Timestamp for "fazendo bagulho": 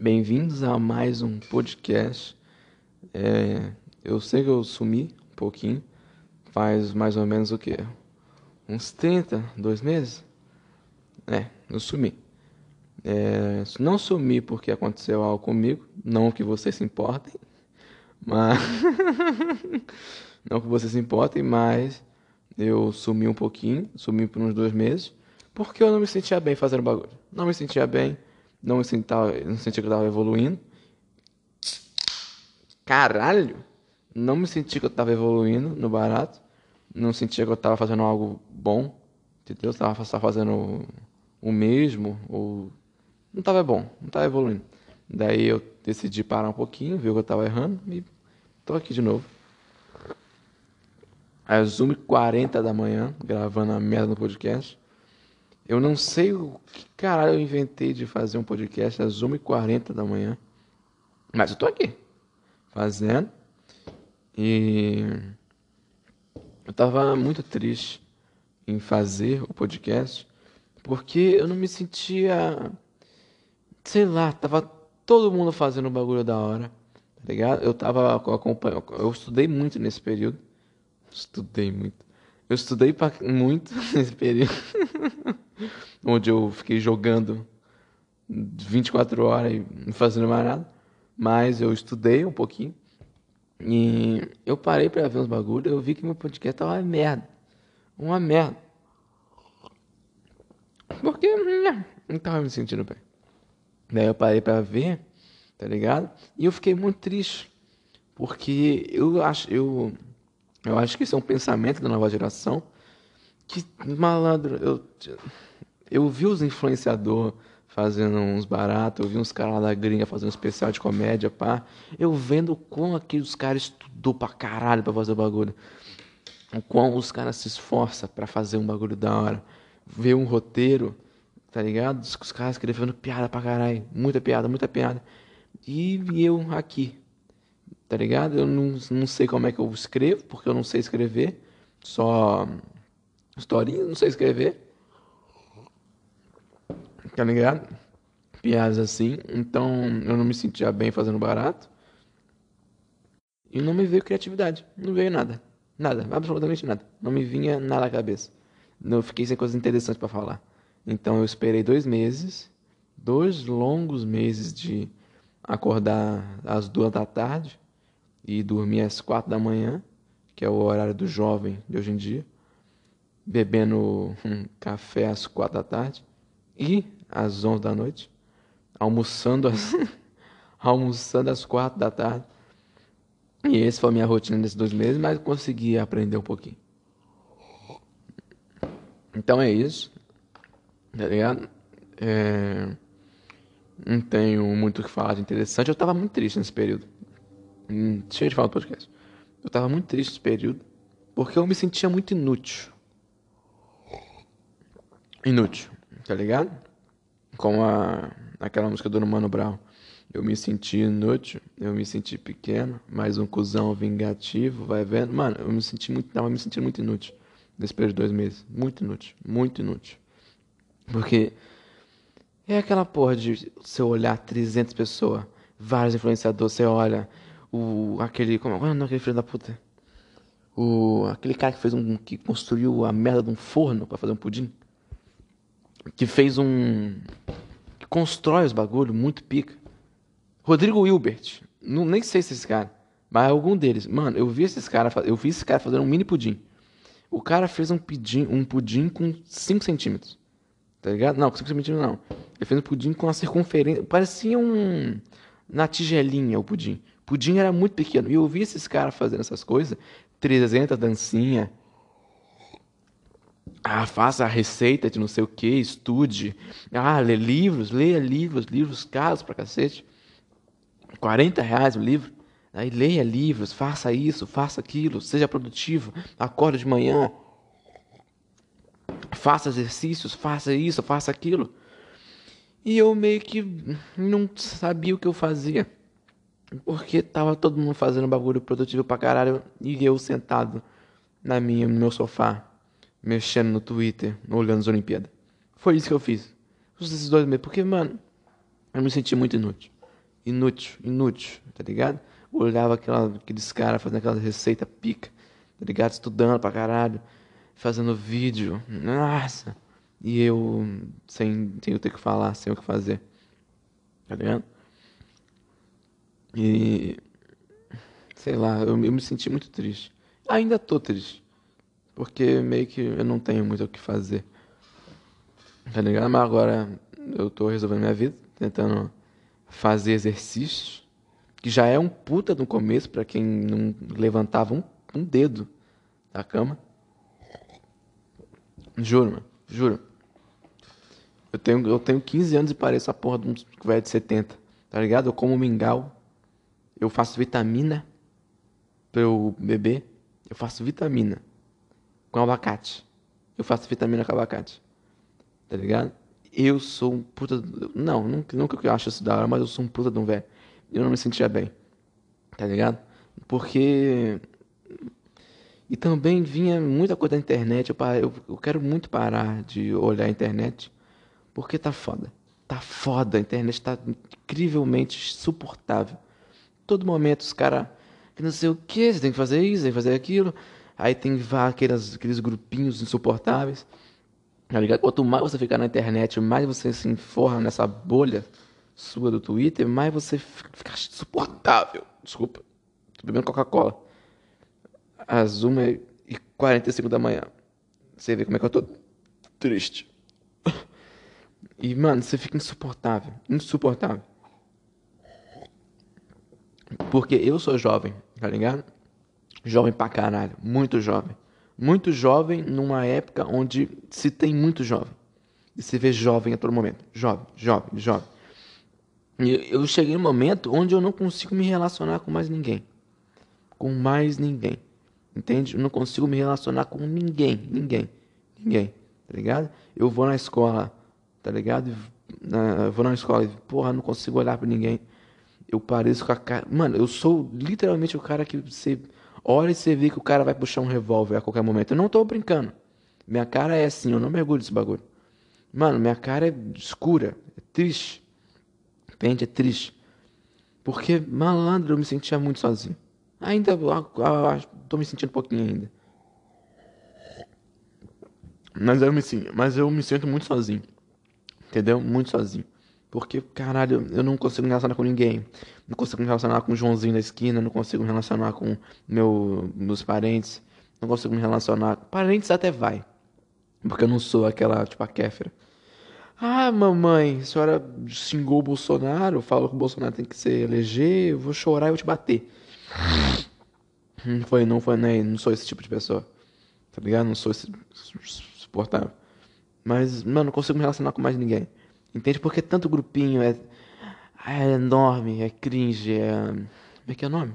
26.54-27.10, 287.74-288.40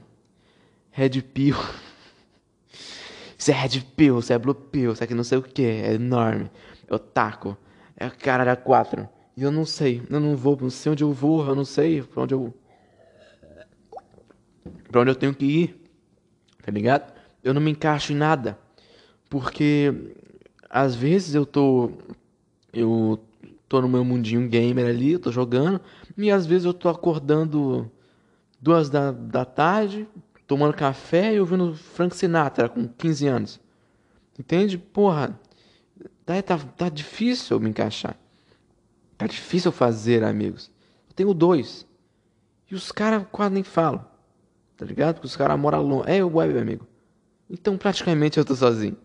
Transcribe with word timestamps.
Red 0.92 1.22
Pill. 1.22 1.56
Isso 3.38 3.52
é 3.52 3.54
Red 3.54 3.82
Pill, 3.96 4.18
isso 4.18 4.34
é 4.34 4.38
Blue 4.40 4.56
Pill, 4.56 4.94
isso 4.94 5.04
é 5.04 5.08
que 5.08 5.14
não 5.14 5.24
sei 5.24 5.38
o 5.38 5.44
que, 5.44 5.64
é 5.64 5.94
enorme. 5.94 6.50
É 6.88 6.96
otaku. 6.96 7.56
É 7.96 8.10
cara 8.10 8.44
da 8.44 8.56
quatro. 8.56 9.08
E 9.38 9.44
eu 9.44 9.52
não 9.52 9.64
sei, 9.64 10.02
eu 10.10 10.20
não 10.20 10.36
vou, 10.36 10.58
não 10.60 10.72
sei 10.72 10.92
onde 10.92 11.04
eu 11.04 11.14
vou, 11.14 11.46
eu 11.46 11.54
não 11.54 11.64
sei 11.64 12.02
pra 12.02 12.24
onde 12.24 12.34
eu. 12.34 12.52
Pra 14.92 15.02
onde 15.02 15.12
eu 15.12 15.16
tenho 15.16 15.36
que 15.36 15.46
ir. 15.46 15.84
Tá 16.64 16.72
ligado? 16.72 17.14
Eu 17.44 17.54
não 17.54 17.62
me 17.62 17.70
encaixo 17.70 18.12
em 18.12 18.16
nada. 18.16 18.58
Porque 19.30 19.94
às 20.68 20.96
vezes 20.96 21.36
eu 21.36 21.46
tô 21.46 21.92
eu 22.74 23.20
tô 23.68 23.82
no 23.82 23.88
meu 23.88 24.04
mundinho 24.04 24.48
gamer 24.48 24.88
ali, 24.88 25.18
tô 25.18 25.32
jogando, 25.32 25.82
e 26.18 26.32
às 26.32 26.46
vezes 26.46 26.66
eu 26.66 26.74
tô 26.74 26.90
acordando 26.90 27.92
duas 28.62 28.90
da, 28.90 29.12
da 29.12 29.46
tarde, 29.46 30.08
tomando 30.46 30.74
café 30.74 31.34
e 31.34 31.40
ouvindo 31.40 31.76
Frank 31.76 32.16
Sinatra 32.16 32.70
com 32.70 32.88
15 32.88 33.28
anos. 33.28 33.60
Entende? 34.40 34.78
Porra, 34.78 35.40
tá, 36.26 36.42
tá, 36.42 36.58
tá 36.58 36.90
difícil 36.90 37.58
eu 37.58 37.62
me 37.62 37.70
encaixar. 37.70 38.18
Tá 39.18 39.28
difícil 39.28 39.70
eu 39.70 39.74
fazer 39.74 40.24
amigos. 40.24 40.72
Eu 41.10 41.14
tenho 41.14 41.34
dois. 41.34 41.86
E 42.70 42.76
os 42.76 42.92
caras 42.92 43.26
quase 43.32 43.54
nem 43.54 43.64
falam. 43.64 44.06
Tá 44.78 44.86
ligado? 44.86 45.16
Porque 45.16 45.28
os 45.28 45.36
caras 45.36 45.60
moram 45.60 45.82
longe. 45.82 46.10
É 46.10 46.24
o 46.24 46.36
web, 46.36 46.58
amigo. 46.58 46.88
Então 47.50 47.78
praticamente 47.78 48.38
eu 48.38 48.46
tô 48.46 48.56
sozinho. 48.56 48.96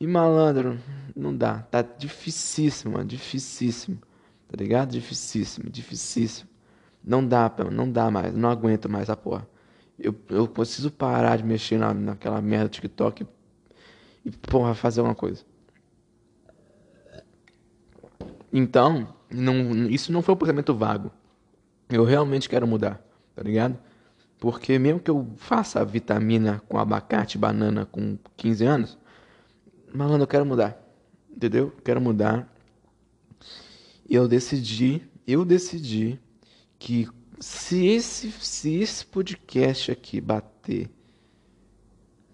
E 0.00 0.06
malandro, 0.06 0.78
não 1.14 1.36
dá. 1.36 1.58
Tá 1.62 1.82
dificílimo, 1.82 2.96
mano. 2.96 3.06
Dificíssimo. 3.06 3.98
Tá 4.48 4.56
ligado? 4.56 4.90
Dificíssimo, 4.90 5.68
dificíssimo. 5.68 6.48
Não 7.02 7.26
dá, 7.26 7.52
não 7.72 7.90
dá 7.90 8.10
mais. 8.10 8.34
Não 8.34 8.50
aguento 8.50 8.88
mais 8.88 9.10
a 9.10 9.16
porra. 9.16 9.46
Eu, 9.98 10.14
eu 10.28 10.46
preciso 10.46 10.90
parar 10.90 11.36
de 11.36 11.44
mexer 11.44 11.78
na, 11.78 11.92
naquela 11.92 12.40
merda 12.40 12.68
do 12.68 12.72
TikTok 12.72 13.26
e, 14.24 14.30
porra, 14.30 14.74
fazer 14.74 15.00
alguma 15.00 15.14
coisa. 15.14 15.44
Então, 18.52 19.12
não, 19.30 19.88
isso 19.88 20.12
não 20.12 20.22
foi 20.22 20.34
um 20.34 20.38
pensamento 20.38 20.74
vago. 20.74 21.10
Eu 21.88 22.04
realmente 22.04 22.48
quero 22.48 22.66
mudar, 22.66 23.02
tá 23.34 23.42
ligado? 23.42 23.76
Porque 24.38 24.78
mesmo 24.78 25.00
que 25.00 25.10
eu 25.10 25.26
faça 25.36 25.84
vitamina 25.84 26.62
com 26.68 26.78
abacate, 26.78 27.36
banana 27.36 27.86
com 27.86 28.16
15 28.36 28.64
anos, 28.64 28.98
malandro, 29.92 30.22
eu 30.22 30.28
quero 30.28 30.46
mudar. 30.46 30.76
Entendeu? 31.30 31.72
Quero 31.84 32.00
mudar. 32.00 32.52
E 34.08 34.14
eu 34.14 34.26
decidi, 34.26 35.02
eu 35.26 35.44
decidi 35.44 36.18
que 36.78 37.08
se 37.40 37.86
esse, 37.86 38.30
se 38.32 38.80
esse 38.80 39.04
podcast 39.04 39.90
aqui 39.90 40.20
bater, 40.20 40.90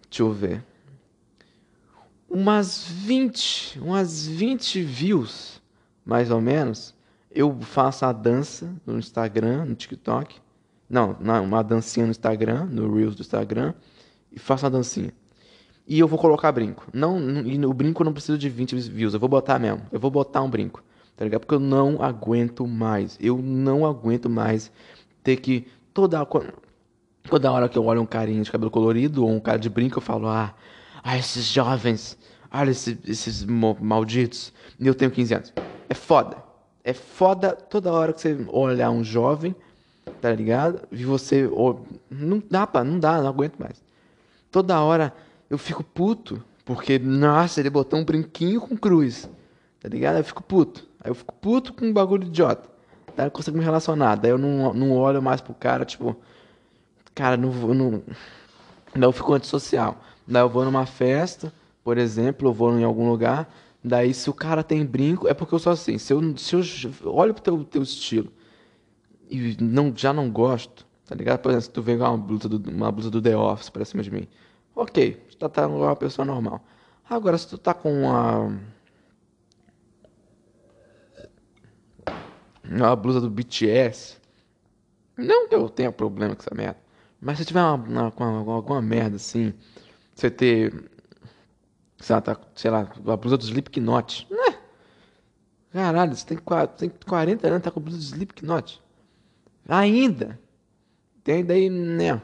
deixa 0.09 0.23
eu 0.23 0.33
ver, 0.33 0.65
umas 2.29 2.85
20, 2.85 3.81
umas 3.81 4.27
20 4.27 4.83
views, 4.83 5.61
mais 6.05 6.31
ou 6.31 6.41
menos, 6.41 6.95
eu 7.31 7.61
faço 7.61 8.05
a 8.05 8.13
dança 8.13 8.75
no 8.87 8.99
Instagram, 8.99 9.65
no 9.65 9.75
TikTok. 9.75 10.41
Não, 10.89 11.17
uma 11.43 11.63
dancinha 11.63 12.07
no 12.07 12.13
Instagram, 12.13 12.67
no 12.67 12.95
Reels 12.95 13.17
do 13.17 13.23
Instagram, 13.23 13.75
e 14.31 14.39
faço 14.39 14.65
uma 14.65 14.71
dancinha. 14.71 15.13
E 15.87 15.99
eu 15.99 16.09
vou 16.09 16.19
colocar 16.19 16.51
brinco. 16.51 16.87
Não, 16.93 17.21
e 17.43 17.65
o 17.65 17.73
brinco 17.73 18.03
não 18.03 18.13
precisa 18.13 18.39
de 18.39 18.49
20 18.49 18.75
views, 18.77 19.13
eu 19.13 19.21
vou 19.21 19.29
botar 19.29 19.59
mesmo. 19.59 19.83
Eu 19.93 20.01
vou 20.01 20.11
botar 20.11 20.43
um 20.43 20.49
brinco, 20.49 20.83
tá 21.15 21.25
ligado? 21.25 21.41
Porque 21.41 21.55
eu 21.55 21.61
não 21.61 22.03
aguento 22.03 22.67
mais. 22.67 23.19
Eu 23.21 23.39
não 23.39 23.85
aguento 23.85 24.31
mais 24.31 24.73
ter 25.23 25.37
que 25.37 25.67
toda 25.93 26.27
toda 27.29 27.53
hora 27.53 27.69
que 27.69 27.77
eu 27.77 27.85
olho 27.85 28.01
um 28.01 28.07
carinha 28.07 28.43
de 28.43 28.51
cabelo 28.51 28.71
colorido 28.71 29.25
ou 29.25 29.31
um 29.31 29.41
cara 29.41 29.59
de 29.59 29.69
brinco, 29.69 29.99
eu 29.99 30.03
falo: 30.03 30.27
"Ah, 30.27 30.55
ah 31.03 31.19
esses 31.19 31.45
jovens, 31.45 32.17
olha 32.51 32.71
esses, 32.71 32.99
esses 33.07 33.45
malditos. 33.45 34.53
E 34.81 34.87
eu 34.87 34.95
tenho 34.95 35.11
15 35.11 35.35
anos". 35.35 35.53
É 35.89 35.95
foda. 35.95 36.39
É 36.83 36.93
foda 36.95 37.53
toda 37.53 37.93
hora 37.93 38.13
que 38.13 38.21
você 38.21 38.37
olhar 38.49 38.91
um 38.91 39.05
jovem, 39.05 39.55
tá 40.21 40.33
ligado? 40.33 40.83
E 40.93 41.05
você 41.05 41.49
não 42.11 42.43
dá, 42.51 42.67
pá, 42.67 42.83
não 42.85 42.99
dá, 42.99 43.21
não 43.21 43.29
aguento 43.29 43.59
mais. 43.59 43.83
Toda 44.51 44.81
hora 44.81 45.13
eu 45.49 45.59
fico 45.59 45.83
puto, 45.83 46.43
porque, 46.65 46.99
nossa, 46.99 47.61
ele 47.61 47.71
botou 47.71 47.99
um 47.99 48.05
brinquinho 48.05 48.61
com 48.61 48.77
cruz, 48.77 49.29
tá 49.81 49.89
ligado? 49.89 50.19
Eu 50.19 50.25
fico 50.25 50.43
puto. 50.43 50.87
Aí 51.01 51.11
eu 51.11 51.15
fico 51.15 51.35
puto 51.35 51.73
com 51.73 51.87
um 51.87 51.93
bagulho 51.93 52.27
idiota. 52.27 52.69
Daí 53.17 53.27
eu 53.27 53.31
consigo 53.31 53.57
me 53.57 53.65
relacionar. 53.65 54.17
Daí 54.17 54.31
eu 54.31 54.39
não, 54.39 54.73
não 54.73 54.93
olho 54.93 55.23
mais 55.23 55.41
pro 55.41 55.55
cara, 55.55 55.85
tipo, 55.85 56.17
cara, 57.15 57.37
não 57.37 57.51
vou. 57.51 57.75
Não... 57.75 58.03
Daí 58.95 59.05
eu 59.05 59.13
fico 59.13 59.33
antissocial. 59.35 60.03
Daí 60.27 60.43
eu 60.43 60.49
vou 60.49 60.65
numa 60.65 60.87
festa, 60.87 61.53
por 61.83 61.99
exemplo, 61.99 62.49
eu 62.49 62.53
vou 62.53 62.77
em 62.79 62.85
algum 62.85 63.09
lugar. 63.09 63.53
Daí, 63.83 64.15
se 64.15 64.31
o 64.31 64.33
cara 64.33 64.63
tem 64.63 64.85
brinco, 64.85 65.29
é 65.29 65.35
porque 65.35 65.55
eu 65.55 65.59
sou 65.59 65.73
assim. 65.73 65.99
Se 65.99 66.13
eu, 66.13 66.39
se 66.39 66.55
eu 66.57 66.63
olho 67.05 67.35
pro 67.35 67.43
teu, 67.43 67.65
teu 67.65 67.83
estilo 67.83 68.33
e 69.31 69.57
não, 69.61 69.93
já 69.95 70.13
não 70.13 70.31
gosto, 70.31 70.87
tá 71.07 71.15
ligado? 71.15 71.41
Por 71.41 71.51
exemplo, 71.51 71.65
se 71.65 71.71
tu 71.71 71.83
com 71.83 71.93
uma 71.93 72.17
blusa 72.17 72.49
do, 72.49 72.71
uma 72.71 72.91
blusa 72.91 73.11
do 73.11 73.21
The 73.21 73.37
Office 73.37 73.71
pra 73.71 73.85
cima 73.85 74.03
de 74.03 74.11
mim. 74.11 74.29
Ok, 74.75 75.13
tu 75.31 75.37
tá, 75.37 75.49
tá 75.49 75.67
uma 75.69 75.95
pessoa 75.95 76.25
normal. 76.25 76.65
Agora, 77.09 77.39
se 77.39 77.49
tu 77.49 77.57
tá 77.57 77.73
com 77.73 77.93
uma. 77.93 78.61
Uma 82.65 82.97
blusa 82.97 83.21
do 83.21 83.31
BTS. 83.31 84.19
Não 85.17 85.49
que 85.49 85.55
eu 85.55 85.69
tenha 85.69 85.93
problema 85.93 86.35
com 86.35 86.43
essa 86.43 86.55
merda. 86.55 86.79
Mas 87.21 87.39
se 87.39 87.45
tiver 87.45 87.63
uma, 87.63 87.75
uma, 87.75 88.13
uma, 88.17 88.55
alguma 88.55 88.83
merda 88.83 89.17
assim, 89.17 89.55
você 90.15 90.31
ter. 90.31 90.91
Sei 91.99 92.15
lá, 92.15 92.21
tá, 92.21 92.41
sei 92.55 92.71
lá, 92.71 92.81
a 92.81 93.17
blusa 93.17 93.39
do 93.39 93.45
Slipknot. 93.45 94.27
Né? 94.31 94.59
Caralho, 95.73 96.15
você 96.17 96.27
tem, 96.27 96.39
tem 96.77 96.93
40 97.07 97.47
anos, 97.49 97.63
tá 97.63 97.71
com 97.71 97.81
a 97.81 97.83
blusa 97.83 97.99
do 97.99 98.03
Slipknot. 98.03 98.83
Ainda. 99.69 100.39
Tem 101.23 101.45
daí, 101.45 101.71
né? 101.71 102.21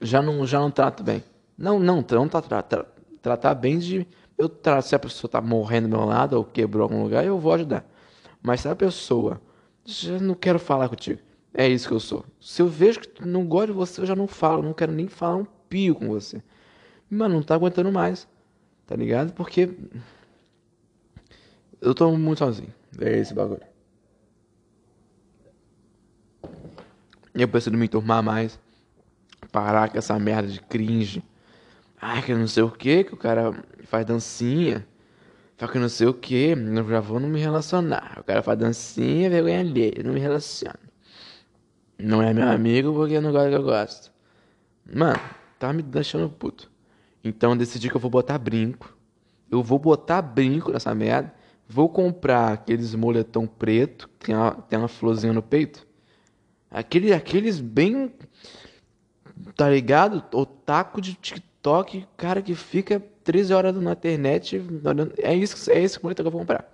Já 0.00 0.22
não, 0.22 0.46
já 0.46 0.58
não 0.58 0.70
trato 0.70 1.02
bem. 1.02 1.22
Não, 1.60 1.78
não, 1.78 2.02
não 2.10 2.26
tá, 2.26 2.40
tra, 2.40 2.62
tra, 2.62 2.86
tratar 3.20 3.54
bem 3.54 3.78
de. 3.78 4.06
Eu 4.38 4.48
tra, 4.48 4.80
se 4.80 4.94
a 4.94 4.98
pessoa 4.98 5.30
tá 5.30 5.42
morrendo 5.42 5.88
do 5.88 5.96
meu 5.98 6.06
lado 6.06 6.32
ou 6.32 6.42
quebrou 6.42 6.84
algum 6.84 7.02
lugar, 7.02 7.22
eu 7.22 7.38
vou 7.38 7.52
ajudar. 7.52 7.84
Mas 8.42 8.62
se 8.62 8.68
a 8.68 8.74
pessoa. 8.74 9.38
Já 9.84 10.18
não 10.18 10.34
quero 10.34 10.58
falar 10.58 10.88
contigo. 10.88 11.20
É 11.52 11.68
isso 11.68 11.86
que 11.86 11.92
eu 11.92 12.00
sou. 12.00 12.24
Se 12.40 12.62
eu 12.62 12.66
vejo 12.66 13.00
que 13.00 13.26
não 13.26 13.46
gosta 13.46 13.66
de 13.66 13.72
você, 13.74 14.00
eu 14.00 14.06
já 14.06 14.16
não 14.16 14.26
falo. 14.26 14.62
Não 14.62 14.72
quero 14.72 14.90
nem 14.90 15.06
falar 15.06 15.36
um 15.36 15.46
pio 15.68 15.94
com 15.94 16.08
você. 16.08 16.42
Mano, 17.10 17.34
não 17.34 17.42
tá 17.42 17.56
aguentando 17.56 17.92
mais. 17.92 18.26
Tá 18.86 18.96
ligado? 18.96 19.34
Porque. 19.34 19.68
Eu 21.78 21.94
tô 21.94 22.10
muito 22.16 22.38
sozinho. 22.38 22.72
É 22.98 23.18
esse 23.18 23.34
bagulho. 23.34 23.60
Eu 27.34 27.48
preciso 27.48 27.76
me 27.76 27.84
enturmar 27.84 28.22
mais. 28.22 28.58
Parar 29.52 29.90
com 29.90 29.98
essa 29.98 30.18
merda 30.18 30.48
de 30.48 30.60
cringe 30.62 31.22
Ai, 32.00 32.22
que 32.22 32.34
não 32.34 32.46
sei 32.46 32.62
o 32.62 32.70
que, 32.70 33.04
que 33.04 33.14
o 33.14 33.16
cara 33.16 33.52
faz 33.84 34.06
dancinha. 34.06 34.86
Fala 35.56 35.72
que 35.72 35.78
não 35.78 35.90
sei 35.90 36.06
o 36.06 36.14
que, 36.14 36.52
eu 36.52 36.88
já 36.88 37.00
vou 37.00 37.20
não 37.20 37.28
me 37.28 37.38
relacionar. 37.38 38.16
O 38.18 38.24
cara 38.24 38.42
faz 38.42 38.58
dancinha, 38.58 39.28
vergonha 39.28 39.60
alheia, 39.60 40.02
não 40.02 40.14
me 40.14 40.20
relaciono. 40.20 40.78
Não 41.98 42.22
é 42.22 42.32
meu 42.32 42.48
amigo 42.48 42.94
porque 42.94 43.20
não 43.20 43.30
gosta 43.30 43.50
que 43.50 43.56
eu 43.56 43.62
gosto. 43.62 44.10
Mano, 44.90 45.20
tá 45.58 45.70
me 45.70 45.82
deixando 45.82 46.30
puto. 46.30 46.70
Então 47.22 47.50
eu 47.50 47.58
decidi 47.58 47.90
que 47.90 47.96
eu 47.96 48.00
vou 48.00 48.10
botar 48.10 48.38
brinco. 48.38 48.96
Eu 49.50 49.62
vou 49.62 49.78
botar 49.78 50.22
brinco 50.22 50.72
nessa 50.72 50.94
merda. 50.94 51.34
Vou 51.68 51.90
comprar 51.90 52.54
aqueles 52.54 52.94
moletom 52.94 53.46
preto, 53.46 54.08
que 54.18 54.26
tem 54.26 54.34
uma, 54.34 54.52
tem 54.52 54.78
uma 54.78 54.88
florzinha 54.88 55.34
no 55.34 55.42
peito. 55.42 55.86
Aquele, 56.70 57.12
aqueles 57.12 57.60
bem. 57.60 58.14
Tá 59.54 59.68
ligado? 59.68 60.24
Otaku 60.32 61.02
de 61.02 61.12
TikTok 61.12 61.49
TikTok, 61.60 62.06
cara 62.16 62.40
que 62.40 62.54
fica 62.54 63.02
13 63.22 63.52
horas 63.52 63.76
na 63.76 63.92
internet. 63.92 64.62
É 65.18 65.34
isso, 65.34 65.70
é 65.70 65.80
esse 65.80 66.02
moletom 66.02 66.22
que 66.22 66.28
eu 66.28 66.32
vou 66.32 66.40
comprar. 66.40 66.72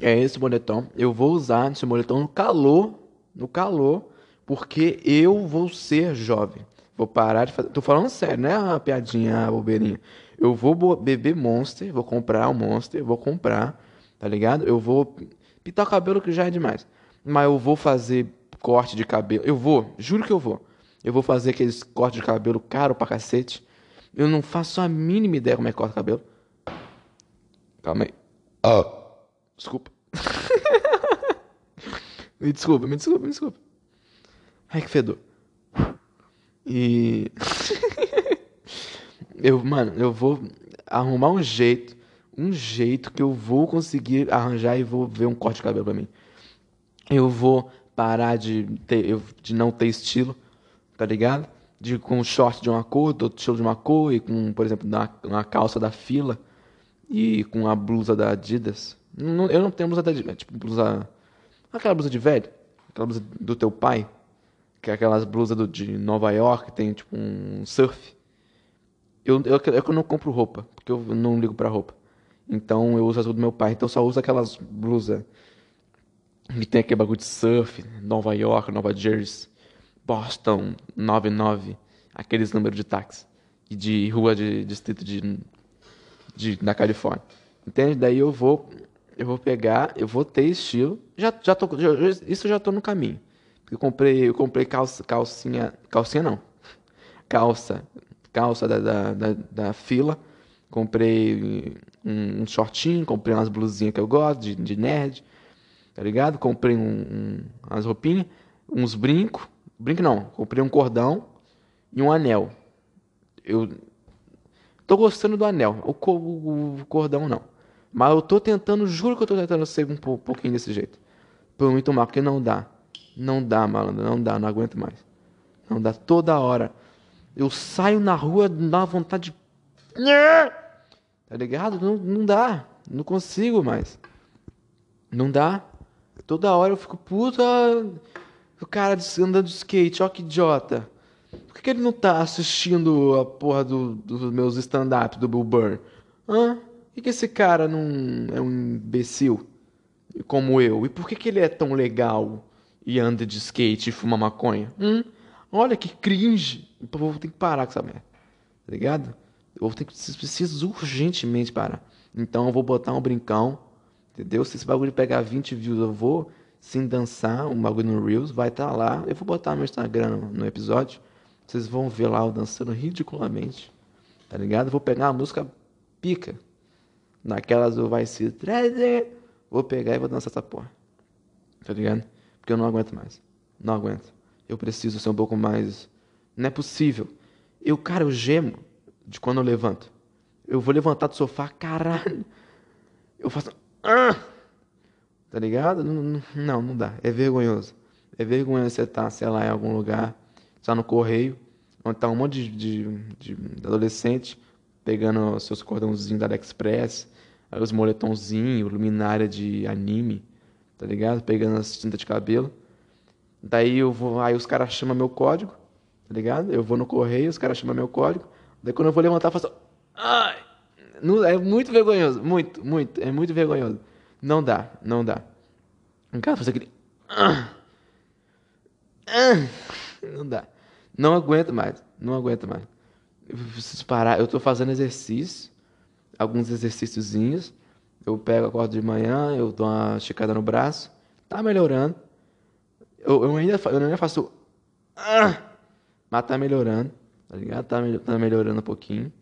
É 0.00 0.18
esse 0.18 0.40
moletom. 0.40 0.86
Eu 0.96 1.12
vou 1.12 1.32
usar 1.32 1.70
esse 1.70 1.84
moletom 1.84 2.20
no 2.20 2.28
calor. 2.28 2.94
No 3.34 3.46
calor. 3.46 4.04
Porque 4.46 4.98
eu 5.04 5.46
vou 5.46 5.68
ser 5.68 6.14
jovem. 6.14 6.66
Vou 6.96 7.06
parar 7.06 7.44
de 7.44 7.52
fazer. 7.52 7.68
Tô 7.68 7.80
falando 7.80 8.08
sério, 8.08 8.38
não 8.38 8.50
é 8.50 8.58
uma 8.58 8.80
piadinha, 8.80 9.36
uma 9.36 9.52
bobeirinha. 9.52 10.00
Eu 10.38 10.54
vou 10.54 10.96
beber 10.96 11.36
Monster. 11.36 11.92
Vou 11.92 12.04
comprar 12.04 12.48
o 12.48 12.52
um 12.52 12.54
Monster. 12.54 13.04
Vou 13.04 13.18
comprar. 13.18 13.80
Tá 14.18 14.26
ligado? 14.26 14.66
Eu 14.66 14.78
vou 14.78 15.14
pintar 15.62 15.86
o 15.86 15.90
cabelo 15.90 16.20
que 16.20 16.32
já 16.32 16.46
é 16.46 16.50
demais. 16.50 16.86
Mas 17.22 17.44
eu 17.44 17.58
vou 17.58 17.76
fazer 17.76 18.26
corte 18.60 18.96
de 18.96 19.04
cabelo. 19.04 19.44
Eu 19.44 19.56
vou. 19.56 19.94
Juro 19.98 20.24
que 20.24 20.32
eu 20.32 20.38
vou. 20.38 20.69
Eu 21.02 21.12
vou 21.12 21.22
fazer 21.22 21.50
aqueles 21.50 21.82
cortes 21.82 22.20
de 22.20 22.26
cabelo 22.26 22.60
caro 22.60 22.94
pra 22.94 23.06
cacete. 23.06 23.66
Eu 24.14 24.28
não 24.28 24.42
faço 24.42 24.80
a 24.80 24.88
mínima 24.88 25.36
ideia 25.36 25.56
como 25.56 25.68
é 25.68 25.72
que 25.72 25.78
corta 25.78 25.94
cabelo. 25.94 26.22
Calma 27.82 28.04
aí. 28.04 28.10
Oh. 28.62 29.00
Desculpa. 29.56 29.90
me 32.38 32.52
desculpa, 32.52 32.86
me 32.86 32.96
desculpa, 32.96 33.20
me 33.20 33.30
desculpa. 33.30 33.58
Ai, 34.68 34.82
que 34.82 34.88
fedor. 34.88 35.18
E. 36.66 37.32
eu, 39.42 39.64
mano, 39.64 39.94
eu 39.96 40.12
vou 40.12 40.42
arrumar 40.86 41.30
um 41.30 41.42
jeito. 41.42 41.96
Um 42.36 42.52
jeito 42.52 43.12
que 43.12 43.22
eu 43.22 43.32
vou 43.32 43.66
conseguir 43.66 44.32
arranjar 44.32 44.78
e 44.78 44.82
vou 44.82 45.06
ver 45.06 45.26
um 45.26 45.34
corte 45.34 45.56
de 45.56 45.62
cabelo 45.62 45.84
pra 45.84 45.94
mim. 45.94 46.08
Eu 47.08 47.28
vou 47.28 47.70
parar 47.96 48.36
de, 48.36 48.64
ter, 48.86 49.18
de 49.42 49.54
não 49.54 49.70
ter 49.70 49.86
estilo 49.86 50.36
tá 51.00 51.06
ligado? 51.06 51.48
De, 51.80 51.98
com 51.98 52.18
um 52.18 52.22
short 52.22 52.60
de 52.60 52.68
uma 52.68 52.84
cor, 52.84 53.14
do 53.14 53.22
outro 53.22 53.38
estilo 53.38 53.56
de 53.56 53.62
uma 53.62 53.74
cor, 53.74 54.12
e 54.12 54.20
com, 54.20 54.52
por 54.52 54.66
exemplo, 54.66 54.86
uma, 54.86 55.10
uma 55.24 55.42
calça 55.42 55.80
da 55.80 55.90
fila 55.90 56.38
e 57.08 57.42
com 57.44 57.66
a 57.66 57.74
blusa 57.74 58.14
da 58.14 58.32
Adidas. 58.32 58.98
Não, 59.16 59.46
eu 59.46 59.62
não 59.62 59.70
tenho 59.70 59.88
blusa 59.88 60.02
da 60.02 60.10
Adidas, 60.10 60.30
é 60.30 60.36
tipo 60.36 60.52
blusa. 60.58 61.08
Aquela 61.72 61.94
blusa 61.94 62.10
de 62.10 62.18
velho, 62.18 62.50
aquela 62.90 63.06
blusa 63.06 63.24
do 63.40 63.56
teu 63.56 63.70
pai, 63.70 64.06
que 64.82 64.90
é 64.90 64.92
aquelas 64.92 65.24
blusas 65.24 65.56
do, 65.56 65.66
de 65.66 65.96
Nova 65.96 66.30
York, 66.32 66.70
tem 66.72 66.92
tipo 66.92 67.16
um 67.16 67.64
surf. 67.64 68.14
Eu, 69.24 69.42
eu, 69.46 69.58
eu 69.58 69.94
não 69.94 70.02
compro 70.02 70.30
roupa, 70.30 70.68
porque 70.74 70.92
eu 70.92 70.98
não 70.98 71.40
ligo 71.40 71.54
pra 71.54 71.70
roupa. 71.70 71.94
Então 72.46 72.98
eu 72.98 73.06
uso 73.06 73.20
as 73.20 73.24
do 73.24 73.32
meu 73.32 73.52
pai. 73.52 73.72
Então 73.72 73.88
só 73.88 74.04
uso 74.04 74.20
aquelas 74.20 74.58
blusas 74.58 75.24
que 76.46 76.66
tem 76.66 76.80
aquele 76.82 76.98
bagulho 76.98 77.16
de 77.16 77.24
surf, 77.24 77.82
Nova 78.02 78.34
York, 78.34 78.70
Nova 78.70 78.94
Jersey. 78.94 79.49
Boston 80.04 80.74
99, 80.96 81.76
aqueles 82.14 82.52
números 82.52 82.76
de 82.76 82.84
táxi 82.84 83.26
e 83.70 83.76
de 83.76 84.08
rua 84.08 84.34
de 84.34 84.64
distrito 84.64 85.04
de, 85.04 85.38
de 86.34 86.58
na 86.62 86.74
Califórnia. 86.74 87.22
Entende? 87.66 87.94
Daí 87.94 88.18
eu 88.18 88.32
vou 88.32 88.68
eu 89.16 89.26
vou 89.26 89.38
pegar, 89.38 89.92
eu 89.96 90.06
vou 90.06 90.24
ter 90.24 90.44
estilo. 90.44 90.98
Já 91.16 91.32
já 91.42 91.54
tô 91.54 91.68
já, 91.78 91.90
isso 92.26 92.48
já 92.48 92.58
tô 92.58 92.72
no 92.72 92.82
caminho. 92.82 93.20
Eu 93.70 93.78
comprei 93.78 94.28
eu 94.28 94.34
comprei 94.34 94.64
calça, 94.64 95.04
calcinha, 95.04 95.72
calcinha 95.88 96.22
não. 96.22 96.40
Calça, 97.28 97.84
calça 98.32 98.66
da, 98.66 98.78
da, 98.78 99.14
da, 99.14 99.36
da 99.50 99.72
fila. 99.72 100.18
Comprei 100.70 101.76
um, 102.04 102.42
um, 102.42 102.46
shortinho, 102.46 103.04
comprei 103.04 103.34
umas 103.34 103.48
blusinhas 103.48 103.92
que 103.92 104.00
eu 104.00 104.06
gosto 104.06 104.40
de, 104.40 104.54
de 104.54 104.76
nerd, 104.76 105.24
tá 105.94 106.02
ligado? 106.02 106.38
Comprei 106.38 106.76
um, 106.76 106.80
um, 106.80 107.40
umas 107.68 107.84
roupinhas, 107.84 108.26
uns 108.70 108.94
brincos, 108.94 109.48
Brinco 109.80 110.02
não, 110.02 110.24
comprei 110.24 110.62
um 110.62 110.68
cordão 110.68 111.24
e 111.90 112.02
um 112.02 112.12
anel. 112.12 112.50
Eu 113.42 113.66
tô 114.86 114.94
gostando 114.94 115.38
do 115.38 115.44
anel, 115.46 115.78
o, 115.84 115.94
co 115.94 116.12
o 116.12 116.84
cordão 116.86 117.26
não. 117.26 117.40
Mas 117.90 118.10
eu 118.10 118.20
tô 118.20 118.38
tentando, 118.38 118.86
juro 118.86 119.16
que 119.16 119.22
eu 119.22 119.26
tô 119.26 119.34
tentando 119.34 119.64
ser 119.64 119.90
um 119.90 119.96
pouquinho 119.96 120.52
desse 120.52 120.70
jeito. 120.74 120.98
Por 121.56 121.70
muito 121.70 121.90
mal, 121.94 122.06
porque 122.06 122.20
não 122.20 122.42
dá. 122.42 122.66
Não 123.16 123.42
dá, 123.42 123.66
malandro, 123.66 124.04
não 124.04 124.22
dá, 124.22 124.38
não 124.38 124.46
aguento 124.46 124.78
mais. 124.78 125.02
Não 125.68 125.80
dá 125.80 125.94
toda 125.94 126.38
hora. 126.38 126.70
Eu 127.34 127.48
saio 127.48 127.98
na 127.98 128.14
rua, 128.14 128.50
dá 128.50 128.84
vontade 128.84 129.30
de. 129.30 129.36
Tá 131.26 131.36
ligado? 131.36 131.80
Não, 131.80 131.96
não 131.96 132.26
dá. 132.26 132.66
Não 132.90 133.04
consigo 133.04 133.62
mais. 133.62 133.96
Não 135.12 135.30
dá. 135.30 135.62
Toda 136.26 136.52
hora 136.56 136.72
eu 136.72 136.76
fico, 136.76 136.96
puta. 136.96 137.42
O 138.60 138.66
cara 138.66 138.98
andando 139.18 139.46
de 139.46 139.54
skate, 139.54 140.02
ó 140.02 140.08
que 140.08 140.22
idiota. 140.22 140.88
Por 141.46 141.62
que, 141.62 141.70
ele 141.70 141.80
não 141.80 141.92
tá 141.92 142.20
assistindo 142.20 143.18
a 143.18 143.24
porra 143.24 143.64
do, 143.64 143.94
dos 143.94 144.32
meus 144.32 144.56
stand-up 144.56 145.18
do 145.18 145.28
Bill 145.28 145.44
Burr? 145.44 145.78
Hã? 146.28 146.56
Por 146.56 146.94
que, 146.94 147.02
que 147.02 147.08
esse 147.08 147.28
cara 147.28 147.68
não 147.68 148.34
é 148.34 148.40
um 148.40 148.50
imbecil 148.50 149.46
como 150.26 150.60
eu? 150.60 150.84
E 150.84 150.88
por 150.88 151.08
que, 151.08 151.14
que 151.14 151.28
ele 151.28 151.40
é 151.40 151.48
tão 151.48 151.72
legal 151.72 152.44
e 152.84 152.98
anda 152.98 153.24
de 153.24 153.38
skate 153.38 153.90
e 153.90 153.92
fuma 153.92 154.16
maconha? 154.16 154.72
Hum? 154.78 155.04
Olha 155.52 155.76
que 155.76 155.88
cringe. 155.88 156.68
Eu 156.80 156.98
vou 156.98 157.14
ter 157.14 157.28
que 157.28 157.34
parar 157.34 157.66
com 157.66 157.70
essa 157.70 157.82
merda. 157.82 158.04
Tá 158.66 158.72
ligado? 158.72 159.14
Eu 159.54 159.68
vou 159.68 159.74
ter 159.74 159.84
que. 159.84 159.92
Preciso 159.92 160.68
urgentemente 160.68 161.52
parar. 161.52 161.82
Então 162.14 162.46
eu 162.46 162.52
vou 162.52 162.62
botar 162.62 162.92
um 162.92 163.00
brincão. 163.00 163.58
Entendeu? 164.12 164.44
Se 164.44 164.56
esse 164.56 164.66
bagulho 164.66 164.92
pegar 164.92 165.22
20 165.22 165.54
views, 165.54 165.78
eu 165.78 165.92
vou 165.92 166.30
sim 166.60 166.86
dançar 166.86 167.46
um 167.48 167.60
bagulho 167.60 167.90
no 167.92 168.04
Reels. 168.04 168.30
Vai 168.30 168.48
estar 168.48 168.68
tá 168.68 168.76
lá. 168.76 169.04
Eu 169.06 169.14
vou 169.14 169.26
botar 169.26 169.56
no 169.56 169.64
Instagram 169.64 170.16
no, 170.32 170.46
episódio. 170.46 171.00
Vocês 171.46 171.66
vão 171.66 171.88
ver 171.88 172.08
lá 172.08 172.20
eu 172.20 172.30
dançando 172.30 172.72
ridiculamente. 172.72 173.72
Tá 174.28 174.36
ligado? 174.36 174.66
Eu 174.66 174.70
vou 174.70 174.80
pegar 174.80 175.06
uma 175.06 175.18
música 175.18 175.46
pica. 176.00 176.38
Naquelas 177.24 177.74
do 177.74 177.88
vai 177.88 178.06
se 178.06 178.30
trazer. 178.30 179.18
Vou 179.50 179.64
pegar 179.64 179.94
e 179.94 179.98
vou 179.98 180.08
dançar 180.08 180.30
essa 180.30 180.42
porra. 180.42 180.70
Tá 181.64 181.72
ligado? 181.72 182.04
Porque 182.40 182.52
eu 182.52 182.56
não 182.56 182.66
aguento 182.66 182.94
mais. 182.94 183.20
Não 183.58 183.74
aguento. 183.74 184.12
Eu 184.48 184.56
preciso 184.56 185.00
ser 185.00 185.08
um 185.08 185.14
pouco 185.14 185.36
mais. 185.36 185.88
Não 186.36 186.46
é 186.46 186.50
possível. 186.50 187.08
Eu, 187.60 187.76
cara, 187.76 188.04
eu 188.04 188.10
gemo 188.10 188.58
de 189.06 189.18
quando 189.18 189.38
eu 189.38 189.44
levanto. 189.44 189.90
Eu 190.46 190.60
vou 190.60 190.72
levantar 190.72 191.08
do 191.08 191.16
sofá, 191.16 191.48
caralho. 191.48 192.24
Eu 193.18 193.28
faço. 193.28 193.50
Ah! 193.82 194.16
Tá 195.30 195.38
ligado? 195.38 195.84
Não, 195.84 196.22
não, 196.34 196.76
dá. 196.76 196.94
É 197.02 197.10
vergonhoso. 197.10 197.74
É 198.18 198.24
vergonhoso 198.24 198.70
você 198.70 198.82
estar, 198.82 199.04
tá, 199.04 199.10
sei 199.10 199.28
lá, 199.28 199.46
em 199.46 199.48
algum 199.48 199.76
lugar, 199.76 200.14
está 200.60 200.74
no 200.74 200.82
correio, 200.82 201.38
onde 201.84 201.98
tá 201.98 202.08
um 202.08 202.16
monte 202.16 202.48
de, 202.48 202.84
de, 203.18 203.34
de 203.34 203.66
adolescente 203.66 204.38
pegando 204.84 205.38
seus 205.38 205.62
cordãozinhos 205.62 206.18
da 206.18 206.26
AliExpress, 206.26 207.08
os 207.52 207.72
moletomzinhos, 207.72 208.72
luminária 208.72 209.28
de 209.28 209.66
anime, 209.66 210.22
tá 210.76 210.86
ligado? 210.86 211.22
Pegando 211.22 211.58
as 211.58 211.78
tintas 211.78 211.98
de 212.00 212.06
cabelo. 212.06 212.52
Daí 213.42 213.78
eu 213.78 213.92
vou, 213.92 214.20
aí 214.20 214.34
os 214.34 214.46
caras 214.46 214.72
chamam 214.72 214.94
meu 214.94 215.08
código, 215.08 215.52
tá 216.08 216.14
ligado? 216.14 216.52
Eu 216.52 216.62
vou 216.62 216.76
no 216.76 216.86
correio, 216.86 217.30
os 217.30 217.38
caras 217.38 217.56
chamam 217.56 217.74
meu 217.74 217.88
código. 217.88 218.26
Daí 218.62 218.72
quando 218.72 218.88
eu 218.88 218.92
vou 218.92 219.02
levantar, 219.02 219.28
eu 219.28 219.32
faço. 219.32 219.52
Ai! 219.94 220.36
É 221.26 221.38
muito 221.38 221.72
vergonhoso, 221.72 222.22
muito, 222.22 222.64
muito, 222.64 223.00
é 223.00 223.10
muito 223.10 223.32
vergonhoso. 223.32 223.80
Não 224.22 224.42
dá, 224.42 224.70
não 224.82 225.04
dá. 225.04 225.22
Cara 226.20 226.36
faz 226.36 226.48
aquele. 226.48 226.70
Não 230.02 230.28
dá. 230.28 230.46
Não 230.96 231.14
aguento 231.14 231.52
mais, 231.52 231.82
não 231.98 232.14
aguento 232.14 232.46
mais. 232.46 232.62
Eu 233.28 233.36
preciso 233.36 233.86
parar. 233.86 234.18
Eu 234.18 234.26
tô 234.26 234.40
fazendo 234.40 234.70
exercício, 234.70 235.50
alguns 236.18 236.50
exercíciozinhos. 236.50 237.54
Eu 238.04 238.18
pego, 238.18 238.46
acordo 238.46 238.72
de 238.72 238.82
manhã, 238.84 239.36
eu 239.36 239.52
dou 239.52 239.66
uma 239.66 239.96
esticada 239.96 240.34
no 240.34 240.42
braço. 240.42 240.90
Tá 241.28 241.42
melhorando. 241.42 241.94
Eu, 242.98 243.22
eu, 243.22 243.36
ainda, 243.36 243.60
eu 243.64 243.76
ainda 243.78 243.96
faço. 243.96 244.32
Mas 246.10 246.24
tá 246.24 246.36
melhorando, 246.36 246.90
tá 247.28 247.36
ligado? 247.36 247.64
Tá, 247.66 247.78
tá 248.04 248.18
melhorando 248.18 248.58
um 248.58 248.62
pouquinho. 248.62 249.12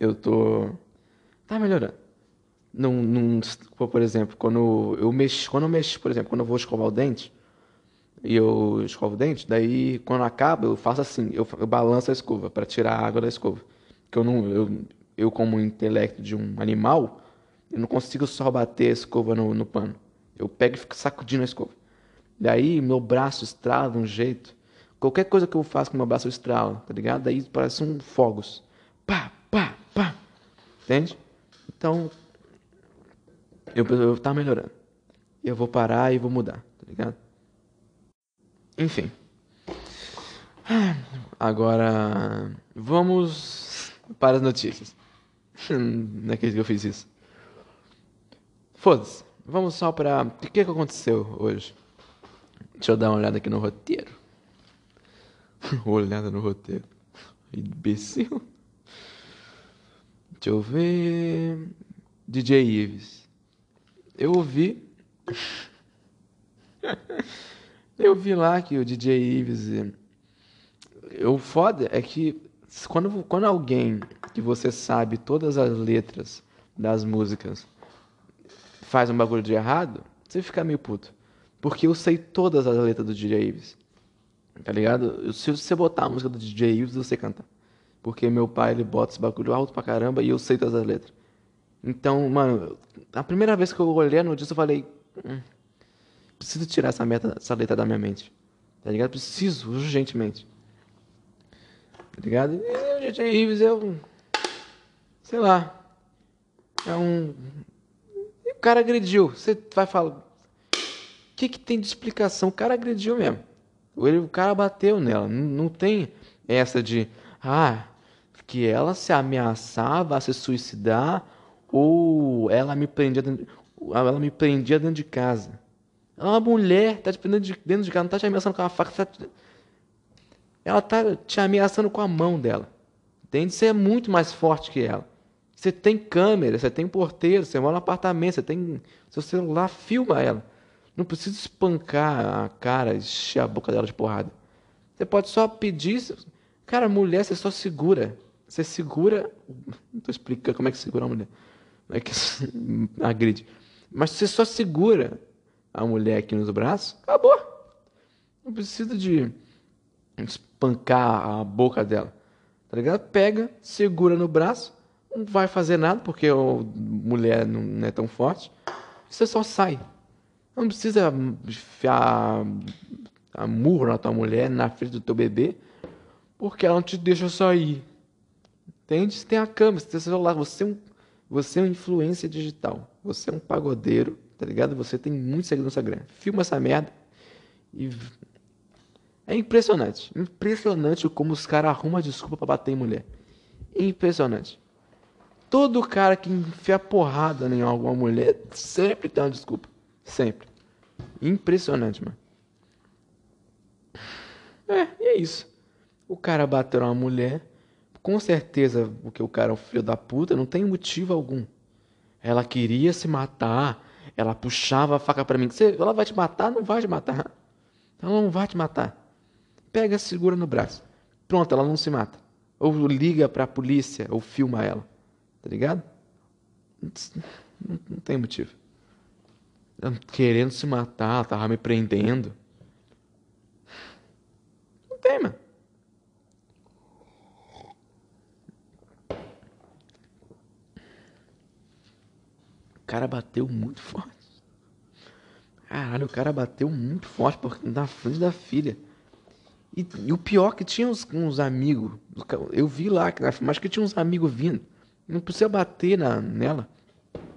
Eu 0.00 0.14
tô. 0.14 0.70
Tá 1.46 1.58
melhorando. 1.58 2.03
Num, 2.76 3.02
num, 3.02 3.40
por 3.76 4.02
exemplo, 4.02 4.36
quando 4.36 4.98
eu 5.00 5.12
mexo, 5.12 5.48
quando 5.48 5.62
eu 5.62 5.68
mexo, 5.68 6.00
por 6.00 6.10
exemplo, 6.10 6.28
quando 6.28 6.40
eu 6.40 6.46
vou 6.46 6.56
escovar 6.56 6.88
o 6.88 6.90
dente, 6.90 7.32
e 8.24 8.34
eu 8.34 8.82
escovo 8.84 9.14
o 9.14 9.18
dente, 9.18 9.46
daí 9.46 9.98
quando 10.00 10.24
acaba, 10.24 10.66
eu 10.66 10.76
faço 10.76 11.02
assim, 11.02 11.30
eu, 11.34 11.46
eu 11.58 11.66
balanço 11.66 12.10
a 12.10 12.12
escova 12.12 12.48
para 12.48 12.64
tirar 12.64 12.94
a 12.94 13.06
água 13.06 13.20
da 13.20 13.28
escova. 13.28 13.60
Porque 14.04 14.18
eu 14.18 14.24
não, 14.24 14.48
eu, 14.48 14.80
eu 15.16 15.30
como 15.30 15.60
intelecto 15.60 16.22
de 16.22 16.34
um 16.34 16.54
animal, 16.56 17.20
eu 17.70 17.78
não 17.78 17.86
consigo 17.86 18.26
só 18.26 18.50
bater 18.50 18.88
a 18.88 18.92
escova 18.92 19.34
no, 19.34 19.52
no 19.52 19.66
pano. 19.66 19.94
Eu 20.38 20.48
pego 20.48 20.74
e 20.76 20.78
fico 20.78 20.96
sacudindo 20.96 21.42
a 21.42 21.44
escova. 21.44 21.70
Daí 22.40 22.80
meu 22.80 22.98
braço 22.98 23.44
estrala 23.44 23.96
um 23.96 24.06
jeito. 24.06 24.56
Qualquer 24.98 25.24
coisa 25.24 25.46
que 25.46 25.54
eu 25.54 25.62
faço 25.62 25.90
com 25.90 25.98
meu 25.98 26.06
braço 26.06 26.26
eu 26.26 26.30
estralo, 26.30 26.82
tá 26.86 26.94
ligado? 26.94 27.24
Daí 27.24 27.42
parece 27.42 27.84
um 27.84 28.00
fogos. 28.00 28.62
Pá, 29.06 29.30
pá, 29.50 29.74
pá. 29.92 30.14
Entende? 30.82 31.18
Então, 31.76 32.10
eu, 33.74 33.84
eu 33.84 34.18
tá 34.18 34.32
melhorando. 34.32 34.70
Eu 35.42 35.54
vou 35.54 35.68
parar 35.68 36.12
e 36.12 36.18
vou 36.18 36.30
mudar, 36.30 36.64
tá 36.78 36.86
ligado? 36.88 37.14
Enfim. 38.78 39.10
Agora, 41.38 42.54
vamos 42.74 43.92
para 44.18 44.38
as 44.38 44.42
notícias. 44.42 44.96
Não 45.70 46.32
acredito 46.34 46.54
que 46.54 46.60
eu 46.60 46.64
fiz 46.64 46.84
isso. 46.84 47.08
Foda-se. 48.74 49.24
Vamos 49.46 49.74
só 49.74 49.92
para. 49.92 50.22
O 50.22 50.30
que, 50.30 50.50
que 50.50 50.60
aconteceu 50.60 51.36
hoje? 51.38 51.74
Deixa 52.74 52.92
eu 52.92 52.96
dar 52.96 53.10
uma 53.10 53.18
olhada 53.18 53.36
aqui 53.36 53.50
no 53.50 53.58
roteiro. 53.58 54.10
olhada 55.84 56.30
no 56.30 56.40
roteiro. 56.40 56.84
Imbecil. 57.52 58.42
Deixa 60.32 60.50
eu 60.50 60.60
ver. 60.60 61.68
DJ 62.26 62.64
Ives. 62.64 63.23
Eu 64.16 64.32
ouvi. 64.32 64.88
eu 67.98 68.14
vi 68.14 68.34
lá 68.34 68.62
que 68.62 68.78
o 68.78 68.84
DJ 68.84 69.38
Ives. 69.40 69.92
O 71.26 71.38
foda 71.38 71.88
é 71.90 72.00
que 72.00 72.40
quando, 72.88 73.22
quando 73.24 73.44
alguém 73.44 74.00
que 74.32 74.40
você 74.40 74.70
sabe 74.70 75.16
todas 75.16 75.58
as 75.58 75.76
letras 75.76 76.42
das 76.76 77.04
músicas 77.04 77.66
faz 78.82 79.10
um 79.10 79.16
bagulho 79.16 79.42
de 79.42 79.52
errado, 79.52 80.02
você 80.28 80.42
fica 80.42 80.64
meio 80.64 80.78
puto. 80.78 81.12
Porque 81.60 81.86
eu 81.86 81.94
sei 81.94 82.18
todas 82.18 82.66
as 82.66 82.76
letras 82.76 83.06
do 83.06 83.14
DJ 83.14 83.48
Ives. 83.48 83.76
Tá 84.62 84.70
ligado? 84.70 85.32
Se 85.32 85.50
você 85.50 85.74
botar 85.74 86.04
a 86.04 86.08
música 86.08 86.28
do 86.28 86.38
DJ 86.38 86.72
Ives, 86.74 86.94
você 86.94 87.16
canta. 87.16 87.44
Porque 88.02 88.28
meu 88.28 88.46
pai, 88.46 88.72
ele 88.72 88.84
bota 88.84 89.12
esse 89.12 89.20
bagulho 89.20 89.52
alto 89.52 89.72
pra 89.72 89.82
caramba 89.82 90.22
e 90.22 90.28
eu 90.28 90.38
sei 90.38 90.58
todas 90.58 90.74
as 90.74 90.84
letras. 90.86 91.12
Então, 91.84 92.28
mano, 92.30 92.78
a 93.12 93.22
primeira 93.22 93.54
vez 93.54 93.72
que 93.72 93.78
eu 93.78 93.88
olhei 93.88 94.20
a 94.20 94.24
notícia, 94.24 94.52
eu 94.52 94.56
falei... 94.56 94.86
Hum, 95.22 95.40
preciso 96.38 96.66
tirar 96.66 96.88
essa, 96.88 97.04
meta, 97.04 97.34
essa 97.36 97.54
letra 97.54 97.76
da 97.76 97.84
minha 97.84 97.98
mente. 97.98 98.32
Tá 98.82 98.90
ligado? 98.90 99.10
Preciso, 99.10 99.70
urgentemente. 99.70 100.46
Tá 101.50 102.22
ligado? 102.22 102.54
E 102.54 102.96
o 102.96 103.00
DJ 103.12 103.42
Ives 103.42 103.60
é 103.60 103.72
um... 103.72 103.98
Sei 105.22 105.38
lá. 105.38 105.78
É 106.86 106.94
um... 106.94 107.34
E 108.44 108.52
o 108.52 108.56
cara 108.56 108.80
agrediu. 108.80 109.28
Você 109.28 109.58
vai 109.74 109.86
falar 109.86 110.10
o 110.10 110.22
que, 111.36 111.48
que 111.48 111.58
tem 111.58 111.78
de 111.78 111.86
explicação? 111.86 112.48
O 112.48 112.52
cara 112.52 112.74
agrediu 112.74 113.16
mesmo. 113.16 113.40
Ele, 113.96 114.18
o 114.18 114.28
cara 114.28 114.54
bateu 114.54 115.00
nela. 115.00 115.28
Não 115.28 115.68
tem 115.68 116.12
essa 116.48 116.82
de, 116.82 117.08
ah, 117.42 117.84
que 118.46 118.66
ela 118.66 118.94
se 118.94 119.12
ameaçava 119.12 120.16
a 120.16 120.20
se 120.20 120.32
suicidar 120.32 121.26
ou 121.76 122.48
ela 122.52 122.76
me 122.76 122.86
prendia 122.86 123.20
dentro, 123.20 123.48
ela 123.92 124.12
me 124.20 124.30
prendia 124.30 124.78
dentro 124.78 124.94
de 124.94 125.02
casa. 125.02 125.58
Ela 126.16 126.28
é 126.28 126.32
uma 126.34 126.40
mulher, 126.40 127.02
tá 127.02 127.10
te 127.10 127.18
prendendo 127.18 127.42
de, 127.42 127.60
dentro 127.66 127.82
de 127.82 127.90
casa, 127.90 128.04
não 128.04 128.10
tá 128.10 128.16
te 128.16 128.24
ameaçando 128.24 128.54
com 128.54 128.62
a 128.62 128.68
faca, 128.68 129.04
tá, 129.04 129.26
ela 130.64 130.80
tá 130.80 131.16
te 131.16 131.40
ameaçando 131.40 131.90
com 131.90 132.00
a 132.00 132.06
mão 132.06 132.38
dela. 132.38 132.70
Entende? 133.24 133.52
Você 133.52 133.66
é 133.66 133.72
muito 133.72 134.08
mais 134.08 134.32
forte 134.32 134.70
que 134.70 134.84
ela. 134.84 135.04
Você 135.56 135.72
tem 135.72 135.98
câmera, 135.98 136.56
você 136.56 136.70
tem 136.70 136.86
porteiro, 136.86 137.44
você 137.44 137.58
mora 137.58 137.72
no 137.72 137.78
apartamento, 137.78 138.36
você 138.36 138.42
tem 138.42 138.80
seu 139.10 139.20
celular, 139.20 139.66
filma 139.66 140.22
ela. 140.22 140.46
Não 140.96 141.04
precisa 141.04 141.36
espancar 141.36 142.44
a 142.44 142.48
cara, 142.50 142.94
encher 142.94 143.40
a 143.40 143.48
boca 143.48 143.72
dela 143.72 143.84
de 143.84 143.92
porrada. 143.92 144.30
Você 144.94 145.04
pode 145.04 145.28
só 145.28 145.48
pedir. 145.48 146.00
Cara, 146.64 146.88
mulher, 146.88 147.24
você 147.24 147.34
só 147.34 147.50
segura. 147.50 148.16
Você 148.46 148.62
segura. 148.62 149.28
Não 149.92 149.98
estou 149.98 150.12
explicando 150.12 150.56
como 150.56 150.68
é 150.68 150.70
que 150.70 150.78
segura 150.78 151.04
a 151.04 151.08
mulher. 151.08 151.26
É 151.90 152.00
que 152.00 152.12
agride. 153.00 153.46
Mas 153.90 154.10
você 154.10 154.26
só 154.26 154.44
segura 154.44 155.20
a 155.72 155.84
mulher 155.84 156.18
aqui 156.18 156.34
nos 156.34 156.50
braços, 156.50 156.96
acabou. 157.02 157.36
Não 158.44 158.52
precisa 158.52 158.96
de 158.96 159.32
espancar 160.18 161.28
a 161.28 161.44
boca 161.44 161.84
dela. 161.84 162.14
Tá 162.68 162.76
ligado? 162.76 163.00
Pega, 163.10 163.50
segura 163.62 164.16
no 164.16 164.26
braço, 164.26 164.76
não 165.14 165.24
vai 165.24 165.46
fazer 165.46 165.76
nada, 165.76 166.00
porque 166.00 166.26
a 166.26 166.34
mulher 166.34 167.46
não 167.46 167.86
é 167.86 167.90
tão 167.90 168.08
forte. 168.08 168.50
Você 169.08 169.26
só 169.26 169.42
sai. 169.42 169.78
Não 170.56 170.66
precisa 170.66 171.12
enfiar 171.46 172.44
a 173.32 173.46
murro 173.46 173.86
na 173.86 173.98
tua 173.98 174.12
mulher, 174.12 174.48
na 174.48 174.70
frente 174.70 174.92
do 174.92 175.00
teu 175.00 175.14
bebê, 175.14 175.56
porque 176.38 176.66
ela 176.66 176.76
não 176.76 176.82
te 176.82 176.96
deixa 176.96 177.28
sair. 177.28 177.82
Entende? 178.84 179.14
Você 179.14 179.26
tem 179.26 179.38
a 179.38 179.46
câmera, 179.46 179.80
você 179.80 179.86
tem 179.86 179.98
o 179.98 180.00
celular, 180.00 180.34
você 180.34 180.64
é 180.64 180.66
um, 180.66 180.76
Você 181.28 181.58
é 181.58 181.62
um 181.62 181.66
influência 181.66 182.28
digital. 182.28 182.96
Você 183.02 183.30
é 183.30 183.32
um 183.32 183.38
pagodeiro, 183.38 184.18
tá 184.38 184.46
ligado? 184.46 184.76
Você 184.76 184.98
tem 184.98 185.12
muito 185.12 185.46
seguidor 185.46 185.64
no 185.64 185.68
Instagram. 185.68 186.00
Filma 186.18 186.42
essa 186.42 186.58
merda 186.60 186.92
e. 187.72 187.90
É 189.26 189.34
impressionante. 189.34 190.12
Impressionante 190.14 191.08
como 191.08 191.32
os 191.32 191.46
caras 191.46 191.70
arrumam 191.70 192.00
desculpa 192.00 192.36
para 192.36 192.46
bater 192.46 192.72
em 192.72 192.76
mulher. 192.76 193.06
Impressionante. 193.74 194.60
Todo 195.48 195.86
cara 195.86 196.16
que 196.16 196.30
enfia 196.30 196.78
porrada 196.78 197.48
em 197.48 197.62
alguma 197.62 197.94
mulher 197.94 198.40
sempre 198.50 199.08
tem 199.08 199.24
uma 199.24 199.30
desculpa. 199.30 199.68
Sempre. 200.02 200.48
Impressionante, 201.22 202.04
mano. 202.04 202.16
É, 204.68 204.88
e 205.00 205.04
é 205.08 205.16
isso. 205.16 205.46
O 206.08 206.16
cara 206.16 206.46
bateu 206.46 206.80
uma 206.80 206.94
mulher. 206.94 207.40
Com 208.04 208.20
certeza, 208.20 208.92
porque 209.02 209.22
o 209.22 209.28
cara 209.28 209.50
é 209.50 209.54
um 209.54 209.56
filho 209.56 209.82
da 209.82 209.96
puta, 209.96 210.36
não 210.36 210.44
tem 210.44 210.62
motivo 210.62 211.14
algum. 211.14 211.42
Ela 212.22 212.44
queria 212.44 212.92
se 212.92 213.08
matar. 213.08 213.82
Ela 214.14 214.34
puxava 214.34 214.96
a 214.96 214.98
faca 214.98 215.24
para 215.24 215.38
mim. 215.38 215.48
Você, 215.48 215.74
ela 215.78 215.94
vai 215.94 216.04
te 216.04 216.14
matar? 216.14 216.50
Não 216.50 216.62
vai 216.62 216.82
te 216.82 216.86
matar. 216.86 217.30
Ela 218.02 218.20
não 218.20 218.30
vai 218.30 218.46
te 218.46 218.58
matar. 218.58 218.94
Pega, 219.72 219.98
segura 219.98 220.36
no 220.36 220.46
braço. 220.46 220.84
Pronto, 221.26 221.54
ela 221.54 221.64
não 221.64 221.78
se 221.78 221.88
mata. 221.88 222.18
Ou 222.58 222.86
liga 222.86 223.26
pra 223.26 223.46
polícia, 223.46 224.06
ou 224.10 224.20
filma 224.20 224.62
ela. 224.62 224.86
Tá 225.40 225.48
ligado? 225.48 225.82
Não, 226.82 226.92
não 227.88 228.00
tem 228.00 228.18
motivo. 228.18 228.54
Querendo 230.12 230.50
se 230.50 230.66
matar, 230.66 231.24
tava 231.24 231.48
me 231.48 231.56
prendendo. 231.56 232.34
Não 234.90 234.98
tem, 234.98 235.22
mano. 235.22 235.43
O 242.84 242.86
cara 242.86 243.08
bateu 243.08 243.48
muito 243.48 243.80
forte. 243.80 244.14
Caralho, 245.66 246.06
o 246.06 246.08
cara 246.08 246.32
bateu 246.32 246.68
muito 246.68 247.08
forte 247.08 247.38
porque 247.38 247.66
na 247.66 247.86
frente 247.86 248.18
da 248.18 248.30
filha. 248.30 248.76
E, 249.74 249.86
e 250.04 250.12
o 250.12 250.18
pior 250.18 250.54
que 250.54 250.64
tinha 250.64 250.86
uns, 250.86 251.06
uns 251.12 251.40
amigos. 251.40 251.92
Eu 252.52 252.68
vi 252.68 252.90
lá, 252.90 253.12
mas 253.40 253.58
que 253.58 253.68
tinha 253.68 253.82
uns 253.82 253.96
amigos 253.96 254.32
vindo. 254.32 254.60
Não 255.08 255.18
precisa 255.18 255.48
bater 255.48 255.98
na, 255.98 256.20
nela. 256.20 256.68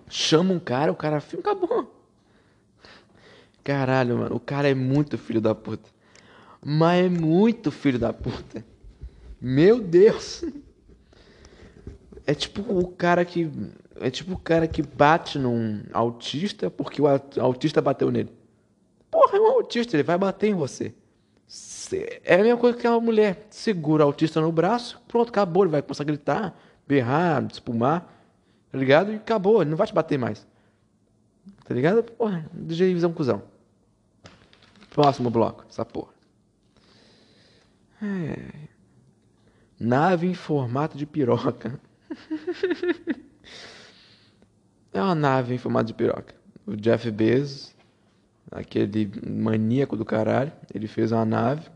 Chama 0.10 0.54
um 0.54 0.60
cara, 0.60 0.92
o 0.92 0.96
cara 0.96 1.20
filma, 1.20 1.42
acabou. 1.42 1.94
Caralho, 3.64 4.18
mano, 4.18 4.36
o 4.36 4.40
cara 4.40 4.70
é 4.70 4.76
muito 4.76 5.18
filho 5.18 5.42
da 5.42 5.56
puta. 5.56 5.90
Mas 6.64 7.06
é 7.06 7.10
muito 7.10 7.72
filho 7.72 7.98
da 7.98 8.12
puta. 8.14 8.64
Meu 9.42 9.80
Deus. 9.80 10.44
É 12.26 12.36
tipo 12.36 12.62
o 12.62 12.88
cara 12.88 13.24
que. 13.24 13.50
É 14.02 14.10
tipo 14.10 14.34
o 14.34 14.40
cara 14.40 14.68
que 14.68 14.82
bate 14.82 15.40
num 15.40 15.84
autista 15.94 16.70
porque 16.70 17.02
o 17.02 17.08
autista 17.40 17.82
bateu 17.82 18.12
nele. 18.12 18.32
Porra, 19.10 19.38
é 19.38 19.42
um 19.42 19.48
autista, 19.48 19.96
ele 19.96 20.04
vai 20.04 20.18
bater 20.18 20.50
em 20.50 20.54
você. 20.54 20.94
É 22.24 22.36
a 22.36 22.44
mesma 22.44 22.58
coisa 22.58 22.78
que 22.78 22.88
uma 22.88 23.00
mulher. 23.00 23.48
Segura 23.50 24.04
o 24.04 24.08
autista 24.08 24.42
no 24.42 24.52
braço, 24.52 25.02
pronto, 25.08 25.30
acabou. 25.30 25.64
Ele 25.64 25.72
vai 25.72 25.82
começar 25.82 26.04
a 26.04 26.06
gritar, 26.06 26.60
berrar, 26.88 27.46
espumar. 27.50 28.14
Tá 28.72 28.78
ligado? 28.78 29.14
E 29.14 29.16
acabou, 29.16 29.62
ele 29.62 29.70
não 29.70 29.78
vai 29.78 29.88
te 29.88 29.94
bater 29.94 30.20
mais. 30.20 30.46
Tá 31.64 31.74
ligado? 31.74 32.04
Porra, 32.04 32.46
DJ 32.54 32.94
Visão 32.94 33.14
Cusão. 33.14 33.42
Próximo 34.90 35.30
bloco, 35.30 35.66
essa 35.70 35.86
porra. 35.86 36.12
É. 38.02 38.68
Nave 39.80 40.28
em 40.28 40.34
formato 40.34 40.98
de 40.98 41.06
piroca. 41.06 41.80
é 44.98 45.02
uma 45.02 45.16
nave 45.16 45.54
em 45.54 45.58
formato 45.58 45.88
de 45.88 45.94
piroca. 45.94 46.36
O 46.66 46.76
Jeff 46.76 47.10
Bezos, 47.12 47.76
aquele 48.52 49.12
maníaco 49.26 49.96
do 49.96 50.04
caralho, 50.04 50.52
ele 50.74 50.88
fez 50.88 51.12
uma 51.12 51.26
nave. 51.26 51.70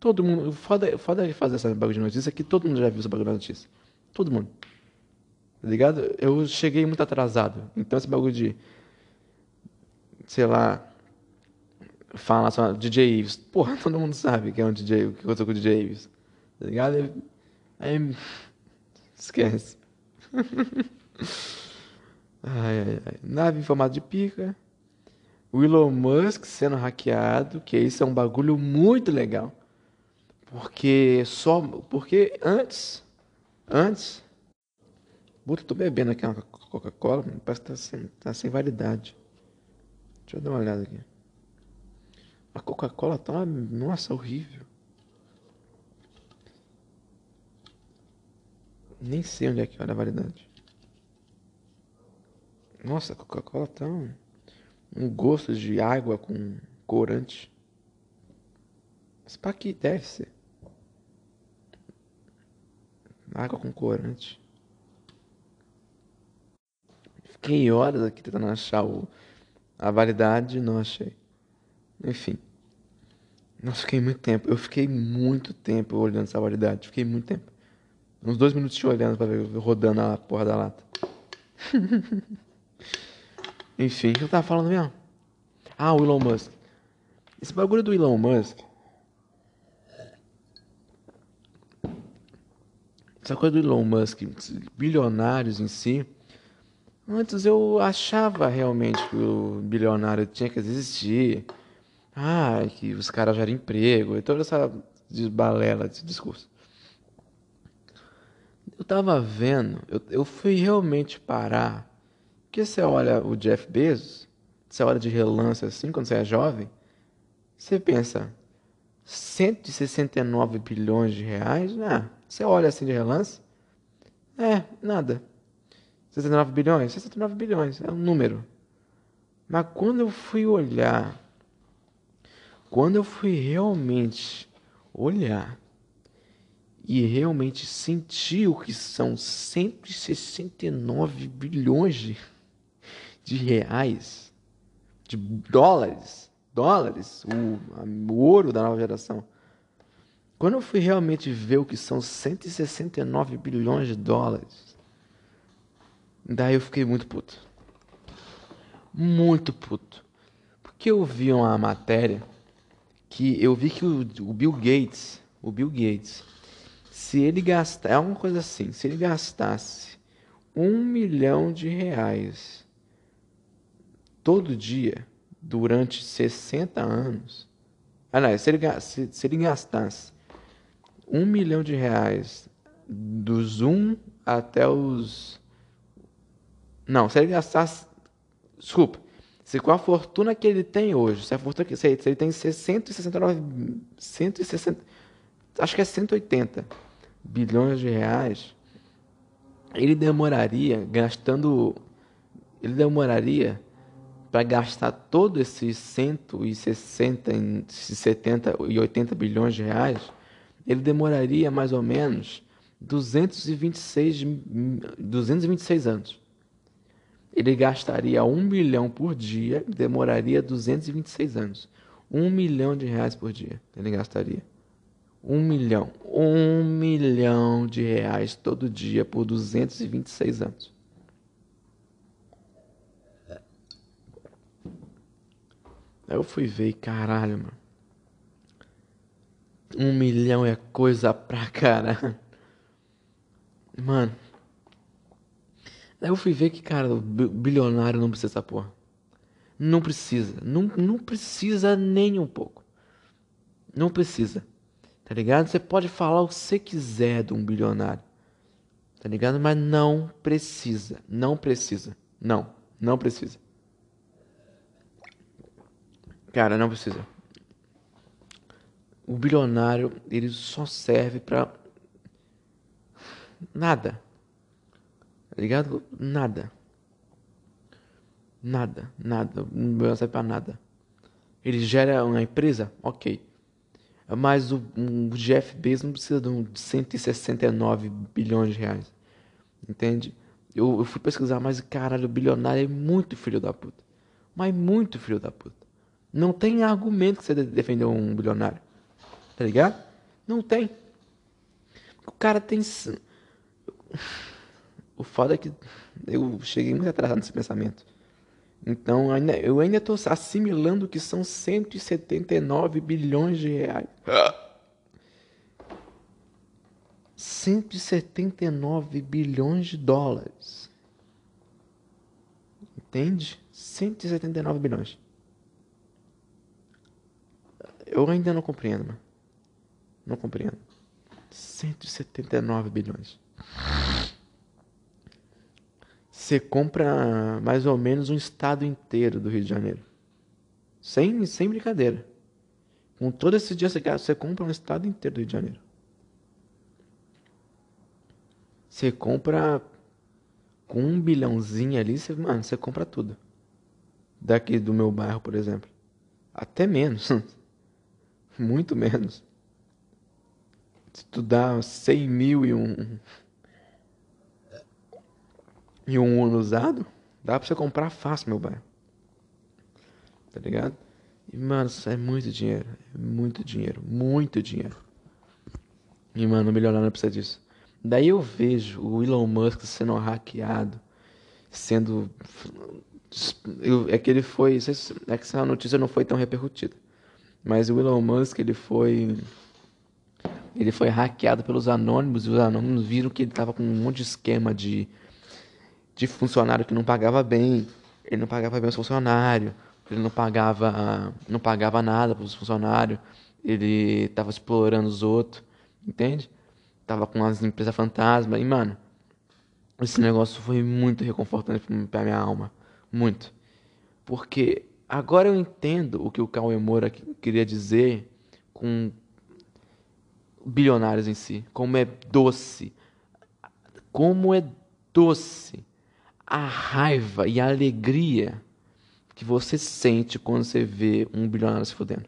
Todo 0.00 0.22
mundo. 0.22 0.52
Foda, 0.52 0.96
foda 0.96 1.26
de 1.26 1.34
fazer 1.34 1.56
essa 1.56 1.74
bagulho 1.74 1.94
de 1.94 2.00
notícia 2.00 2.32
que 2.32 2.44
todo 2.44 2.68
mundo 2.68 2.78
já 2.78 2.88
viu 2.88 3.00
essa 3.00 3.08
bagulho 3.08 3.30
de 3.30 3.32
notícia. 3.34 3.68
Todo 4.12 4.30
mundo. 4.30 4.48
Tá 5.60 5.68
ligado? 5.68 6.14
Eu 6.18 6.46
cheguei 6.46 6.86
muito 6.86 7.02
atrasado. 7.02 7.70
Então 7.76 7.96
esse 7.96 8.06
bagulho 8.08 8.32
de. 8.32 8.56
Sei 10.26 10.46
lá. 10.46 10.84
Fala 12.14 12.50
só 12.50 12.72
DJ 12.72 13.18
Ives. 13.18 13.36
Porra, 13.36 13.76
todo 13.82 13.98
mundo 13.98 14.14
sabe 14.14 14.52
que 14.52 14.60
é 14.60 14.64
um 14.64 14.72
DJ, 14.72 15.06
o 15.06 15.12
que 15.12 15.24
eu 15.24 15.36
tô 15.36 15.44
com 15.44 15.50
o 15.50 15.54
DJ 15.54 15.82
Ives. 15.82 16.08
Tá 16.58 16.66
ligado? 16.66 17.12
Aí. 17.78 18.16
Esquece. 19.18 19.76
ai, 22.42 22.80
ai, 22.80 23.02
ai. 23.06 23.18
Nave 23.22 23.58
em 23.58 23.62
formato 23.62 23.94
de 23.94 24.00
pica. 24.00 24.56
O 25.50 25.64
Elon 25.64 25.90
Musk 25.90 26.44
sendo 26.44 26.76
hackeado, 26.76 27.60
que 27.60 27.78
isso 27.78 28.02
é 28.02 28.06
um 28.06 28.12
bagulho 28.12 28.58
muito 28.58 29.10
legal. 29.10 29.52
Porque 30.46 31.22
só. 31.26 31.60
Porque 31.60 32.38
antes. 32.42 33.02
Antes. 33.68 34.22
Puta, 35.44 35.64
tô 35.64 35.74
bebendo 35.74 36.10
aqui 36.10 36.26
uma 36.26 36.34
Coca-Cola, 36.34 37.24
parece 37.44 37.60
que 37.62 37.66
tá 37.68 37.76
sem, 37.76 38.06
tá 38.20 38.34
sem 38.34 38.50
validade. 38.50 39.16
Deixa 40.24 40.36
eu 40.36 40.40
dar 40.40 40.50
uma 40.50 40.58
olhada 40.58 40.82
aqui. 40.82 41.00
A 42.54 42.60
Coca-Cola 42.60 43.16
tá. 43.18 43.46
Nossa, 43.46 44.12
horrível. 44.12 44.66
Nem 49.00 49.22
sei 49.22 49.48
onde 49.48 49.60
é 49.60 49.66
que 49.66 49.80
olha 49.80 49.92
a 49.92 49.94
validade. 49.94 50.47
Nossa, 52.84 53.12
a 53.12 53.16
Coca-Cola 53.16 53.66
tá 53.66 53.86
um, 53.86 54.08
um, 54.96 55.10
gosto 55.10 55.54
de 55.54 55.80
água 55.80 56.16
com 56.16 56.56
corante. 56.86 57.52
Mas 59.24 59.36
pra 59.36 59.52
que 59.52 59.72
deve 59.72 60.04
ser? 60.06 60.28
Água 63.34 63.58
com 63.58 63.72
corante. 63.72 64.40
Fiquei 67.24 67.70
horas 67.70 68.02
aqui 68.02 68.22
tentando 68.22 68.46
achar 68.46 68.84
o, 68.84 69.06
a 69.78 69.90
validade 69.90 70.60
não 70.60 70.78
achei. 70.78 71.16
Enfim. 72.04 72.38
Nossa, 73.62 73.80
fiquei 73.82 74.00
muito 74.00 74.20
tempo. 74.20 74.48
Eu 74.48 74.56
fiquei 74.56 74.86
muito 74.86 75.52
tempo 75.52 75.96
olhando 75.96 76.24
essa 76.24 76.40
validade. 76.40 76.88
Fiquei 76.88 77.04
muito 77.04 77.26
tempo. 77.26 77.52
Uns 78.22 78.36
dois 78.36 78.52
minutos 78.52 78.82
olhando 78.84 79.16
pra 79.16 79.26
ver, 79.26 79.44
rodando 79.58 80.00
a 80.00 80.16
porra 80.16 80.44
da 80.44 80.56
lata. 80.56 80.84
Enfim, 83.78 84.10
o 84.10 84.14
que 84.14 84.24
eu 84.24 84.28
tava 84.28 84.42
falando 84.42 84.68
mesmo? 84.68 84.92
Ah, 85.76 85.92
o 85.92 86.02
Elon 86.02 86.18
Musk. 86.18 86.50
Esse 87.40 87.52
bagulho 87.52 87.82
do 87.82 87.94
Elon 87.94 88.18
Musk. 88.18 88.58
Essa 93.22 93.36
coisa 93.36 93.52
do 93.52 93.66
Elon 93.66 93.84
Musk, 93.84 94.22
bilionários 94.76 95.60
em 95.60 95.68
si. 95.68 96.04
Antes 97.08 97.44
eu 97.44 97.78
achava 97.80 98.48
realmente 98.48 99.06
que 99.08 99.16
o 99.16 99.60
bilionário 99.62 100.26
tinha 100.26 100.48
que 100.48 100.58
existir. 100.58 101.44
Ah, 102.16 102.62
que 102.68 102.94
os 102.94 103.10
caras 103.10 103.36
geram 103.36 103.52
emprego. 103.52 104.16
E 104.16 104.22
toda 104.22 104.40
essa 104.40 104.72
balela 105.30 105.86
desse 105.86 106.04
discurso 106.04 106.48
eu 108.78 108.84
tava 108.84 109.20
vendo, 109.20 109.80
eu, 109.88 110.00
eu 110.08 110.24
fui 110.24 110.54
realmente 110.54 111.18
parar. 111.18 111.87
Porque 112.58 112.66
você 112.66 112.82
olha 112.82 113.24
o 113.24 113.36
Jeff 113.36 113.70
Bezos, 113.70 114.26
você 114.68 114.82
olha 114.82 114.98
de 114.98 115.08
relance 115.08 115.64
assim, 115.64 115.92
quando 115.92 116.06
você 116.06 116.16
é 116.16 116.24
jovem, 116.24 116.68
você 117.56 117.78
pensa, 117.78 118.34
169 119.04 120.58
bilhões 120.58 121.14
de 121.14 121.22
reais? 121.22 121.78
Ah, 121.78 122.10
você 122.28 122.42
olha 122.42 122.68
assim 122.68 122.84
de 122.84 122.90
relance, 122.90 123.40
é, 124.36 124.64
nada. 124.82 125.22
69 126.10 126.50
bilhões? 126.50 126.92
69 126.94 127.36
bilhões, 127.36 127.80
é 127.80 127.92
um 127.92 127.94
número. 127.94 128.44
Mas 129.48 129.64
quando 129.72 130.00
eu 130.00 130.10
fui 130.10 130.44
olhar, 130.44 131.16
quando 132.68 132.96
eu 132.96 133.04
fui 133.04 133.38
realmente 133.38 134.48
olhar 134.92 135.56
e 136.84 137.06
realmente 137.06 137.64
sentir 137.64 138.48
o 138.48 138.58
que 138.58 138.74
são 138.74 139.16
169 139.16 141.28
bilhões 141.28 141.94
de, 141.94 142.16
de 143.28 143.36
reais, 143.36 144.32
de 145.06 145.16
dólares, 145.16 146.30
dólares, 146.54 147.24
o, 147.24 148.10
o 148.10 148.14
ouro 148.14 148.52
da 148.52 148.62
nova 148.62 148.80
geração. 148.80 149.22
Quando 150.38 150.54
eu 150.54 150.62
fui 150.62 150.80
realmente 150.80 151.30
ver 151.30 151.58
o 151.58 151.64
que 151.64 151.76
são 151.76 152.00
169 152.00 153.36
bilhões 153.36 153.88
de 153.88 153.96
dólares, 153.96 154.78
daí 156.24 156.54
eu 156.54 156.60
fiquei 156.60 156.86
muito 156.86 157.06
puto. 157.06 157.38
Muito 158.94 159.52
puto. 159.52 160.02
Porque 160.62 160.90
eu 160.90 161.04
vi 161.04 161.30
uma 161.30 161.58
matéria 161.58 162.22
que 163.10 163.42
eu 163.42 163.54
vi 163.54 163.68
que 163.68 163.84
o, 163.84 164.00
o 164.00 164.32
Bill 164.32 164.52
Gates, 164.52 165.20
o 165.42 165.52
Bill 165.52 165.68
Gates, 165.68 166.24
se 166.90 167.20
ele 167.20 167.42
gastar, 167.42 167.90
é 167.90 167.98
uma 167.98 168.14
coisa 168.14 168.38
assim, 168.38 168.72
se 168.72 168.86
ele 168.86 168.96
gastasse 168.96 169.98
um 170.56 170.82
milhão 170.82 171.52
de 171.52 171.68
reais 171.68 172.66
todo 174.22 174.56
dia 174.56 175.06
durante 175.40 176.04
60 176.04 176.80
anos. 176.80 177.48
Ah, 178.12 178.20
não, 178.20 178.36
se 178.38 178.50
ele, 178.50 178.80
se, 178.80 179.08
se 179.12 179.26
ele 179.26 179.36
gastasse 179.36 180.12
um 181.06 181.24
milhão 181.24 181.62
de 181.62 181.74
reais 181.74 182.48
dos 182.88 183.60
um 183.60 183.96
até 184.24 184.66
os. 184.66 185.40
Não, 186.86 187.08
se 187.08 187.18
ele 187.18 187.28
gastasse. 187.28 187.86
Desculpa. 188.58 188.98
Se 189.44 189.58
com 189.58 189.70
a 189.70 189.78
fortuna 189.78 190.34
que 190.34 190.46
ele 190.46 190.62
tem 190.62 190.94
hoje, 190.94 191.24
se 191.24 191.34
a 191.34 191.38
fortuna 191.38 191.64
que 191.64 191.74
se 191.74 191.86
ele 191.86 192.16
tem 192.16 192.30
169 192.30 193.80
160 193.96 194.78
acho 195.58 195.74
que 195.74 195.80
é 195.80 195.84
180 195.84 196.66
bilhões 197.24 197.80
de 197.80 197.88
reais, 197.88 198.54
ele 199.74 199.94
demoraria 199.94 200.86
gastando 200.90 201.74
ele 202.62 202.74
demoraria 202.74 203.60
para 204.30 204.42
gastar 204.42 204.92
todos 204.92 205.40
esses 205.40 205.78
160, 205.78 207.32
70 207.68 208.56
e 208.68 208.78
80 208.78 209.14
bilhões 209.14 209.54
de 209.54 209.62
reais, 209.62 210.12
ele 210.66 210.80
demoraria 210.80 211.50
mais 211.50 211.72
ou 211.72 211.82
menos 211.82 212.42
226, 212.80 214.24
226 214.98 215.86
anos. 215.86 216.20
Ele 217.34 217.54
gastaria 217.54 218.24
1 218.24 218.48
bilhão 218.48 218.90
por 218.90 219.14
dia, 219.14 219.64
demoraria 219.66 220.42
226 220.42 221.36
anos. 221.36 221.68
1 222.10 222.30
milhão 222.30 222.76
de 222.76 222.86
reais 222.86 223.14
por 223.14 223.32
dia 223.32 223.60
ele 223.76 223.90
gastaria. 223.90 224.42
1 225.22 225.40
milhão. 225.40 225.90
1 226.04 226.64
milhão 226.64 227.66
de 227.66 227.82
reais 227.82 228.34
todo 228.34 228.68
dia 228.68 229.04
por 229.04 229.24
226 229.24 230.42
anos. 230.42 230.77
Aí 236.08 236.16
eu 236.16 236.22
fui 236.22 236.46
ver 236.46 236.72
caralho, 236.72 237.36
mano. 237.36 237.52
Um 239.76 239.92
milhão 239.92 240.46
é 240.46 240.56
coisa 240.56 241.12
pra 241.12 241.46
caralho. 241.50 242.18
Mano. 243.76 244.12
Aí 246.00 246.08
eu 246.08 246.16
fui 246.16 246.32
ver 246.32 246.50
que, 246.50 246.62
cara, 246.62 246.92
o 246.92 247.00
bilionário 247.00 248.00
não 248.00 248.08
precisa 248.08 248.28
dessa 248.28 248.42
porra. 248.42 248.72
Não 249.58 249.82
precisa. 249.82 250.40
Não, 250.42 250.62
não 250.62 250.98
precisa 250.98 251.76
nem 251.76 252.18
um 252.18 252.26
pouco. 252.26 252.64
Não 253.76 253.90
precisa. 253.90 254.46
Tá 255.04 255.14
ligado? 255.14 255.48
Você 255.48 255.58
pode 255.58 255.88
falar 255.88 256.22
o 256.22 256.28
que 256.28 256.34
você 256.34 256.58
quiser 256.58 257.22
de 257.22 257.34
um 257.34 257.44
bilionário. 257.44 258.02
Tá 259.00 259.08
ligado? 259.08 259.38
Mas 259.38 259.56
não 259.56 260.10
precisa. 260.22 261.00
Não 261.08 261.36
precisa. 261.36 261.96
Não. 262.20 262.54
Não 262.80 262.96
precisa. 262.96 263.38
Cara, 266.32 266.58
não 266.58 266.68
precisa. 266.68 267.06
O 269.06 269.16
bilionário, 269.16 269.92
ele 270.10 270.28
só 270.28 270.66
serve 270.66 271.18
pra 271.18 271.52
nada. 273.54 274.00
Tá 275.30 275.40
ligado? 275.40 275.82
Nada. 275.98 276.52
Nada, 278.42 278.92
nada. 278.98 279.46
Não 279.50 279.96
serve 279.96 280.12
pra 280.12 280.22
nada. 280.22 280.58
Ele 281.44 281.60
gera 281.60 282.04
uma 282.04 282.20
empresa? 282.20 282.72
Ok. 282.82 283.26
Mas 284.16 284.52
o, 284.52 284.62
o 284.76 285.16
Jeff 285.16 285.54
Bezos 285.56 285.84
não 285.84 285.92
precisa 285.92 286.20
de, 286.20 286.28
um, 286.28 286.42
de 286.42 286.58
169 286.58 287.90
bilhões 288.14 288.54
de 288.54 288.58
reais. 288.58 288.92
Entende? 289.68 290.14
Eu, 290.54 290.78
eu 290.78 290.84
fui 290.84 291.00
pesquisar, 291.00 291.40
mas 291.40 291.60
caralho, 291.60 292.06
o 292.06 292.08
bilionário 292.08 292.64
é 292.64 292.68
muito 292.68 293.16
filho 293.16 293.40
da 293.40 293.52
puta. 293.52 293.84
Mas 294.34 294.54
muito 294.54 294.98
filho 294.98 295.20
da 295.20 295.30
puta. 295.30 295.67
Não 296.12 296.32
tem 296.32 296.62
argumento 296.62 297.18
que 297.18 297.24
você 297.24 297.34
defendeu 297.34 297.90
um 297.90 298.14
bilionário. 298.14 298.60
Tá 299.36 299.44
ligado? 299.44 299.82
Não 300.26 300.42
tem. 300.42 300.70
O 302.06 302.12
cara 302.12 302.40
tem. 302.40 302.60
O 304.96 305.04
foda 305.04 305.34
é 305.34 305.36
que 305.36 305.52
eu 306.06 306.40
cheguei 306.40 306.74
muito 306.74 306.88
atrasado 306.88 307.18
nesse 307.18 307.32
pensamento. 307.32 307.86
Então 308.66 309.16
eu 309.16 309.60
ainda 309.60 309.76
estou 309.76 309.96
assimilando 310.06 310.88
que 310.88 310.98
são 310.98 311.22
179 311.22 312.80
bilhões 312.80 313.38
de 313.38 313.48
reais. 313.48 313.86
179 317.14 319.00
bilhões 319.02 319.66
de 319.66 319.76
dólares. 319.76 320.68
Entende? 322.76 323.38
179 323.52 324.58
bilhões. 324.58 324.98
Eu 327.90 328.08
ainda 328.08 328.32
não 328.32 328.42
compreendo, 328.42 328.84
mano. 328.84 328.98
Não 330.06 330.16
compreendo. 330.16 330.58
179 331.30 332.70
bilhões. 332.70 333.18
Você 336.10 336.40
compra 336.40 337.40
mais 337.40 337.66
ou 337.66 337.78
menos 337.78 338.10
um 338.10 338.14
estado 338.14 338.64
inteiro 338.64 339.20
do 339.20 339.28
Rio 339.28 339.42
de 339.42 339.48
Janeiro. 339.48 339.80
Sem, 340.80 341.24
sem 341.26 341.48
brincadeira. 341.48 342.06
Com 342.98 343.10
todo 343.10 343.36
esse 343.36 343.54
dia 343.54 343.68
você, 343.68 343.80
você 343.80 344.14
compra 344.14 344.44
um 344.44 344.50
estado 344.50 344.86
inteiro 344.86 345.14
do 345.14 345.18
Rio 345.18 345.26
de 345.26 345.32
Janeiro. 345.32 345.60
Você 348.68 348.90
compra 348.90 349.62
com 350.66 350.82
um 350.82 351.00
bilhãozinho 351.00 351.80
ali, 351.80 351.96
você, 351.96 352.14
mano, 352.14 352.44
você 352.44 352.56
compra 352.56 352.84
tudo. 352.84 353.16
Daqui 354.20 354.58
do 354.58 354.74
meu 354.74 354.90
bairro, 354.90 355.20
por 355.20 355.34
exemplo. 355.34 355.70
Até 356.34 356.66
menos. 356.66 357.08
Muito 358.38 358.76
menos. 358.76 359.22
Se 360.92 361.04
tu 361.06 361.22
dá 361.22 361.60
100 361.60 362.08
mil 362.08 362.46
e 362.46 362.54
um. 362.54 362.98
E 365.86 365.98
um 365.98 366.20
Uno 366.20 366.38
usado, 366.38 366.86
dá 367.24 367.38
pra 367.38 367.48
você 367.48 367.54
comprar 367.54 367.88
fácil, 367.90 368.28
meu 368.28 368.38
bairro. 368.38 368.62
Tá 370.32 370.40
ligado? 370.40 370.76
E, 371.32 371.36
mano, 371.36 371.66
isso 371.68 371.88
é 371.88 371.96
muito 371.96 372.30
dinheiro. 372.30 372.66
É 372.94 372.98
muito 372.98 373.42
dinheiro. 373.42 373.82
Muito 373.86 374.42
dinheiro. 374.42 374.76
E, 376.14 376.26
mano, 376.26 376.50
o 376.50 376.52
milionário 376.52 376.90
precisa 376.90 377.10
disso. 377.10 377.40
Daí 377.82 378.08
eu 378.08 378.20
vejo 378.20 378.82
o 378.82 379.02
Elon 379.02 379.26
Musk 379.26 379.62
sendo 379.62 379.94
hackeado, 379.94 380.80
sendo. 381.50 382.10
É 383.88 383.96
que 383.96 384.10
ele 384.10 384.22
foi. 384.22 384.58
É 385.06 385.16
que 385.16 385.22
essa 385.22 385.44
notícia 385.44 385.78
não 385.78 385.88
foi 385.88 386.04
tão 386.04 386.18
repercutida. 386.18 386.76
Mas 387.44 387.70
o 387.70 387.78
Elon 387.78 388.00
Musk, 388.00 388.38
ele 388.38 388.54
foi. 388.54 389.16
Ele 390.56 390.72
foi 390.72 390.88
hackeado 390.88 391.44
pelos 391.44 391.68
anônimos 391.68 392.26
e 392.26 392.30
os 392.30 392.38
anônimos 392.38 392.84
viram 392.84 393.08
que 393.10 393.22
ele 393.22 393.30
estava 393.30 393.52
com 393.52 393.62
um 393.62 393.76
monte 393.76 393.96
de 393.98 394.02
esquema 394.02 394.52
de, 394.52 394.88
de 395.94 396.06
funcionário 396.06 396.64
que 396.64 396.74
não 396.74 396.82
pagava 396.82 397.22
bem. 397.22 397.66
Ele 398.04 398.20
não 398.20 398.26
pagava 398.26 398.58
bem 398.60 398.68
os 398.68 398.74
funcionários. 398.74 399.52
Ele 399.90 400.00
não 400.00 400.10
pagava, 400.10 401.14
não 401.28 401.38
pagava 401.38 401.80
nada 401.80 402.14
para 402.14 402.24
os 402.24 402.34
funcionários. 402.34 402.98
Ele 403.44 404.04
estava 404.04 404.30
explorando 404.30 404.88
os 404.88 405.02
outros. 405.02 405.42
Entende? 405.86 406.28
Tava 406.86 407.06
com 407.06 407.24
as 407.24 407.42
empresas 407.42 407.74
fantasma. 407.74 408.38
E, 408.38 408.44
mano, 408.44 408.76
esse 409.80 410.00
negócio 410.00 410.40
foi 410.42 410.62
muito 410.62 411.04
reconfortante 411.04 411.64
para 411.90 412.02
minha 412.02 412.18
alma. 412.18 412.50
Muito. 412.90 413.32
Porque 414.04 414.64
Agora 414.88 415.28
eu 415.28 415.36
entendo 415.36 416.04
o 416.04 416.10
que 416.10 416.22
o 416.22 416.26
Cauê 416.26 416.56
Moura 416.56 416.88
queria 416.88 417.44
dizer 417.44 418.10
com 418.54 418.90
bilionários 420.44 421.06
em 421.06 421.14
si. 421.14 421.44
Como 421.52 421.76
é 421.76 421.84
doce. 421.84 422.72
Como 423.92 424.34
é 424.34 424.44
doce 424.94 425.66
a 426.26 426.46
raiva 426.46 427.26
e 427.26 427.40
a 427.40 427.48
alegria 427.48 428.42
que 429.14 429.24
você 429.24 429.58
sente 429.58 430.18
quando 430.18 430.44
você 430.44 430.64
vê 430.64 431.08
um 431.12 431.28
bilionário 431.28 431.66
se 431.66 431.74
fudendo. 431.74 432.04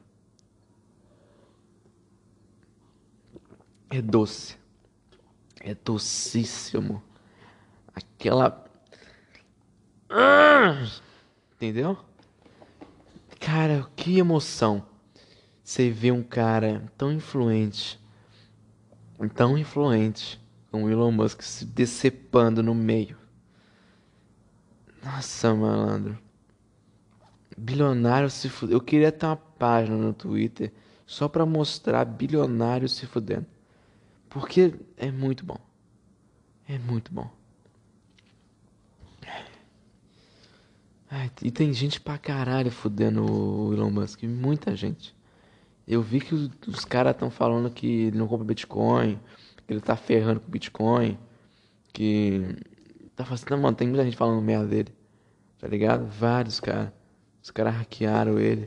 É 3.90 4.00
doce. 4.00 4.56
É 5.60 5.74
docíssimo. 5.74 7.02
Aquela. 7.94 8.64
Entendeu? 11.54 11.98
Cara, 13.52 13.84
que 13.96 14.16
emoção. 14.16 14.86
Você 15.64 15.90
vê 15.90 16.12
um 16.12 16.22
cara 16.22 16.84
tão 16.96 17.10
influente, 17.10 18.00
tão 19.34 19.58
influente, 19.58 20.40
como 20.70 20.86
o 20.86 20.88
Elon 20.88 21.10
Musk 21.10 21.42
se 21.42 21.64
decepando 21.64 22.62
no 22.62 22.76
meio. 22.76 23.16
Nossa, 25.02 25.52
malandro. 25.52 26.16
Bilionário 27.58 28.30
se 28.30 28.48
fudendo. 28.48 28.76
Eu 28.76 28.80
queria 28.80 29.10
ter 29.10 29.26
uma 29.26 29.34
página 29.34 29.96
no 29.96 30.12
Twitter 30.12 30.72
só 31.04 31.28
pra 31.28 31.44
mostrar 31.44 32.04
bilionário 32.04 32.88
se 32.88 33.04
fudendo. 33.04 33.46
Porque 34.28 34.76
é 34.96 35.10
muito 35.10 35.44
bom. 35.44 35.58
É 36.68 36.78
muito 36.78 37.12
bom. 37.12 37.28
Ai, 41.10 41.28
e 41.42 41.50
tem 41.50 41.72
gente 41.72 42.00
pra 42.00 42.16
caralho 42.16 42.70
fudendo 42.70 43.24
o 43.24 43.74
Elon 43.74 43.90
Musk. 43.90 44.22
Muita 44.22 44.76
gente. 44.76 45.12
Eu 45.86 46.00
vi 46.02 46.20
que 46.20 46.32
os, 46.34 46.84
caras 46.84 47.14
estão 47.14 47.30
falando 47.30 47.68
que 47.68 48.04
ele 48.04 48.16
não 48.16 48.28
compra 48.28 48.44
Bitcoin, 48.44 49.18
que 49.66 49.72
ele 49.72 49.80
tá 49.80 49.96
ferrando 49.96 50.38
com 50.38 50.48
Bitcoin, 50.48 51.18
que 51.92 52.56
tá 53.16 53.24
fazendo. 53.24 53.58
Mano, 53.58 53.76
tem 53.76 53.88
muita 53.88 54.04
gente 54.04 54.16
falando 54.16 54.40
merda 54.40 54.68
dele. 54.68 54.94
Tá 55.58 55.66
ligado? 55.66 56.06
Vários 56.06 56.60
caras. 56.60 56.92
Os 57.42 57.50
caras 57.50 57.74
hackearam 57.74 58.38
ele. 58.38 58.66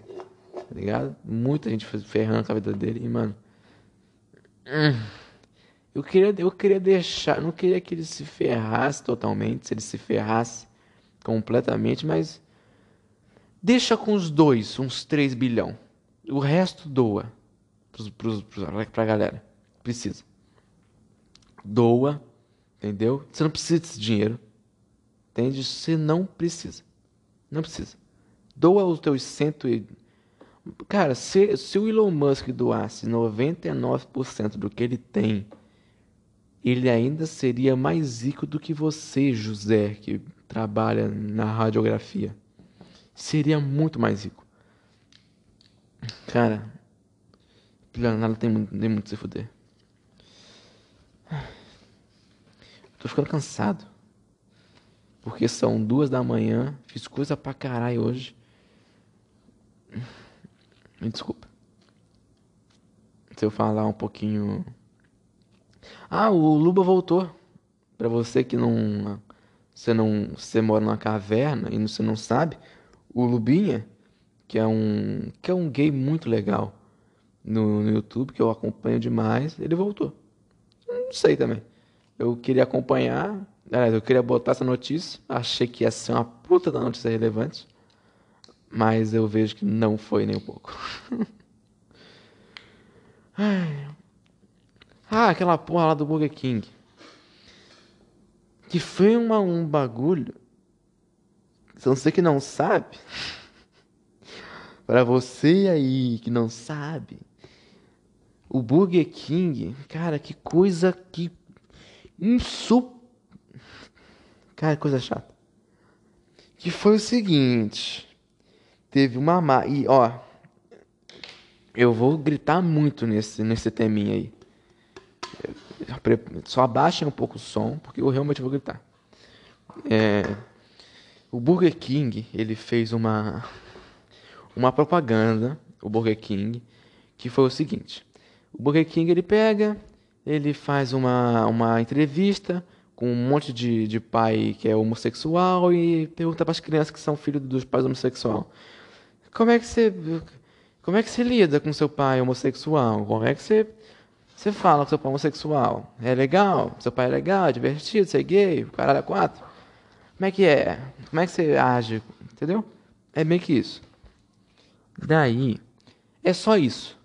Tá 0.54 0.76
ligado? 0.76 1.16
Muita 1.24 1.70
gente 1.70 1.86
ferrando 1.86 2.46
com 2.46 2.52
a 2.52 2.56
vida 2.56 2.74
dele. 2.74 3.00
E, 3.06 3.08
mano. 3.08 3.34
Hum, 4.68 5.00
eu 5.96 6.04
queria, 6.04 6.36
eu 6.38 6.52
queria 6.52 6.80
deixar. 6.80 7.40
Não 7.40 7.54
queria 7.54 7.80
que 7.80 7.96
ele 7.96 8.04
se 8.04 8.26
ferrasse 8.26 9.02
totalmente. 9.02 9.66
Se 9.66 9.74
ele 9.74 9.82
se 9.82 9.98
ferrasse 9.98 10.68
completamente, 11.24 12.06
mas. 12.06 12.42
Deixa 13.62 13.96
com 13.96 14.14
os 14.14 14.30
dois, 14.30 14.78
uns 14.78 15.06
3 15.06 15.34
bilhão. 15.34 15.78
O 16.30 16.40
resto 16.40 16.90
doa 16.90 17.32
pros, 18.18 18.44
pra 18.92 19.06
galera. 19.06 19.44
Precisa. 19.84 20.24
Doa, 21.64 22.22
entendeu? 22.78 23.26
Você 23.32 23.44
não 23.44 23.52
precisa 23.52 23.80
desse 23.80 24.00
dinheiro. 24.00 24.40
Entende? 25.32 25.64
Você 25.64 25.96
não 25.96 26.26
precisa. 26.26 26.84
Não 27.50 27.62
precisa. 27.62 27.96
Doa 28.56 28.86
os 28.86 29.00
teus 29.00 29.24
cento 29.24 29.68
e... 29.68 29.86
Cara, 30.88 31.14
se, 31.14 31.58
se 31.58 31.78
o 31.78 31.90
Elon 31.90 32.10
Musk 32.10 32.50
doasse 32.50 33.06
99% 33.06 34.58
do 34.58 34.70
que 34.70 34.84
ele 34.84 34.98
tem, 34.98 35.46
ele 36.64 36.90
ainda 36.90 37.26
seria 37.26 37.76
mais 37.76 38.22
rico 38.22 38.48
do 38.48 38.60
que 38.60 38.74
você, 38.74 39.34
José, 39.34 39.96
que 39.96 40.22
trabalha 40.54 41.08
na 41.08 41.46
radiografia. 41.46 42.36
Seria 43.16 43.60
muito 43.60 44.00
mais 44.00 44.24
rico. 44.24 44.46
Cara, 46.28 46.72
nada 47.98 48.36
tem, 48.36 48.66
tem 48.68 48.88
muito 48.88 49.10
se 49.10 49.16
fuder. 49.16 49.50
Tô 53.00 53.08
ficando 53.08 53.28
cansado. 53.28 53.84
Porque 55.24 55.48
são 55.48 55.84
duas 55.84 56.08
da 56.08 56.22
manhã. 56.22 56.78
Fiz 56.86 57.08
coisa 57.08 57.36
pra 57.36 57.56
caralho 57.56 58.06
hoje. 58.06 58.36
Me 61.02 61.10
desculpa. 61.10 61.48
Se 63.36 63.44
eu 63.44 63.50
falar 63.50 63.88
um 63.88 63.94
pouquinho. 63.94 64.64
Ah, 66.08 66.30
o 66.30 66.56
Luba 66.56 66.84
voltou. 66.84 67.36
Pra 67.98 68.08
você 68.08 68.44
que 68.44 68.56
não. 68.56 69.20
Você 69.84 69.94
não. 69.94 70.30
Você 70.30 70.62
mora 70.62 70.86
numa 70.86 70.96
caverna 70.96 71.68
e 71.70 71.78
você 71.78 72.02
não 72.02 72.16
sabe. 72.16 72.58
O 73.14 73.26
Lubinha, 73.26 73.86
que 74.48 74.58
é 74.58 74.66
um. 74.66 75.30
Que 75.42 75.52
é 75.52 75.54
um 75.54 75.70
gay 75.70 75.92
muito 75.92 76.30
legal 76.30 76.74
no, 77.44 77.84
no 77.84 77.90
YouTube, 77.90 78.32
que 78.32 78.42
eu 78.42 78.50
acompanho 78.50 78.98
demais, 78.98 79.60
ele 79.60 79.76
voltou. 79.76 80.16
Não 80.88 81.12
sei 81.12 81.36
também. 81.36 81.62
Eu 82.18 82.38
queria 82.38 82.64
acompanhar, 82.64 83.46
eu 83.92 84.02
queria 84.02 84.24
botar 84.24 84.52
essa 84.52 84.64
notícia. 84.64 85.20
Achei 85.28 85.68
que 85.68 85.84
ia 85.84 85.92
ser 85.92 86.14
uma 86.14 86.24
puta 86.24 86.72
da 86.72 86.80
notícia 86.80 87.10
relevante. 87.10 87.68
Mas 88.72 89.14
eu 89.14 89.28
vejo 89.28 89.54
que 89.54 89.66
não 89.66 89.98
foi 89.98 90.26
nem 90.26 90.38
um 90.38 90.40
pouco. 90.40 90.74
ah, 95.12 95.28
aquela 95.28 95.58
porra 95.58 95.88
lá 95.88 95.94
do 95.94 96.06
Burger 96.06 96.32
King. 96.32 96.66
Que 98.74 98.80
foi 98.80 99.16
uma, 99.16 99.40
um 99.40 99.64
bagulho. 99.64 100.34
Você 101.78 102.12
que 102.12 102.24
não 102.24 102.40
sabe. 102.40 102.98
para 104.88 105.04
você 105.04 105.70
aí 105.72 106.18
que 106.18 106.32
não 106.32 106.50
sabe. 106.50 107.20
O 108.50 108.64
Burger 108.64 109.08
King, 109.08 109.76
cara, 109.88 110.18
que 110.18 110.34
coisa 110.34 110.92
que 110.92 111.32
insuportável 112.20 113.00
Cara, 114.56 114.76
coisa 114.76 115.00
chata. 115.00 115.32
Que 116.58 116.72
foi 116.72 116.96
o 116.96 117.00
seguinte. 117.00 118.08
Teve 118.90 119.20
uma. 119.20 119.68
E, 119.68 119.88
ó. 119.88 120.20
Eu 121.76 121.94
vou 121.94 122.18
gritar 122.18 122.60
muito 122.60 123.06
nesse, 123.06 123.44
nesse 123.44 123.70
teminha 123.70 124.16
aí. 124.16 124.34
Só 126.46 126.62
abaixem 126.62 127.08
um 127.08 127.12
pouco 127.12 127.38
o 127.38 127.40
som, 127.40 127.78
porque 127.78 128.02
eu 128.02 128.10
realmente 128.10 128.42
vou 128.42 128.50
gritar. 128.50 128.82
É, 129.90 130.36
o 131.32 131.40
Burger 131.40 131.76
King, 131.76 132.28
ele 132.34 132.56
fez 132.56 132.94
uma, 132.94 133.44
uma 134.56 134.72
propaganda, 134.72 135.58
o 135.82 135.90
Burger 135.90 136.18
King, 136.18 136.62
que 137.18 137.30
foi 137.30 137.46
o 137.46 137.50
seguinte. 137.50 138.06
O 138.54 138.62
Burger 138.62 138.86
King, 138.86 139.10
ele 139.10 139.24
pega, 139.24 139.78
ele 140.26 140.54
faz 140.54 140.94
uma, 140.94 141.46
uma 141.48 141.82
entrevista 141.82 142.64
com 142.96 143.12
um 143.12 143.28
monte 143.28 143.52
de, 143.52 143.88
de 143.88 144.00
pai 144.00 144.56
que 144.60 144.70
é 144.70 144.76
homossexual 144.76 145.74
e 145.74 146.08
pergunta 146.08 146.46
para 146.46 146.52
as 146.52 146.60
crianças 146.60 146.92
que 146.92 147.00
são 147.00 147.18
filhos 147.18 147.42
dos 147.42 147.66
pais 147.66 147.84
homossexuais. 147.84 148.46
Como 149.34 149.50
é 149.50 149.60
que 149.60 149.66
você 149.66 149.92
como 150.84 150.98
é 150.98 151.04
que 151.04 151.10
você 151.10 151.24
lida 151.24 151.60
com 151.60 151.72
seu 151.72 151.88
pai 151.88 152.22
homossexual? 152.22 153.06
Como 153.06 153.26
é 153.26 153.34
que 153.34 153.42
você 153.42 153.66
você 154.44 154.52
fala 154.52 154.84
com 154.84 154.90
seu 154.90 155.00
pai 155.00 155.08
homossexual? 155.08 155.96
É 156.02 156.14
legal? 156.14 156.76
Seu 156.78 156.92
pai 156.92 157.06
é 157.06 157.10
legal, 157.10 157.48
é 157.48 157.54
divertido, 157.54 158.06
você 158.06 158.20
é 158.20 158.24
gay, 158.24 158.66
caralho 158.66 159.00
é 159.00 159.02
quatro? 159.02 159.42
Como 160.18 160.28
é 160.28 160.32
que 160.32 160.44
é? 160.44 160.82
Como 161.10 161.22
é 161.22 161.26
que 161.26 161.32
você 161.32 161.56
age? 161.56 162.04
Entendeu? 162.22 162.66
É 163.14 163.24
meio 163.24 163.40
que 163.40 163.54
isso. 163.54 163.82
Daí, 164.98 165.62
é 166.22 166.34
só 166.34 166.58
isso. 166.58 166.98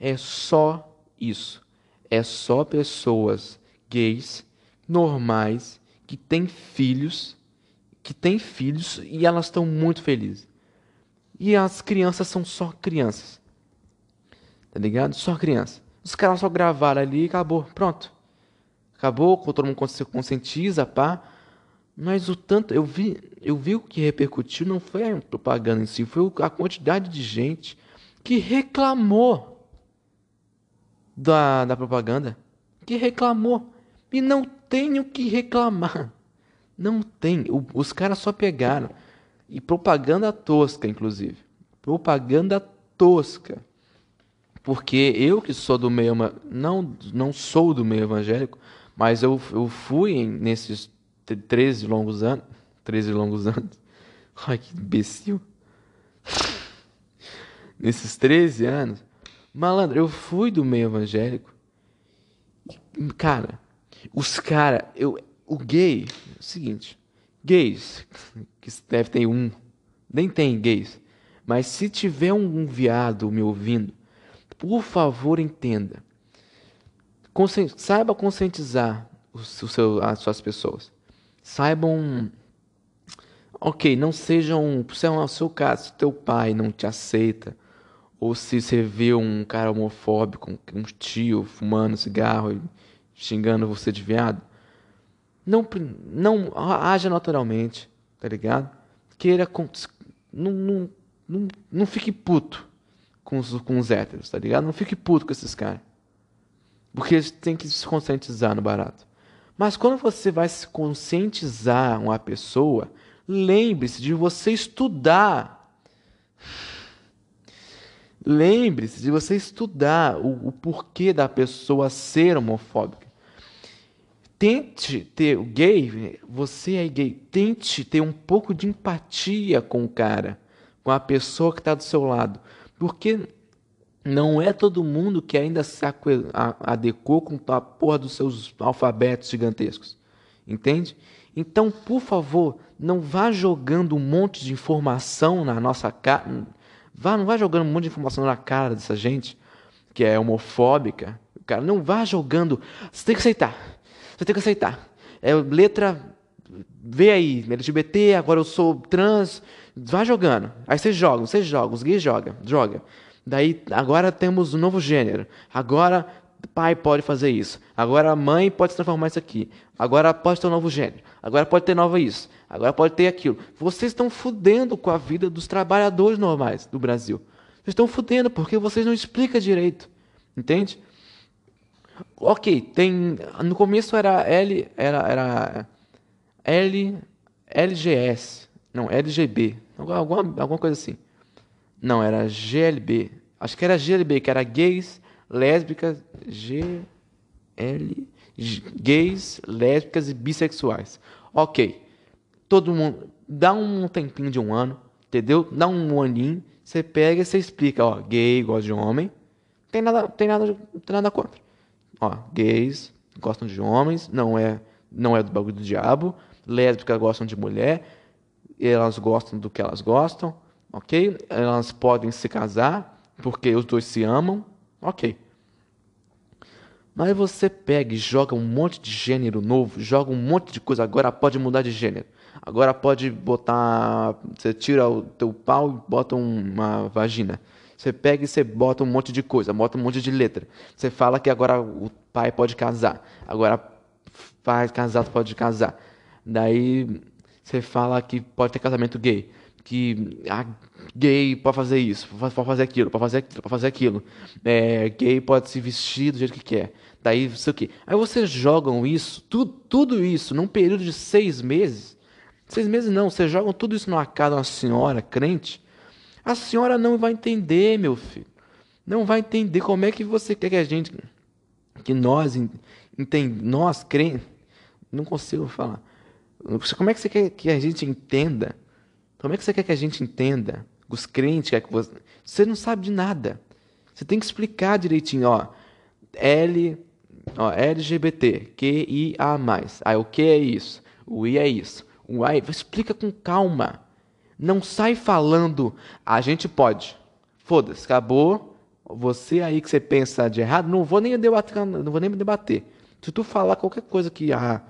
É 0.00 0.16
só 0.16 0.92
isso. 1.20 1.64
É 2.10 2.24
só 2.24 2.64
pessoas 2.64 3.60
gays 3.88 4.44
normais 4.88 5.80
que 6.08 6.16
têm 6.16 6.48
filhos, 6.48 7.36
que 8.02 8.12
têm 8.12 8.36
filhos 8.36 9.00
e 9.04 9.24
elas 9.24 9.46
estão 9.46 9.64
muito 9.64 10.02
felizes. 10.02 10.48
E 11.38 11.54
as 11.54 11.80
crianças 11.80 12.26
são 12.26 12.44
só 12.44 12.72
crianças. 12.82 13.40
Tá 14.72 14.80
ligado? 14.80 15.14
Só 15.14 15.36
criança. 15.36 15.80
Os 16.02 16.14
caras 16.14 16.40
só 16.40 16.48
gravaram 16.48 17.02
ali 17.02 17.24
e 17.24 17.26
acabou. 17.26 17.64
Pronto. 17.74 18.12
Acabou, 18.96 19.36
todo 19.38 19.64
mundo 19.64 19.76
conscientiza, 20.10 20.84
pá. 20.84 21.22
Mas 21.96 22.28
o 22.28 22.36
tanto, 22.36 22.72
eu 22.72 22.84
vi, 22.84 23.18
eu 23.42 23.56
vi 23.56 23.74
o 23.74 23.80
que 23.80 24.00
repercutiu 24.00 24.66
não 24.66 24.80
foi 24.80 25.10
a 25.10 25.20
propaganda 25.20 25.82
em 25.82 25.86
si, 25.86 26.04
foi 26.04 26.30
a 26.42 26.48
quantidade 26.48 27.10
de 27.10 27.22
gente 27.22 27.76
que 28.22 28.38
reclamou 28.38 29.68
da, 31.16 31.64
da 31.64 31.76
propaganda. 31.76 32.36
Que 32.86 32.96
reclamou. 32.96 33.72
E 34.12 34.20
não 34.20 34.44
tenho 34.44 35.04
que 35.04 35.28
reclamar. 35.28 36.12
Não 36.76 37.02
tem. 37.02 37.44
O, 37.50 37.64
os 37.74 37.92
caras 37.92 38.18
só 38.18 38.32
pegaram. 38.32 38.90
E 39.48 39.60
propaganda 39.60 40.32
tosca, 40.32 40.88
inclusive. 40.88 41.36
Propaganda 41.82 42.60
tosca. 42.96 43.64
Porque 44.70 45.12
eu 45.16 45.42
que 45.42 45.52
sou 45.52 45.76
do 45.76 45.90
meio. 45.90 46.14
Não, 46.48 46.96
não 47.12 47.32
sou 47.32 47.74
do 47.74 47.84
meio 47.84 48.04
evangélico, 48.04 48.56
mas 48.94 49.20
eu, 49.20 49.40
eu 49.50 49.66
fui 49.66 50.24
nesses 50.24 50.88
13 51.26 51.88
longos 51.88 52.22
anos. 52.22 52.44
13 52.84 53.12
longos 53.12 53.48
anos. 53.48 53.80
Ai, 54.46 54.58
que 54.58 54.72
imbecil. 54.72 55.40
nesses 57.76 58.16
13 58.16 58.64
anos. 58.66 59.04
Malandro, 59.52 59.98
eu 59.98 60.06
fui 60.06 60.52
do 60.52 60.64
meio 60.64 60.86
evangélico. 60.86 61.52
Cara, 63.18 63.58
os 64.14 64.38
caras, 64.38 64.82
eu, 64.94 65.18
o 65.44 65.58
gay, 65.58 66.04
é 66.04 66.38
o 66.38 66.42
seguinte, 66.44 66.96
gays, 67.44 68.06
que 68.60 68.70
deve 68.88 69.10
ter 69.10 69.26
um, 69.26 69.50
nem 70.08 70.28
tem 70.28 70.60
gays, 70.60 71.00
mas 71.44 71.66
se 71.66 71.88
tiver 71.88 72.32
um, 72.32 72.60
um 72.60 72.66
viado 72.68 73.32
me 73.32 73.42
ouvindo, 73.42 73.98
por 74.60 74.82
favor 74.82 75.40
entenda, 75.40 76.04
Consci, 77.32 77.72
saiba 77.76 78.14
conscientizar 78.14 79.08
o, 79.32 79.38
seu, 79.38 80.02
as 80.02 80.18
suas 80.18 80.40
pessoas, 80.40 80.92
saibam, 81.42 82.30
ok, 83.58 83.96
não 83.96 84.12
sejam, 84.12 84.84
se 84.92 85.06
é 85.06 85.10
o 85.10 85.26
seu 85.26 85.48
caso, 85.48 85.86
se 85.86 85.92
teu 85.94 86.12
pai 86.12 86.52
não 86.52 86.70
te 86.70 86.86
aceita, 86.86 87.56
ou 88.18 88.34
se 88.34 88.60
você 88.60 88.82
vê 88.82 89.14
um 89.14 89.44
cara 89.44 89.70
homofóbico, 89.70 90.58
um 90.74 90.82
tio 90.98 91.44
fumando 91.44 91.96
cigarro 91.96 92.60
xingando 93.14 93.66
você 93.66 93.90
de 93.90 94.02
viado, 94.02 94.42
não, 95.46 95.66
não 96.04 96.52
haja 96.54 97.08
naturalmente, 97.08 97.88
tá 98.20 98.28
ligado? 98.28 98.70
Queira. 99.16 99.48
Não, 100.30 100.52
não, 100.52 100.90
não, 101.26 101.48
não 101.72 101.86
fique 101.86 102.12
puto 102.12 102.69
com 103.24 103.38
os, 103.38 103.52
com 103.60 103.78
os 103.78 103.90
héteros, 103.90 104.30
tá 104.30 104.38
ligado? 104.38 104.64
Não 104.64 104.72
fique 104.72 104.96
puto 104.96 105.26
com 105.26 105.32
esses 105.32 105.54
caras. 105.54 105.80
Porque 106.92 107.14
eles 107.14 107.30
têm 107.30 107.56
que 107.56 107.68
se 107.68 107.86
conscientizar 107.86 108.54
no 108.54 108.62
barato. 108.62 109.06
Mas 109.56 109.76
quando 109.76 109.98
você 109.98 110.30
vai 110.30 110.48
se 110.48 110.66
conscientizar 110.66 112.00
uma 112.00 112.18
pessoa, 112.18 112.90
lembre-se 113.28 114.00
de 114.00 114.14
você 114.14 114.52
estudar. 114.52 115.60
Lembre-se 118.24 119.00
de 119.00 119.10
você 119.10 119.36
estudar 119.36 120.18
o, 120.18 120.48
o 120.48 120.52
porquê 120.52 121.12
da 121.12 121.28
pessoa 121.28 121.88
ser 121.90 122.36
homofóbica. 122.36 123.06
Tente 124.38 125.00
ter 125.00 125.38
o 125.38 125.44
gay, 125.44 126.18
você 126.26 126.76
é 126.76 126.88
gay, 126.88 127.10
tente 127.30 127.84
ter 127.84 128.00
um 128.00 128.12
pouco 128.12 128.54
de 128.54 128.66
empatia 128.66 129.60
com 129.60 129.84
o 129.84 129.88
cara, 129.88 130.40
com 130.82 130.90
a 130.90 130.98
pessoa 130.98 131.52
que 131.52 131.60
está 131.60 131.74
do 131.74 131.82
seu 131.82 132.04
lado. 132.04 132.40
Porque 132.80 133.28
não 134.02 134.40
é 134.40 134.54
todo 134.54 134.82
mundo 134.82 135.20
que 135.20 135.36
ainda 135.36 135.62
se 135.62 135.84
adequou 136.60 137.20
com 137.20 137.38
a 137.52 137.60
porra 137.60 137.98
dos 137.98 138.12
seus 138.12 138.54
alfabetos 138.58 139.28
gigantescos. 139.28 139.98
Entende? 140.48 140.96
Então, 141.36 141.70
por 141.70 142.00
favor, 142.00 142.56
não 142.78 142.98
vá 142.98 143.30
jogando 143.30 143.94
um 143.94 144.00
monte 144.00 144.42
de 144.42 144.54
informação 144.54 145.44
na 145.44 145.60
nossa 145.60 145.92
cara. 145.92 146.46
Vá, 146.94 147.18
não 147.18 147.26
vá 147.26 147.36
jogando 147.36 147.68
um 147.68 147.70
monte 147.70 147.82
de 147.82 147.88
informação 147.90 148.24
na 148.24 148.34
cara 148.34 148.74
dessa 148.74 148.96
gente 148.96 149.36
que 149.92 150.02
é 150.02 150.18
homofóbica. 150.18 151.20
Cara, 151.44 151.60
não 151.60 151.82
vá 151.82 152.06
jogando. 152.06 152.62
Você 152.90 153.04
tem 153.04 153.14
que 153.14 153.20
aceitar. 153.20 153.54
Você 154.16 154.24
tem 154.24 154.32
que 154.32 154.40
aceitar. 154.40 154.88
É 155.20 155.34
letra. 155.34 156.16
Vê 156.82 157.10
aí, 157.10 157.44
LGBT, 157.46 158.14
agora 158.14 158.40
eu 158.40 158.44
sou 158.44 158.74
trans. 158.76 159.42
Vá 159.82 160.04
jogando. 160.04 160.52
Aí 160.66 160.78
vocês 160.78 160.94
jogam, 160.94 161.26
vocês 161.26 161.46
jogam, 161.46 161.74
os 161.74 161.82
gays 161.82 162.02
jogam, 162.02 162.36
joga. 162.44 162.82
Daí 163.26 163.62
agora 163.70 164.12
temos 164.12 164.52
um 164.52 164.58
novo 164.58 164.80
gênero. 164.80 165.26
Agora 165.52 166.06
pai 166.54 166.74
pode 166.74 167.02
fazer 167.02 167.30
isso. 167.30 167.60
Agora 167.76 168.10
a 168.10 168.16
mãe 168.16 168.50
pode 168.50 168.74
transformar 168.74 169.06
isso 169.06 169.18
aqui. 169.18 169.50
Agora 169.78 170.12
pode 170.12 170.40
ter 170.40 170.46
um 170.46 170.50
novo 170.50 170.68
gênero. 170.68 171.02
Agora 171.22 171.46
pode 171.46 171.64
ter 171.64 171.74
nova 171.74 171.98
isso. 171.98 172.28
Agora 172.48 172.72
pode 172.72 172.94
ter 172.94 173.06
aquilo. 173.06 173.38
Vocês 173.58 173.92
estão 173.92 174.10
fudendo 174.10 174.76
com 174.76 174.90
a 174.90 174.98
vida 174.98 175.30
dos 175.30 175.46
trabalhadores 175.46 176.18
normais 176.18 176.66
do 176.66 176.78
Brasil. 176.78 177.18
Vocês 177.56 177.68
estão 177.68 177.86
fudendo 177.86 178.30
porque 178.30 178.58
vocês 178.58 178.84
não 178.84 178.92
explicam 178.92 179.40
direito. 179.40 179.88
Entende? 180.36 180.78
Ok, 182.16 182.60
tem. 182.60 183.18
No 183.44 183.54
começo 183.54 183.96
era 183.96 184.22
L. 184.22 184.68
Era. 184.76 184.98
era 185.08 185.68
L. 186.44 186.98
LGS. 187.46 188.48
Não, 188.72 188.90
LGB. 188.90 189.56
Alguma, 189.88 190.20
alguma 190.40 190.58
coisa 190.58 190.80
assim. 190.80 190.96
Não, 191.80 192.02
era 192.02 192.28
GLB. 192.28 193.10
Acho 193.38 193.56
que 193.56 193.64
era 193.64 193.78
GLB, 193.78 194.20
que 194.20 194.30
era 194.30 194.42
gays, 194.42 195.00
lésbicas, 195.28 196.04
GL. 196.26 196.84
Gays, 198.76 199.40
lésbicas 199.46 200.08
e 200.08 200.14
bissexuais. 200.14 201.00
Ok. 201.32 201.82
Todo 202.48 202.74
mundo. 202.74 203.10
Dá 203.28 203.52
um 203.52 203.86
tempinho 203.88 204.30
de 204.30 204.40
um 204.40 204.52
ano, 204.52 204.78
entendeu? 205.06 205.48
Dá 205.50 205.68
um 205.68 206.02
aninho. 206.02 206.42
Você 206.64 206.82
pega 206.82 207.22
e 207.22 207.24
você 207.24 207.38
explica, 207.38 207.84
ó, 207.84 208.00
gay 208.00 208.42
gosta 208.42 208.62
de 208.62 208.72
homem. 208.72 209.10
Tem 209.70 209.80
nada, 209.80 210.08
tem 210.08 210.28
nada, 210.28 210.56
tem 210.84 210.94
nada 210.94 211.10
contra. 211.10 211.40
Ó, 212.00 212.16
gays 212.32 212.92
gostam 213.20 213.46
de 213.46 213.60
homens, 213.60 214.08
não 214.08 214.38
é, 214.38 214.60
não 214.90 215.16
é 215.16 215.22
do 215.22 215.30
bagulho 215.30 215.54
do 215.54 215.62
diabo. 215.62 216.14
Lésbicas 216.46 216.98
gostam 216.98 217.26
de 217.26 217.36
mulher, 217.36 217.99
elas 218.68 218.98
gostam 218.98 219.38
do 219.38 219.48
que 219.50 219.60
elas 219.62 219.80
gostam 219.80 220.34
ok? 220.72 221.18
Elas 221.28 221.72
podem 221.72 222.10
se 222.10 222.28
casar 222.28 223.00
porque 223.22 223.54
os 223.54 223.64
dois 223.64 223.84
se 223.84 224.02
amam, 224.02 224.44
ok. 224.80 225.16
Mas 226.94 227.16
você 227.16 227.48
pega 227.48 227.94
e 227.94 227.98
joga 227.98 228.34
um 228.34 228.44
monte 228.44 228.80
de 228.80 228.90
gênero 228.90 229.40
novo, 229.40 229.80
joga 229.80 230.10
um 230.10 230.16
monte 230.16 230.52
de 230.52 230.60
coisa, 230.60 230.82
agora 230.82 231.10
pode 231.12 231.38
mudar 231.38 231.62
de 231.62 231.70
gênero. 231.70 232.06
Agora 232.42 232.72
pode 232.72 233.10
botar. 233.10 234.14
Você 234.36 234.54
tira 234.54 234.88
o 234.88 235.02
teu 235.02 235.32
pau 235.32 235.70
e 235.70 235.90
bota 235.90 236.16
uma 236.16 236.88
vagina. 236.88 237.40
Você 237.76 237.92
pega 237.92 238.24
e 238.24 238.28
você 238.28 238.44
bota 238.44 238.82
um 238.82 238.86
monte 238.86 239.12
de 239.12 239.22
coisa, 239.22 239.52
bota 239.52 239.76
um 239.76 239.80
monte 239.80 240.00
de 240.00 240.10
letra. 240.10 240.46
Você 240.76 240.90
fala 240.90 241.18
que 241.18 241.28
agora 241.28 241.60
o 241.60 241.90
pai 242.12 242.30
pode 242.30 242.56
casar. 242.56 243.06
Agora 243.26 243.62
pai 244.42 244.68
casado 244.68 245.10
pode 245.10 245.34
casar. 245.34 245.78
Daí 246.24 247.00
você 247.50 247.60
fala 247.60 248.00
que 248.00 248.20
pode 248.20 248.52
ter 248.52 248.58
casamento 248.58 248.98
gay 248.98 249.30
que 249.64 250.18
ah, 250.28 250.46
gay 250.94 251.36
pode 251.36 251.54
fazer 251.54 251.78
isso, 251.78 252.08
pode 252.18 252.34
fazer 252.34 252.62
aquilo, 252.62 252.90
pode 252.90 253.02
fazer 253.02 253.18
aquilo, 253.18 253.42
pode 253.42 253.50
fazer 253.50 253.66
aquilo. 253.66 254.02
É, 254.44 254.88
gay 254.88 255.20
pode 255.20 255.48
se 255.50 255.60
vestir 255.60 256.12
do 256.12 256.18
jeito 256.18 256.32
que 256.32 256.42
quer. 256.42 256.72
Daí, 257.02 257.28
não 257.28 257.36
sei 257.36 257.50
o 257.50 257.54
quê. 257.54 257.70
Aí 257.86 257.96
vocês 257.96 258.28
jogam 258.28 258.86
isso, 258.86 259.22
tudo, 259.28 259.52
tudo 259.68 260.04
isso, 260.04 260.34
num 260.34 260.46
período 260.46 260.84
de 260.84 260.92
seis 260.92 261.40
meses. 261.40 261.96
Seis 262.46 262.66
meses 262.66 262.90
não, 262.90 263.10
vocês 263.10 263.30
jogam 263.30 263.52
tudo 263.52 263.76
isso 263.76 263.88
numa 263.88 264.04
casa 264.04 264.30
de 264.30 264.38
uma 264.38 264.44
senhora 264.44 265.02
crente. 265.02 265.62
A 266.24 266.34
senhora 266.34 266.76
não 266.76 266.98
vai 266.98 267.12
entender, 267.12 267.78
meu 267.78 267.96
filho. 267.96 268.26
Não 268.86 269.04
vai 269.04 269.20
entender 269.20 269.60
como 269.60 269.84
é 269.84 269.92
que 269.92 270.02
você 270.02 270.34
quer 270.34 270.50
que 270.50 270.56
a 270.56 270.64
gente, 270.64 270.92
que 271.84 271.94
nós, 271.94 272.34
entende, 272.98 273.42
nós 273.42 273.84
crentes, 273.84 274.26
não 274.90 275.04
consigo 275.04 275.46
falar. 275.46 275.80
Como 276.76 276.90
é 276.90 276.94
que 276.94 277.00
você 277.00 277.08
quer 277.08 277.30
que 277.30 277.50
a 277.50 277.60
gente 277.60 277.84
entenda 277.84 278.56
como 279.20 279.34
é 279.34 279.36
que 279.36 279.44
você 279.44 279.52
quer 279.52 279.62
que 279.62 279.72
a 279.72 279.76
gente 279.76 280.02
entenda? 280.02 280.64
Os 280.88 281.04
crentes 281.04 281.50
quer 281.50 281.60
que 281.60 281.70
você. 281.70 281.90
Você 282.24 282.46
não 282.46 282.56
sabe 282.56 282.86
de 282.86 282.90
nada. 282.90 283.40
Você 283.94 284.04
tem 284.04 284.18
que 284.18 284.24
explicar 284.24 284.78
direitinho, 284.78 285.28
ó. 285.28 285.48
L, 286.14 286.78
ó, 287.36 287.50
LGBT, 287.52 288.48
A. 289.18 289.38
Aí 289.84 289.96
o 289.96 290.04
que 290.04 290.22
é 290.22 290.38
isso? 290.38 290.82
O 291.06 291.26
I 291.26 291.36
é 291.36 291.46
isso. 291.46 291.86
O 292.08 292.24
A, 292.24 292.34
explica 292.34 292.94
com 292.94 293.12
calma. 293.12 293.82
Não 294.38 294.62
sai 294.62 294.94
falando, 294.94 295.74
a 296.04 296.20
gente 296.22 296.48
pode. 296.48 296.96
Foda-se, 297.36 297.84
acabou. 297.84 298.56
Você 298.88 299.42
aí 299.42 299.60
que 299.60 299.68
você 299.68 299.78
pensa 299.78 300.28
de 300.30 300.40
errado, 300.40 300.66
não 300.66 300.82
vou 300.82 301.00
nem 301.00 301.16
debater, 301.18 301.64
não 301.66 301.92
vou 301.92 302.00
nem 302.00 302.10
debater. 302.10 302.64
Se 303.02 303.12
tu 303.12 303.22
falar 303.22 303.56
qualquer 303.56 303.82
coisa 303.82 304.10
que 304.10 304.32
ah, 304.32 304.62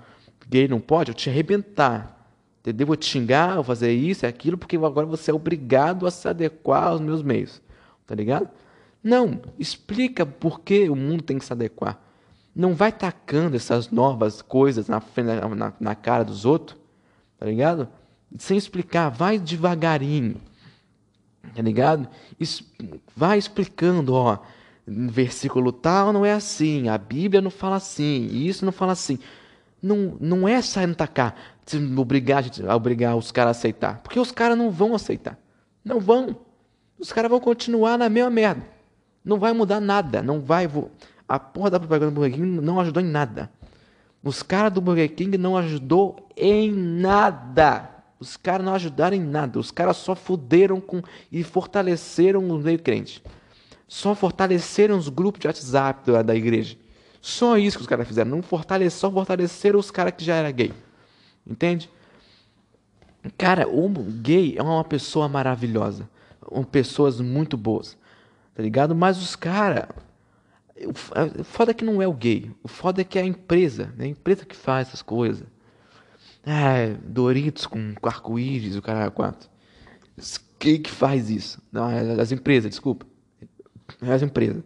gay 0.51 0.67
não 0.67 0.81
pode, 0.81 1.09
eu 1.09 1.15
te 1.15 1.29
arrebentar. 1.29 2.17
Entendeu? 2.59 2.85
Vou 2.85 2.95
te 2.95 3.05
xingar, 3.05 3.55
vou 3.55 3.63
fazer 3.63 3.91
isso 3.91 4.25
e 4.25 4.27
aquilo, 4.27 4.57
porque 4.57 4.75
agora 4.75 5.07
você 5.07 5.31
é 5.31 5.33
obrigado 5.33 6.05
a 6.05 6.11
se 6.11 6.27
adequar 6.27 6.89
aos 6.89 7.01
meus 7.01 7.23
meios. 7.23 7.61
Tá 8.05 8.13
ligado? 8.13 8.49
Não, 9.01 9.41
explica 9.57 10.25
por 10.25 10.59
que 10.59 10.89
o 10.89 10.95
mundo 10.95 11.23
tem 11.23 11.39
que 11.39 11.45
se 11.45 11.53
adequar. 11.53 11.99
Não 12.53 12.75
vai 12.75 12.91
tacando 12.91 13.55
essas 13.55 13.89
novas 13.89 14.41
coisas 14.41 14.87
na, 14.87 15.01
na, 15.55 15.73
na 15.79 15.95
cara 15.95 16.25
dos 16.25 16.45
outros, 16.45 16.77
tá 17.39 17.45
ligado? 17.45 17.87
Sem 18.37 18.57
explicar, 18.57 19.09
vai 19.09 19.39
devagarinho, 19.39 20.35
tá 21.55 21.61
ligado? 21.61 22.07
Es, 22.39 22.61
vai 23.15 23.37
explicando, 23.37 24.13
ó, 24.13 24.39
versículo 24.85 25.71
tal 25.71 26.11
não 26.11 26.25
é 26.25 26.33
assim, 26.33 26.89
a 26.89 26.97
Bíblia 26.97 27.41
não 27.41 27.49
fala 27.49 27.77
assim, 27.77 28.27
isso 28.27 28.65
não 28.65 28.71
fala 28.71 28.91
assim. 28.91 29.17
Não, 29.81 30.15
não 30.19 30.47
é 30.47 30.61
saindo 30.61 30.95
tacar 30.95 31.35
obrigar, 31.97 32.43
obrigar 32.73 33.15
os 33.15 33.31
caras 33.31 33.57
a 33.57 33.59
aceitar. 33.59 33.99
Porque 34.01 34.19
os 34.19 34.31
caras 34.31 34.57
não 34.57 34.71
vão 34.71 34.95
aceitar. 34.95 35.37
Não 35.83 35.99
vão. 35.99 36.35
Os 36.99 37.11
caras 37.11 37.29
vão 37.29 37.39
continuar 37.39 37.97
na 37.97 38.09
mesma 38.09 38.29
merda. 38.29 38.63
Não 39.23 39.39
vai 39.39 39.53
mudar 39.53 39.79
nada. 39.79 40.21
Não 40.21 40.39
vai. 40.39 40.69
A 41.27 41.39
porra 41.39 41.71
da 41.71 41.79
propaganda 41.79 42.11
do 42.11 42.15
Burger 42.15 42.33
King 42.33 42.61
não 42.61 42.79
ajudou 42.79 43.01
em 43.01 43.07
nada. 43.07 43.51
Os 44.23 44.43
caras 44.43 44.71
do 44.71 44.81
Burger 44.81 45.13
King 45.13 45.37
não 45.37 45.57
ajudou 45.57 46.27
em 46.35 46.71
nada. 46.71 47.89
Os 48.19 48.37
caras 48.37 48.65
não 48.65 48.73
ajudaram 48.73 49.17
em 49.17 49.21
nada. 49.21 49.59
Os 49.59 49.71
caras 49.71 49.97
só 49.97 50.15
fuderam 50.15 50.79
com 50.79 51.01
e 51.31 51.43
fortaleceram 51.43 52.47
o 52.49 52.57
meio 52.59 52.79
crente. 52.79 53.23
Só 53.87 54.13
fortaleceram 54.15 54.97
os 54.97 55.09
grupos 55.09 55.41
de 55.41 55.47
WhatsApp 55.47 56.11
da, 56.11 56.21
da 56.21 56.35
igreja. 56.35 56.77
Só 57.21 57.57
isso 57.57 57.77
que 57.77 57.81
os 57.81 57.87
caras 57.87 58.07
fizeram. 58.07 58.31
Não 58.31 58.41
fortaleceram, 58.41 58.99
só 58.99 59.11
fortaleceram 59.11 59.79
os 59.79 59.91
caras 59.91 60.13
que 60.17 60.25
já 60.25 60.35
eram 60.35 60.51
gay. 60.51 60.73
Entende? 61.45 61.89
Cara, 63.37 63.67
o 63.67 63.87
gay 63.89 64.55
é 64.57 64.63
uma 64.63 64.83
pessoa 64.83 65.29
maravilhosa. 65.29 66.09
Pessoas 66.71 67.21
muito 67.21 67.55
boas. 67.55 67.95
Tá 68.55 68.63
ligado? 68.63 68.95
Mas 68.95 69.21
os 69.21 69.35
caras. 69.35 69.87
O 70.83 71.43
foda 71.43 71.69
é 71.69 71.73
que 71.75 71.85
não 71.85 72.01
é 72.01 72.07
o 72.07 72.13
gay. 72.13 72.51
O 72.63 72.67
foda 72.67 73.01
é 73.01 73.03
que 73.03 73.19
é 73.19 73.21
a 73.21 73.25
empresa. 73.25 73.93
É 73.99 74.03
a 74.03 74.07
empresa 74.07 74.43
que 74.43 74.55
faz 74.55 74.87
essas 74.87 75.03
coisas. 75.03 75.45
É, 76.43 76.95
Doritos 77.03 77.67
com 77.67 77.93
arco-íris, 78.01 78.75
o 78.75 78.81
cara 78.81 79.11
quatro. 79.11 79.47
Quem 80.57 80.81
que 80.81 80.89
faz 80.89 81.29
isso? 81.29 81.61
Não, 81.71 81.89
é 81.89 82.19
as 82.19 82.31
empresas, 82.31 82.69
desculpa. 82.69 83.05
É 84.01 84.11
as 84.11 84.23
empresas. 84.23 84.63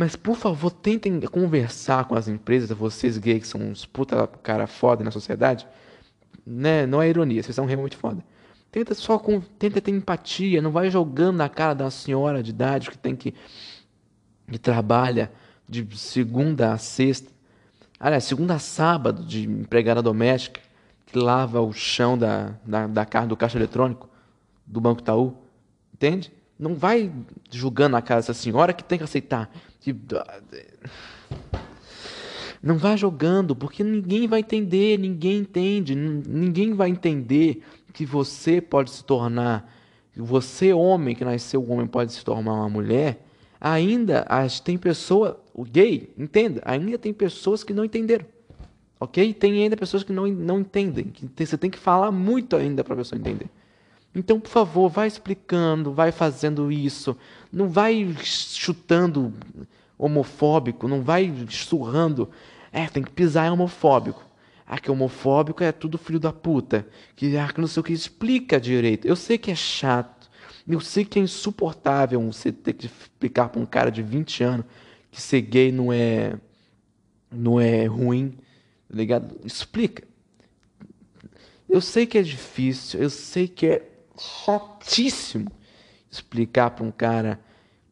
Mas 0.00 0.16
por 0.16 0.34
favor, 0.34 0.70
tentem 0.70 1.20
conversar 1.20 2.06
com 2.06 2.14
as 2.14 2.26
empresas, 2.26 2.70
vocês 2.70 3.18
gays 3.18 3.42
que 3.42 3.46
são 3.46 3.60
uns 3.60 3.84
puta 3.84 4.26
cara 4.42 4.66
foda 4.66 5.04
na 5.04 5.10
sociedade 5.10 5.66
né? 6.46 6.86
Não 6.86 7.02
é 7.02 7.08
ironia, 7.10 7.42
vocês 7.42 7.54
são 7.54 7.66
realmente 7.66 7.98
foda. 7.98 8.24
Tenta 8.72 8.94
só 8.94 9.18
com, 9.18 9.42
tenta 9.58 9.78
ter 9.78 9.90
empatia, 9.90 10.62
não 10.62 10.70
vai 10.70 10.90
jogando 10.90 11.36
na 11.36 11.50
cara 11.50 11.74
da 11.74 11.90
senhora 11.90 12.42
de 12.42 12.48
idade 12.48 12.90
que 12.90 12.96
tem 12.96 13.14
que 13.14 13.34
que 14.50 14.58
trabalha 14.58 15.30
de 15.68 15.86
segunda 15.98 16.72
a 16.72 16.78
sexta, 16.78 17.30
aliás, 18.00 18.24
segunda 18.24 18.54
a 18.54 18.58
sábado 18.58 19.22
de 19.22 19.46
empregada 19.46 20.00
doméstica, 20.00 20.62
que 21.04 21.18
lava 21.18 21.60
o 21.60 21.74
chão 21.74 22.16
da, 22.16 22.54
da, 22.64 22.86
da 22.86 23.04
carne 23.04 23.28
do 23.28 23.36
caixa 23.36 23.58
eletrônico 23.58 24.08
do 24.66 24.80
Banco 24.80 25.02
Itaú. 25.02 25.36
Entende? 25.92 26.32
Não 26.58 26.74
vai 26.74 27.12
julgando 27.50 27.98
a 27.98 28.00
cara 28.00 28.20
dessa 28.20 28.32
senhora 28.32 28.72
que 28.72 28.82
tem 28.82 28.96
que 28.96 29.04
aceitar. 29.04 29.50
Que... 29.80 29.96
Não 32.62 32.76
vai 32.76 32.96
jogando, 32.96 33.56
porque 33.56 33.82
ninguém 33.82 34.28
vai 34.28 34.40
entender, 34.40 34.98
ninguém 34.98 35.38
entende, 35.38 35.94
ninguém 35.94 36.74
vai 36.74 36.90
entender 36.90 37.62
que 37.92 38.04
você 38.04 38.60
pode 38.60 38.90
se 38.90 39.02
tornar, 39.02 39.72
você 40.14 40.72
homem 40.72 41.14
que 41.14 41.24
nasceu 41.24 41.66
homem 41.68 41.86
pode 41.86 42.12
se 42.12 42.24
tornar 42.24 42.52
uma 42.52 42.68
mulher. 42.68 43.26
Ainda 43.58 44.24
as, 44.28 44.60
tem 44.60 44.76
pessoa, 44.76 45.42
o 45.54 45.64
gay, 45.64 46.10
entenda, 46.18 46.62
ainda 46.64 46.98
tem 46.98 47.12
pessoas 47.12 47.64
que 47.64 47.72
não 47.72 47.84
entenderam. 47.84 48.26
Ok? 48.98 49.32
Tem 49.32 49.62
ainda 49.62 49.76
pessoas 49.76 50.02
que 50.02 50.12
não, 50.12 50.26
não 50.26 50.60
entendem. 50.60 51.04
Que 51.04 51.26
tem, 51.26 51.46
você 51.46 51.56
tem 51.56 51.70
que 51.70 51.78
falar 51.78 52.12
muito 52.12 52.54
ainda 52.54 52.84
para 52.84 52.92
a 52.92 52.96
pessoa 52.98 53.18
entender. 53.18 53.48
Então, 54.14 54.40
por 54.40 54.50
favor, 54.50 54.88
vai 54.88 55.06
explicando, 55.06 55.92
vai 55.92 56.10
fazendo 56.10 56.70
isso. 56.72 57.16
Não 57.52 57.68
vai 57.68 58.14
chutando 58.22 59.32
homofóbico, 59.96 60.88
não 60.88 61.02
vai 61.02 61.32
surrando. 61.48 62.28
É, 62.72 62.86
tem 62.86 63.02
que 63.02 63.10
pisar 63.10 63.46
é 63.46 63.50
homofóbico. 63.50 64.24
Ah, 64.66 64.78
que 64.78 64.90
homofóbico 64.90 65.62
é 65.62 65.72
tudo 65.72 65.98
filho 65.98 66.20
da 66.20 66.32
puta. 66.32 66.86
Que, 67.16 67.36
ah, 67.36 67.52
que 67.52 67.60
não 67.60 67.68
sei 67.68 67.80
o 67.80 67.84
que 67.84 67.92
explica 67.92 68.60
direito. 68.60 69.06
Eu 69.06 69.16
sei 69.16 69.36
que 69.36 69.50
é 69.50 69.54
chato. 69.54 70.30
Eu 70.68 70.80
sei 70.80 71.04
que 71.04 71.18
é 71.18 71.22
insuportável 71.22 72.20
você 72.20 72.52
ter 72.52 72.74
que 72.74 72.86
explicar 72.86 73.48
para 73.48 73.60
um 73.60 73.66
cara 73.66 73.90
de 73.90 74.02
20 74.02 74.44
anos 74.44 74.66
que 75.10 75.20
ser 75.20 75.40
gay 75.40 75.72
não 75.72 75.92
é 75.92 76.34
não 77.32 77.60
é 77.60 77.86
ruim, 77.86 78.30
tá 78.88 78.96
ligado? 78.96 79.36
Explica. 79.44 80.04
Eu 81.68 81.80
sei 81.80 82.06
que 82.06 82.18
é 82.18 82.22
difícil, 82.22 83.00
eu 83.00 83.10
sei 83.10 83.46
que 83.46 83.66
é 83.66 83.89
chatíssimo 84.20 85.50
explicar 86.10 86.70
para 86.70 86.84
um 86.84 86.90
cara 86.90 87.40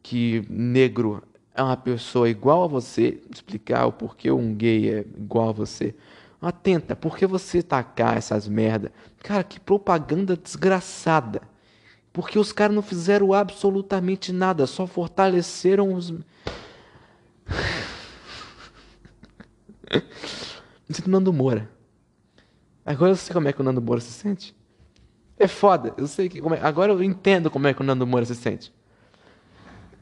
que 0.03 0.45
negro 0.49 1.23
é 1.53 1.63
uma 1.63 1.77
pessoa 1.77 2.29
igual 2.29 2.63
a 2.63 2.67
você, 2.67 3.21
explicar 3.29 3.85
o 3.85 3.91
porquê 3.91 4.31
um 4.31 4.53
gay 4.53 4.89
é 4.89 4.99
igual 4.99 5.49
a 5.49 5.53
você. 5.53 5.95
Atenta, 6.41 6.95
por 6.95 7.17
que 7.17 7.27
você 7.27 7.61
tacar 7.61 8.17
essas 8.17 8.47
merda? 8.47 8.93
Cara, 9.21 9.43
que 9.43 9.59
propaganda 9.59 10.37
desgraçada. 10.37 11.41
Porque 12.13 12.39
os 12.39 12.53
caras 12.53 12.73
não 12.75 12.81
fizeram 12.81 13.33
absolutamente 13.33 14.31
nada, 14.31 14.65
só 14.65 14.87
fortaleceram 14.87 15.93
os. 15.93 16.11
Me 16.11 16.23
sinto 20.91 21.09
Nando 21.09 21.33
Moura. 21.33 21.69
Agora 22.85 23.11
eu 23.11 23.15
sei 23.15 23.33
como 23.33 23.47
é 23.47 23.53
que 23.53 23.59
o 23.61 23.63
Nando 23.63 23.81
Moura 23.81 23.99
se 23.99 24.11
sente. 24.11 24.55
É 25.39 25.47
foda, 25.47 25.93
eu 25.97 26.05
sei 26.05 26.27
que. 26.27 26.39
É... 26.39 26.61
Agora 26.61 26.91
eu 26.91 27.01
entendo 27.01 27.49
como 27.49 27.65
é 27.65 27.73
que 27.73 27.81
o 27.81 27.83
Nando 27.83 28.05
Moura 28.05 28.25
se 28.25 28.35
sente. 28.35 28.73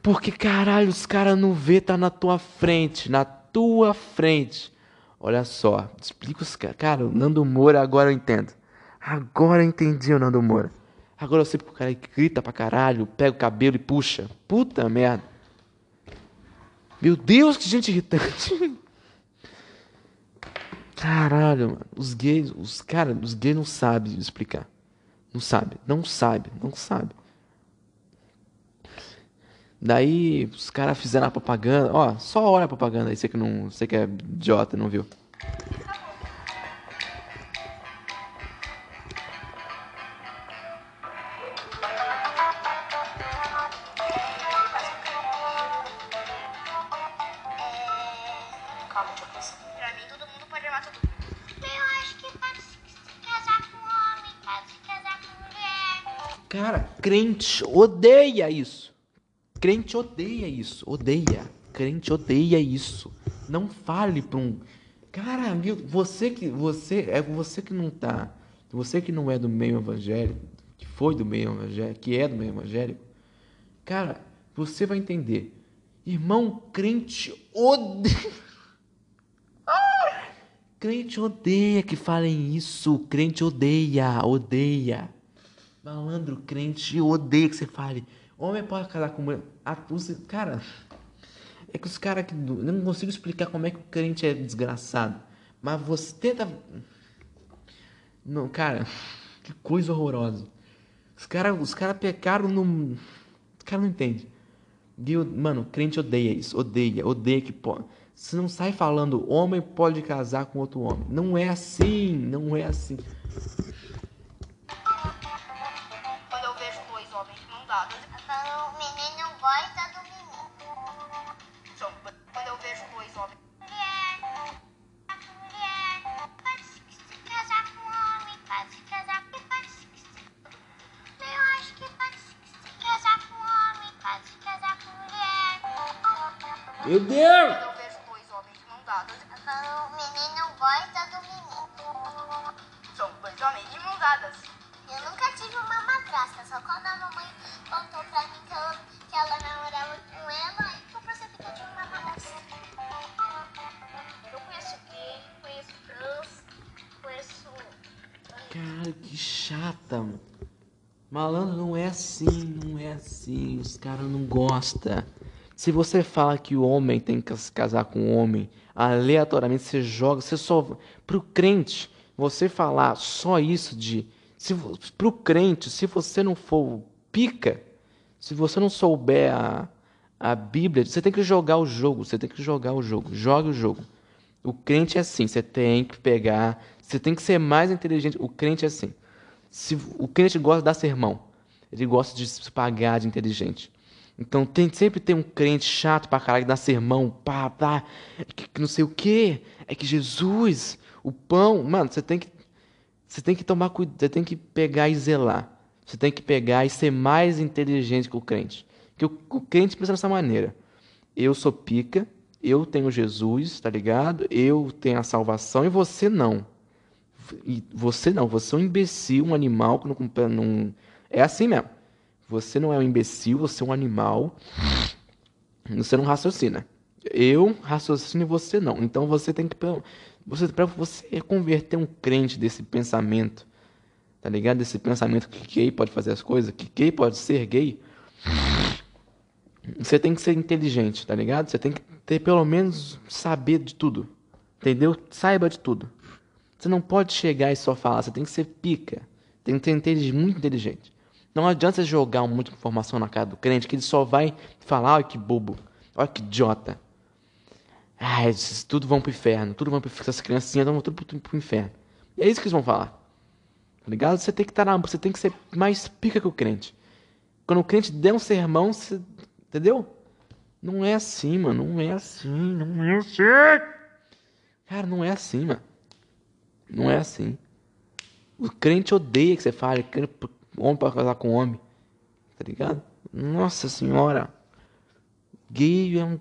Porque 0.02 0.32
caralho, 0.32 0.90
os 0.90 1.06
caras 1.06 1.38
não 1.38 1.54
vê, 1.54 1.80
tá 1.80 1.96
na 1.96 2.10
tua 2.10 2.40
frente, 2.40 3.12
na 3.12 3.24
tua 3.24 3.94
frente. 3.94 4.74
Olha 5.20 5.44
só, 5.44 5.90
explica 6.02 6.42
os 6.42 6.56
caras. 6.56 6.76
Cara, 6.78 7.06
o 7.06 7.12
Nando 7.12 7.46
Moura 7.46 7.82
agora 7.82 8.10
eu 8.10 8.14
entendo. 8.14 8.52
Agora 9.00 9.64
eu 9.64 9.70
entendi 9.70 10.12
o 10.12 10.20
Nando 10.20 10.42
Moura. 10.42 10.72
Agora 11.20 11.42
eu 11.42 11.46
sei 11.46 11.58
porque 11.60 11.72
o 11.72 11.76
cara 11.76 11.96
grita 12.16 12.42
pra 12.42 12.54
caralho, 12.54 13.06
pega 13.06 13.36
o 13.36 13.40
cabelo 13.40 13.76
e 13.76 13.80
puxa. 13.80 14.30
Puta 14.48 14.88
merda. 14.90 15.24
Meu 17.00 17.16
Deus, 17.16 17.58
que 17.58 17.70
gente 17.70 17.92
irritante. 17.92 18.78
Caralho, 20.96 21.70
mano. 21.70 21.86
Os 21.96 22.16
gays, 22.16 22.52
os 22.52 22.82
cara, 22.82 23.14
os 23.14 23.36
gays 23.36 23.56
não 23.56 23.66
sabem 23.66 24.18
explicar. 24.18 24.68
Não 25.38 25.42
sabe, 25.42 25.78
não 25.86 26.04
sabe, 26.04 26.50
não 26.64 26.72
sabe. 26.72 27.12
Daí 29.80 30.46
os 30.46 30.72
caras 30.72 30.98
fizeram 30.98 31.28
a 31.28 31.32
propaganda. 31.32 31.94
Ó, 31.94 32.18
só 32.18 32.44
olha 32.44 32.66
a 32.66 32.68
propaganda 32.68 33.12
aí, 33.12 33.16
você 33.16 33.30
que 33.30 33.38
não, 33.38 33.70
você 33.70 33.86
que 33.86 33.96
é 33.96 34.06
idiota, 34.06 34.76
não 34.76 34.90
viu? 34.90 35.06
Crente 57.08 57.64
odeia 57.64 58.50
isso. 58.50 58.94
Crente 59.62 59.96
odeia 59.96 60.46
isso. 60.46 60.84
Odeia. 60.86 61.50
Crente 61.72 62.12
odeia 62.12 62.60
isso. 62.60 63.14
Não 63.48 63.70
fale 63.70 64.22
para 64.22 64.38
um. 64.38 64.60
Cara, 65.10 65.56
você 65.86 66.30
que. 66.30 66.50
Você. 66.50 67.08
É 67.10 67.22
você 67.22 67.62
que 67.62 67.74
não 67.74 67.90
tá. 67.90 68.36
Você 68.70 69.00
que 69.00 69.14
não 69.14 69.32
é 69.32 69.40
do 69.40 69.48
meio 69.48 69.78
evangélico. 69.78 70.42
Que 70.78 70.86
foi 70.86 71.16
do 71.16 71.24
meio 71.24 71.54
evangélico. 71.54 72.02
Que 72.02 72.18
é 72.18 72.28
do 72.28 72.36
meio 72.36 72.50
evangélico. 72.50 73.00
Cara, 73.86 74.20
você 74.54 74.86
vai 74.86 74.98
entender. 74.98 75.58
Irmão, 76.06 76.62
crente 76.74 77.34
odeia. 77.54 78.48
Crente 80.78 81.20
odeia 81.20 81.82
que 81.82 81.96
falem 81.96 82.56
isso. 82.56 83.00
Crente 83.10 83.44
odeia, 83.44 84.24
odeia. 84.24 85.10
Malandro, 85.88 86.36
crente 86.46 87.00
odeia 87.00 87.48
que 87.48 87.56
você 87.56 87.66
fale. 87.66 88.06
Homem 88.38 88.62
pode 88.62 88.90
casar 88.90 89.12
com 89.12 89.22
mulher. 89.22 89.40
Cara, 90.28 90.62
é 91.74 91.78
que 91.78 91.88
os 91.88 91.98
caras 91.98 92.26
que. 92.26 92.34
Eu 92.34 92.74
não 92.74 92.84
consigo 92.84 93.10
explicar 93.10 93.46
como 93.46 93.66
é 93.66 93.72
que 93.72 93.78
o 93.78 93.84
crente 93.90 94.26
é 94.26 94.34
desgraçado. 94.34 95.18
Mas 95.62 95.82
você 95.82 96.14
tenta. 96.14 96.46
Não, 98.26 98.50
cara, 98.50 98.86
que 99.44 99.54
coisa 99.64 99.94
horrorosa. 99.94 100.46
Os 101.16 101.26
caras 101.26 101.58
os 101.58 101.74
cara 101.74 101.94
pecaram 101.94 102.50
no. 102.50 102.92
Os 103.58 103.64
caras 103.64 103.86
não 103.86 103.90
entendem. 103.90 104.28
Mano, 105.38 105.66
crente 105.72 106.02
odeia 106.02 106.34
isso. 106.34 106.58
Odeia, 106.58 107.08
odeia 107.08 107.40
que 107.40 107.54
pode. 107.54 107.86
Você 108.14 108.36
não 108.36 108.50
sai 108.50 108.74
falando 108.74 109.32
homem 109.32 109.62
pode 109.62 110.02
casar 110.02 110.48
com 110.48 110.60
outro 110.60 110.82
homem. 110.82 111.06
Não 111.10 111.38
é 111.38 111.48
assim, 111.48 112.14
não 112.14 112.58
é 112.58 112.66
assim. 112.66 112.98
Meu 136.88 137.02
Deus! 137.02 137.18
Eu 137.20 137.74
vejo 137.74 138.00
dois 138.08 138.24
homens 138.32 138.58
de 138.58 138.66
mão 138.66 138.80
dada. 138.86 139.14
O 139.14 139.90
menino 139.92 140.48
gosta 140.58 141.06
do 141.12 141.18
menino. 141.22 141.68
São 142.96 143.12
dois 143.22 143.42
homens 143.42 143.70
de 143.70 143.80
mão 143.82 144.00
dadas. 144.00 144.38
Eu 144.88 145.12
nunca 145.12 145.30
tive 145.34 145.58
uma 145.58 145.82
madrasta, 145.82 146.46
só 146.46 146.62
quando 146.62 146.86
a 146.86 146.96
mamãe 146.96 147.26
contou 147.70 148.02
pra 148.06 148.22
mim 148.22 148.40
que 148.48 148.54
ela, 148.54 148.74
que 149.10 149.16
ela 149.18 149.38
namorava 149.38 149.98
com 149.98 150.30
ela 150.30 150.72
e 150.78 151.04
pra 151.04 151.14
saber 151.14 151.36
que 151.36 151.44
eu 151.44 151.54
tinha 151.56 151.68
uma 151.68 151.86
madrasta. 151.88 152.38
Eu 154.32 154.40
conheço 154.40 154.78
gay, 154.90 155.22
conheço 155.42 155.74
trans, 155.88 156.44
conheço. 157.02 157.54
Cara, 158.50 158.94
que 158.94 159.18
chata, 159.18 159.98
mano. 159.98 160.22
Malandro 161.12 161.58
não 161.58 161.76
é 161.76 161.88
assim, 161.88 162.46
não 162.64 162.80
é 162.80 162.94
assim. 162.94 163.60
Os 163.60 163.76
caras 163.76 164.06
não 164.06 164.26
gostam. 164.26 165.04
Se 165.58 165.72
você 165.72 166.04
fala 166.04 166.38
que 166.38 166.56
o 166.56 166.62
homem 166.62 167.00
tem 167.00 167.20
que 167.20 167.36
se 167.36 167.52
casar 167.52 167.86
com 167.86 168.00
o 168.00 168.16
homem, 168.16 168.48
aleatoriamente 168.76 169.64
você 169.64 169.82
joga, 169.82 170.22
você 170.22 170.38
só. 170.38 170.78
Para 171.06 171.18
o 171.18 171.22
crente, 171.22 171.90
você 172.16 172.48
falar 172.48 172.94
só 172.94 173.40
isso 173.40 173.76
de. 173.76 174.06
Para 174.96 175.08
o 175.08 175.12
crente, 175.12 175.72
se 175.72 175.88
você 175.88 176.22
não 176.22 176.36
for 176.36 176.84
pica, 177.12 177.60
se 178.20 178.36
você 178.36 178.60
não 178.60 178.70
souber 178.70 179.34
a, 179.34 179.68
a 180.20 180.36
Bíblia, 180.36 180.86
você 180.86 181.02
tem 181.02 181.12
que 181.12 181.24
jogar 181.24 181.58
o 181.58 181.66
jogo, 181.66 182.06
você 182.06 182.20
tem 182.20 182.30
que 182.30 182.40
jogar 182.40 182.74
o 182.74 182.84
jogo, 182.84 183.16
jogue 183.16 183.50
o 183.50 183.54
jogo. 183.54 183.82
O 184.44 184.54
crente 184.54 185.00
é 185.00 185.02
assim, 185.02 185.26
você 185.26 185.42
tem 185.42 185.84
que 185.84 185.98
pegar, 185.98 186.64
você 186.80 187.00
tem 187.00 187.16
que 187.16 187.22
ser 187.24 187.40
mais 187.40 187.72
inteligente. 187.72 188.16
O 188.20 188.30
crente 188.30 188.64
é 188.64 188.68
assim. 188.68 188.94
Se, 189.50 189.76
o 189.98 190.08
crente 190.08 190.38
gosta 190.38 190.62
de 190.62 190.66
dar 190.66 190.76
sermão, 190.76 191.20
ele 191.72 191.88
gosta 191.88 192.16
de 192.16 192.28
se 192.28 192.52
pagar 192.52 193.00
de 193.00 193.08
inteligente. 193.08 193.72
Então 194.18 194.46
tem, 194.46 194.72
sempre 194.74 195.00
tem 195.00 195.16
um 195.16 195.22
crente 195.22 195.66
chato 195.66 196.10
pra 196.10 196.20
caralho 196.20 196.46
que 196.46 196.48
dá 196.48 196.56
sermão, 196.56 197.10
pá, 197.24 197.50
pá, 197.50 197.84
que, 198.36 198.48
que 198.50 198.62
não 198.62 198.68
sei 198.68 198.84
o 198.84 198.88
que, 198.88 199.42
é 199.68 199.76
que 199.76 199.86
Jesus, 199.86 200.80
o 201.04 201.12
pão, 201.12 201.64
mano, 201.64 201.92
você 201.92 202.02
tem 202.02 202.18
que. 202.18 202.28
Você 203.08 203.22
tem 203.22 203.36
que 203.36 203.44
tomar 203.44 203.70
cuidado, 203.70 204.00
você 204.00 204.10
tem 204.10 204.24
que 204.24 204.36
pegar 204.36 204.90
e 204.90 204.96
zelar. 204.96 205.50
Você 205.86 205.96
tem 205.96 206.12
que 206.12 206.22
pegar 206.22 206.66
e 206.66 206.70
ser 206.70 206.92
mais 206.92 207.40
inteligente 207.40 208.10
que 208.10 208.18
o 208.18 208.22
crente. 208.22 208.66
Que 208.98 209.06
o, 209.06 209.18
o 209.30 209.40
crente 209.40 209.78
pensa 209.78 209.94
dessa 209.94 210.10
maneira. 210.10 210.54
Eu 211.16 211.34
sou 211.34 211.52
pica, 211.54 212.06
eu 212.44 212.66
tenho 212.66 212.92
Jesus, 212.92 213.62
tá 213.62 213.70
ligado? 213.70 214.28
Eu 214.30 214.70
tenho 214.82 215.00
a 215.00 215.04
salvação 215.04 215.64
e 215.64 215.70
você 215.70 216.10
não. 216.10 216.46
E 217.46 217.64
você 217.74 218.12
não, 218.12 218.28
você 218.28 218.56
é 218.56 218.58
um 218.58 218.62
imbecil, 218.62 219.26
um 219.26 219.34
animal 219.34 219.80
que 219.80 219.88
não, 219.88 220.30
não. 220.30 220.76
É 221.10 221.22
assim 221.22 221.48
mesmo. 221.48 221.77
Você 222.28 222.60
não 222.60 222.74
é 222.74 222.78
um 222.78 222.82
imbecil, 222.82 223.38
você 223.38 223.64
é 223.64 223.66
um 223.66 223.72
animal. 223.72 224.36
Você 225.70 225.96
não 225.96 226.04
raciocina. 226.04 226.68
Eu 227.12 227.56
raciocino 227.62 228.24
e 228.24 228.26
você 228.26 228.60
não. 228.60 228.78
Então 228.84 229.08
você 229.08 229.34
tem 229.34 229.48
que. 229.48 229.56
Você, 230.26 230.48
para 230.50 230.66
você 230.66 231.22
converter 231.22 231.78
um 231.78 231.86
crente 231.86 232.38
desse 232.38 232.62
pensamento, 232.64 233.48
tá 234.22 234.30
ligado? 234.30 234.58
Desse 234.58 234.78
pensamento 234.78 235.30
que 235.30 235.48
gay 235.48 235.72
pode 235.72 235.92
fazer 235.92 236.12
as 236.12 236.22
coisas, 236.22 236.52
que 236.52 236.70
gay 236.76 236.92
pode 236.92 237.18
ser 237.18 237.46
gay. 237.46 237.80
Você 239.80 239.98
tem 239.98 240.14
que 240.14 240.22
ser 240.22 240.34
inteligente, 240.34 241.08
tá 241.08 241.16
ligado? 241.16 241.50
Você 241.50 241.58
tem 241.58 241.72
que 241.72 241.82
ter 242.06 242.20
pelo 242.20 242.44
menos 242.44 243.00
saber 243.08 243.60
de 243.60 243.74
tudo. 243.74 244.08
Entendeu? 244.60 244.98
Saiba 245.10 245.50
de 245.50 245.60
tudo. 245.60 245.90
Você 246.58 246.68
não 246.68 246.82
pode 246.82 247.14
chegar 247.14 247.52
e 247.52 247.56
só 247.56 247.76
falar, 247.76 248.02
você 248.02 248.12
tem 248.12 248.24
que 248.24 248.30
ser 248.30 248.46
pica. 248.46 249.02
Tem 249.44 249.58
que 249.58 249.66
ser 249.66 250.14
muito 250.14 250.38
inteligente. 250.38 250.92
Não 251.38 251.48
adianta 251.48 251.84
jogar 251.84 252.24
um 252.24 252.28
monte 252.28 252.50
de 252.50 252.58
informação 252.58 252.98
na 252.98 253.08
cara 253.08 253.28
do 253.28 253.38
crente 253.38 253.68
que 253.68 253.76
ele 253.76 253.84
só 253.84 254.04
vai 254.04 254.34
falar, 254.62 254.96
olha 254.96 255.04
que 255.04 255.20
bobo, 255.20 255.56
olha 255.96 256.08
que 256.08 256.20
idiota. 256.20 256.82
Ah, 257.96 258.24
eles 258.24 258.64
tudo 258.64 258.88
vão 258.88 259.00
pro 259.00 259.12
inferno, 259.12 259.54
tudo 259.54 259.70
vão 259.70 259.80
pro 259.80 259.88
inferno, 259.88 260.02
essas 260.10 260.20
criancinhas 260.20 260.66
vão 260.66 260.82
tudo 260.82 261.06
pro, 261.06 261.20
pro 261.20 261.38
inferno. 261.38 261.70
E 262.18 262.24
é 262.24 262.28
isso 262.28 262.42
que 262.42 262.46
eles 262.46 262.54
vão 262.54 262.64
falar. 262.64 262.88
Tá 262.88 263.86
ligado? 263.88 264.18
Você 264.18 264.32
tem 264.32 264.44
que 264.48 264.52
estar 264.52 264.66
tá 264.66 264.72
na, 264.72 264.78
você 264.78 264.98
tem 264.98 265.12
que 265.12 265.20
ser 265.20 265.32
mais 265.56 265.88
pica 265.88 266.20
que 266.20 266.28
o 266.28 266.32
crente. 266.32 266.76
Quando 267.46 267.60
o 267.60 267.64
crente 267.64 267.92
der 267.92 268.16
um 268.16 268.20
sermão, 268.20 268.74
você, 268.74 269.00
entendeu? 269.48 269.86
Não 270.60 270.84
é 270.84 270.96
assim, 270.96 271.38
mano, 271.38 271.64
não 271.64 271.80
é 271.80 271.92
assim, 271.92 272.30
não 272.30 272.84
é 272.84 272.98
assim. 272.98 273.24
Cara, 274.66 274.88
não 274.88 275.04
é 275.04 275.12
assim, 275.12 275.46
mano. 275.46 275.62
Não 276.68 276.90
é 276.90 276.98
assim. 276.98 277.38
O 278.40 278.50
crente 278.50 278.96
odeia 278.96 279.36
que 279.36 279.44
você 279.44 279.52
fale, 279.52 279.86
homem 280.58 280.76
para 280.76 280.92
casar 280.92 281.16
com 281.16 281.32
homem. 281.34 281.60
Tá 282.38 282.44
ligado? 282.46 282.82
Nossa 283.14 283.70
senhora. 283.70 284.30
Gay 285.50 285.98
é 285.98 286.04
um. 286.04 286.20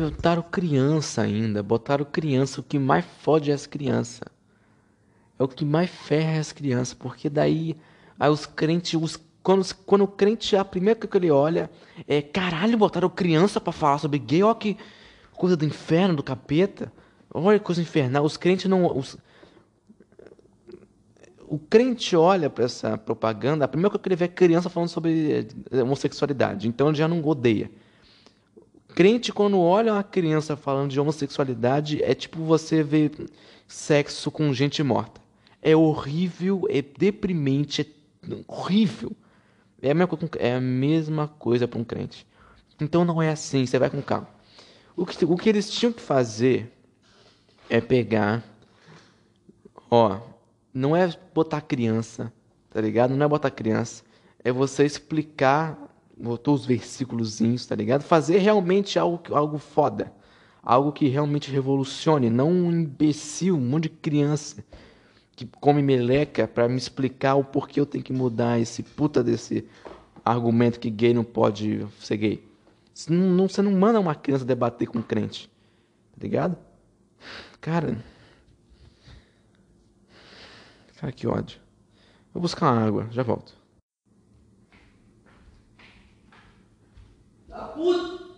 Botaram 0.00 0.42
criança 0.42 1.22
ainda, 1.22 1.62
botaram 1.62 2.04
criança. 2.04 2.60
O 2.60 2.64
que 2.64 2.78
mais 2.78 3.04
fode 3.04 3.50
é 3.50 3.54
as 3.54 3.66
crianças. 3.66 4.20
É 5.38 5.42
o 5.42 5.48
que 5.48 5.64
mais 5.64 5.90
ferra 5.90 6.40
as 6.40 6.52
crianças, 6.52 6.94
porque 6.94 7.28
daí 7.28 7.76
Aí 8.20 8.30
os 8.30 8.44
crentes, 8.44 9.00
os, 9.00 9.18
quando, 9.42 9.74
quando 9.86 10.02
o 10.02 10.08
crente, 10.08 10.54
a 10.54 10.64
primeira 10.64 11.00
coisa 11.00 11.10
que 11.10 11.16
ele 11.16 11.30
olha 11.30 11.70
é: 12.06 12.20
caralho, 12.20 12.76
botaram 12.76 13.08
criança 13.08 13.58
para 13.58 13.72
falar 13.72 13.96
sobre 13.96 14.18
gay, 14.18 14.42
olha 14.42 14.54
que 14.54 14.76
coisa 15.32 15.56
do 15.56 15.64
inferno, 15.64 16.14
do 16.14 16.22
capeta. 16.22 16.92
Olha 17.32 17.58
que 17.58 17.64
coisa 17.64 17.80
infernal. 17.80 18.24
Os 18.24 18.36
crentes 18.36 18.66
não. 18.66 18.94
Os, 18.96 19.16
o 21.48 21.58
crente 21.58 22.14
olha 22.14 22.48
para 22.50 22.64
essa 22.64 22.96
propaganda, 22.96 23.64
a 23.64 23.68
primeira 23.68 23.90
coisa 23.90 24.02
que 24.02 24.08
ele 24.08 24.16
vê 24.16 24.26
é 24.26 24.28
criança 24.28 24.68
falando 24.68 24.88
sobre 24.88 25.48
eh, 25.72 25.82
homossexualidade, 25.82 26.68
então 26.68 26.88
ele 26.88 26.98
já 26.98 27.08
não 27.08 27.24
odeia. 27.24 27.68
Crente, 28.94 29.32
quando 29.32 29.58
olha 29.58 29.92
uma 29.94 30.02
criança 30.04 30.56
falando 30.56 30.90
de 30.90 31.00
homossexualidade, 31.00 32.00
é 32.04 32.14
tipo 32.14 32.44
você 32.44 32.84
ver 32.84 33.28
sexo 33.66 34.30
com 34.30 34.52
gente 34.52 34.80
morta. 34.82 35.20
É 35.60 35.74
horrível, 35.74 36.66
é 36.68 36.82
deprimente, 36.82 37.80
é 37.80 37.86
horrível. 38.46 39.12
É 39.82 39.90
a 39.90 39.94
mesma, 39.94 40.18
é 40.38 40.54
a 40.54 40.60
mesma 40.60 41.28
coisa 41.28 41.66
para 41.66 41.78
um 41.78 41.84
crente. 41.84 42.26
Então 42.80 43.04
não 43.04 43.20
é 43.20 43.30
assim, 43.30 43.64
você 43.64 43.78
vai 43.78 43.90
com 43.90 44.02
calma. 44.02 44.28
O 44.96 45.06
que, 45.06 45.24
o 45.24 45.36
que 45.36 45.48
eles 45.48 45.70
tinham 45.70 45.92
que 45.92 46.02
fazer 46.02 46.72
é 47.68 47.80
pegar, 47.80 48.44
ó, 49.90 50.20
não 50.72 50.94
é 50.94 51.14
botar 51.34 51.60
criança, 51.60 52.32
tá 52.70 52.80
ligado? 52.80 53.14
Não 53.14 53.24
é 53.24 53.28
botar 53.28 53.50
criança, 53.50 54.02
é 54.42 54.52
você 54.52 54.84
explicar, 54.84 55.78
botou 56.16 56.54
os 56.54 56.66
versículos, 56.66 57.38
tá 57.66 57.74
ligado? 57.74 58.02
Fazer 58.02 58.38
realmente 58.38 58.98
algo, 58.98 59.22
algo 59.34 59.58
foda, 59.58 60.12
algo 60.62 60.92
que 60.92 61.08
realmente 61.08 61.50
revolucione, 61.50 62.28
não 62.28 62.50
um 62.50 62.70
imbecil, 62.70 63.56
um 63.56 63.60
monte 63.60 63.84
de 63.84 63.90
criança 63.90 64.64
que 65.34 65.46
come 65.60 65.82
meleca 65.82 66.46
para 66.46 66.68
me 66.68 66.76
explicar 66.76 67.34
o 67.34 67.44
porquê 67.44 67.80
eu 67.80 67.86
tenho 67.86 68.04
que 68.04 68.12
mudar 68.12 68.58
esse 68.58 68.82
puta 68.82 69.22
desse 69.22 69.66
argumento 70.24 70.78
que 70.78 70.90
gay 70.90 71.14
não 71.14 71.24
pode 71.24 71.86
ser 71.98 72.16
gay. 72.16 72.50
Você 72.92 73.12
não, 73.12 73.30
não, 73.30 73.48
você 73.48 73.62
não 73.62 73.72
manda 73.72 73.98
uma 73.98 74.14
criança 74.14 74.44
debater 74.44 74.88
com 74.88 74.98
um 74.98 75.02
crente. 75.02 75.48
Tá 76.12 76.18
ligado? 76.20 76.56
Cara. 77.60 77.96
Cara, 80.96 81.12
que 81.12 81.26
ódio. 81.26 81.60
Vou 82.32 82.42
buscar 82.42 82.72
uma 82.72 82.86
água, 82.86 83.08
já 83.10 83.22
volto. 83.22 83.54
Da 87.48 87.64
puta! 87.68 88.29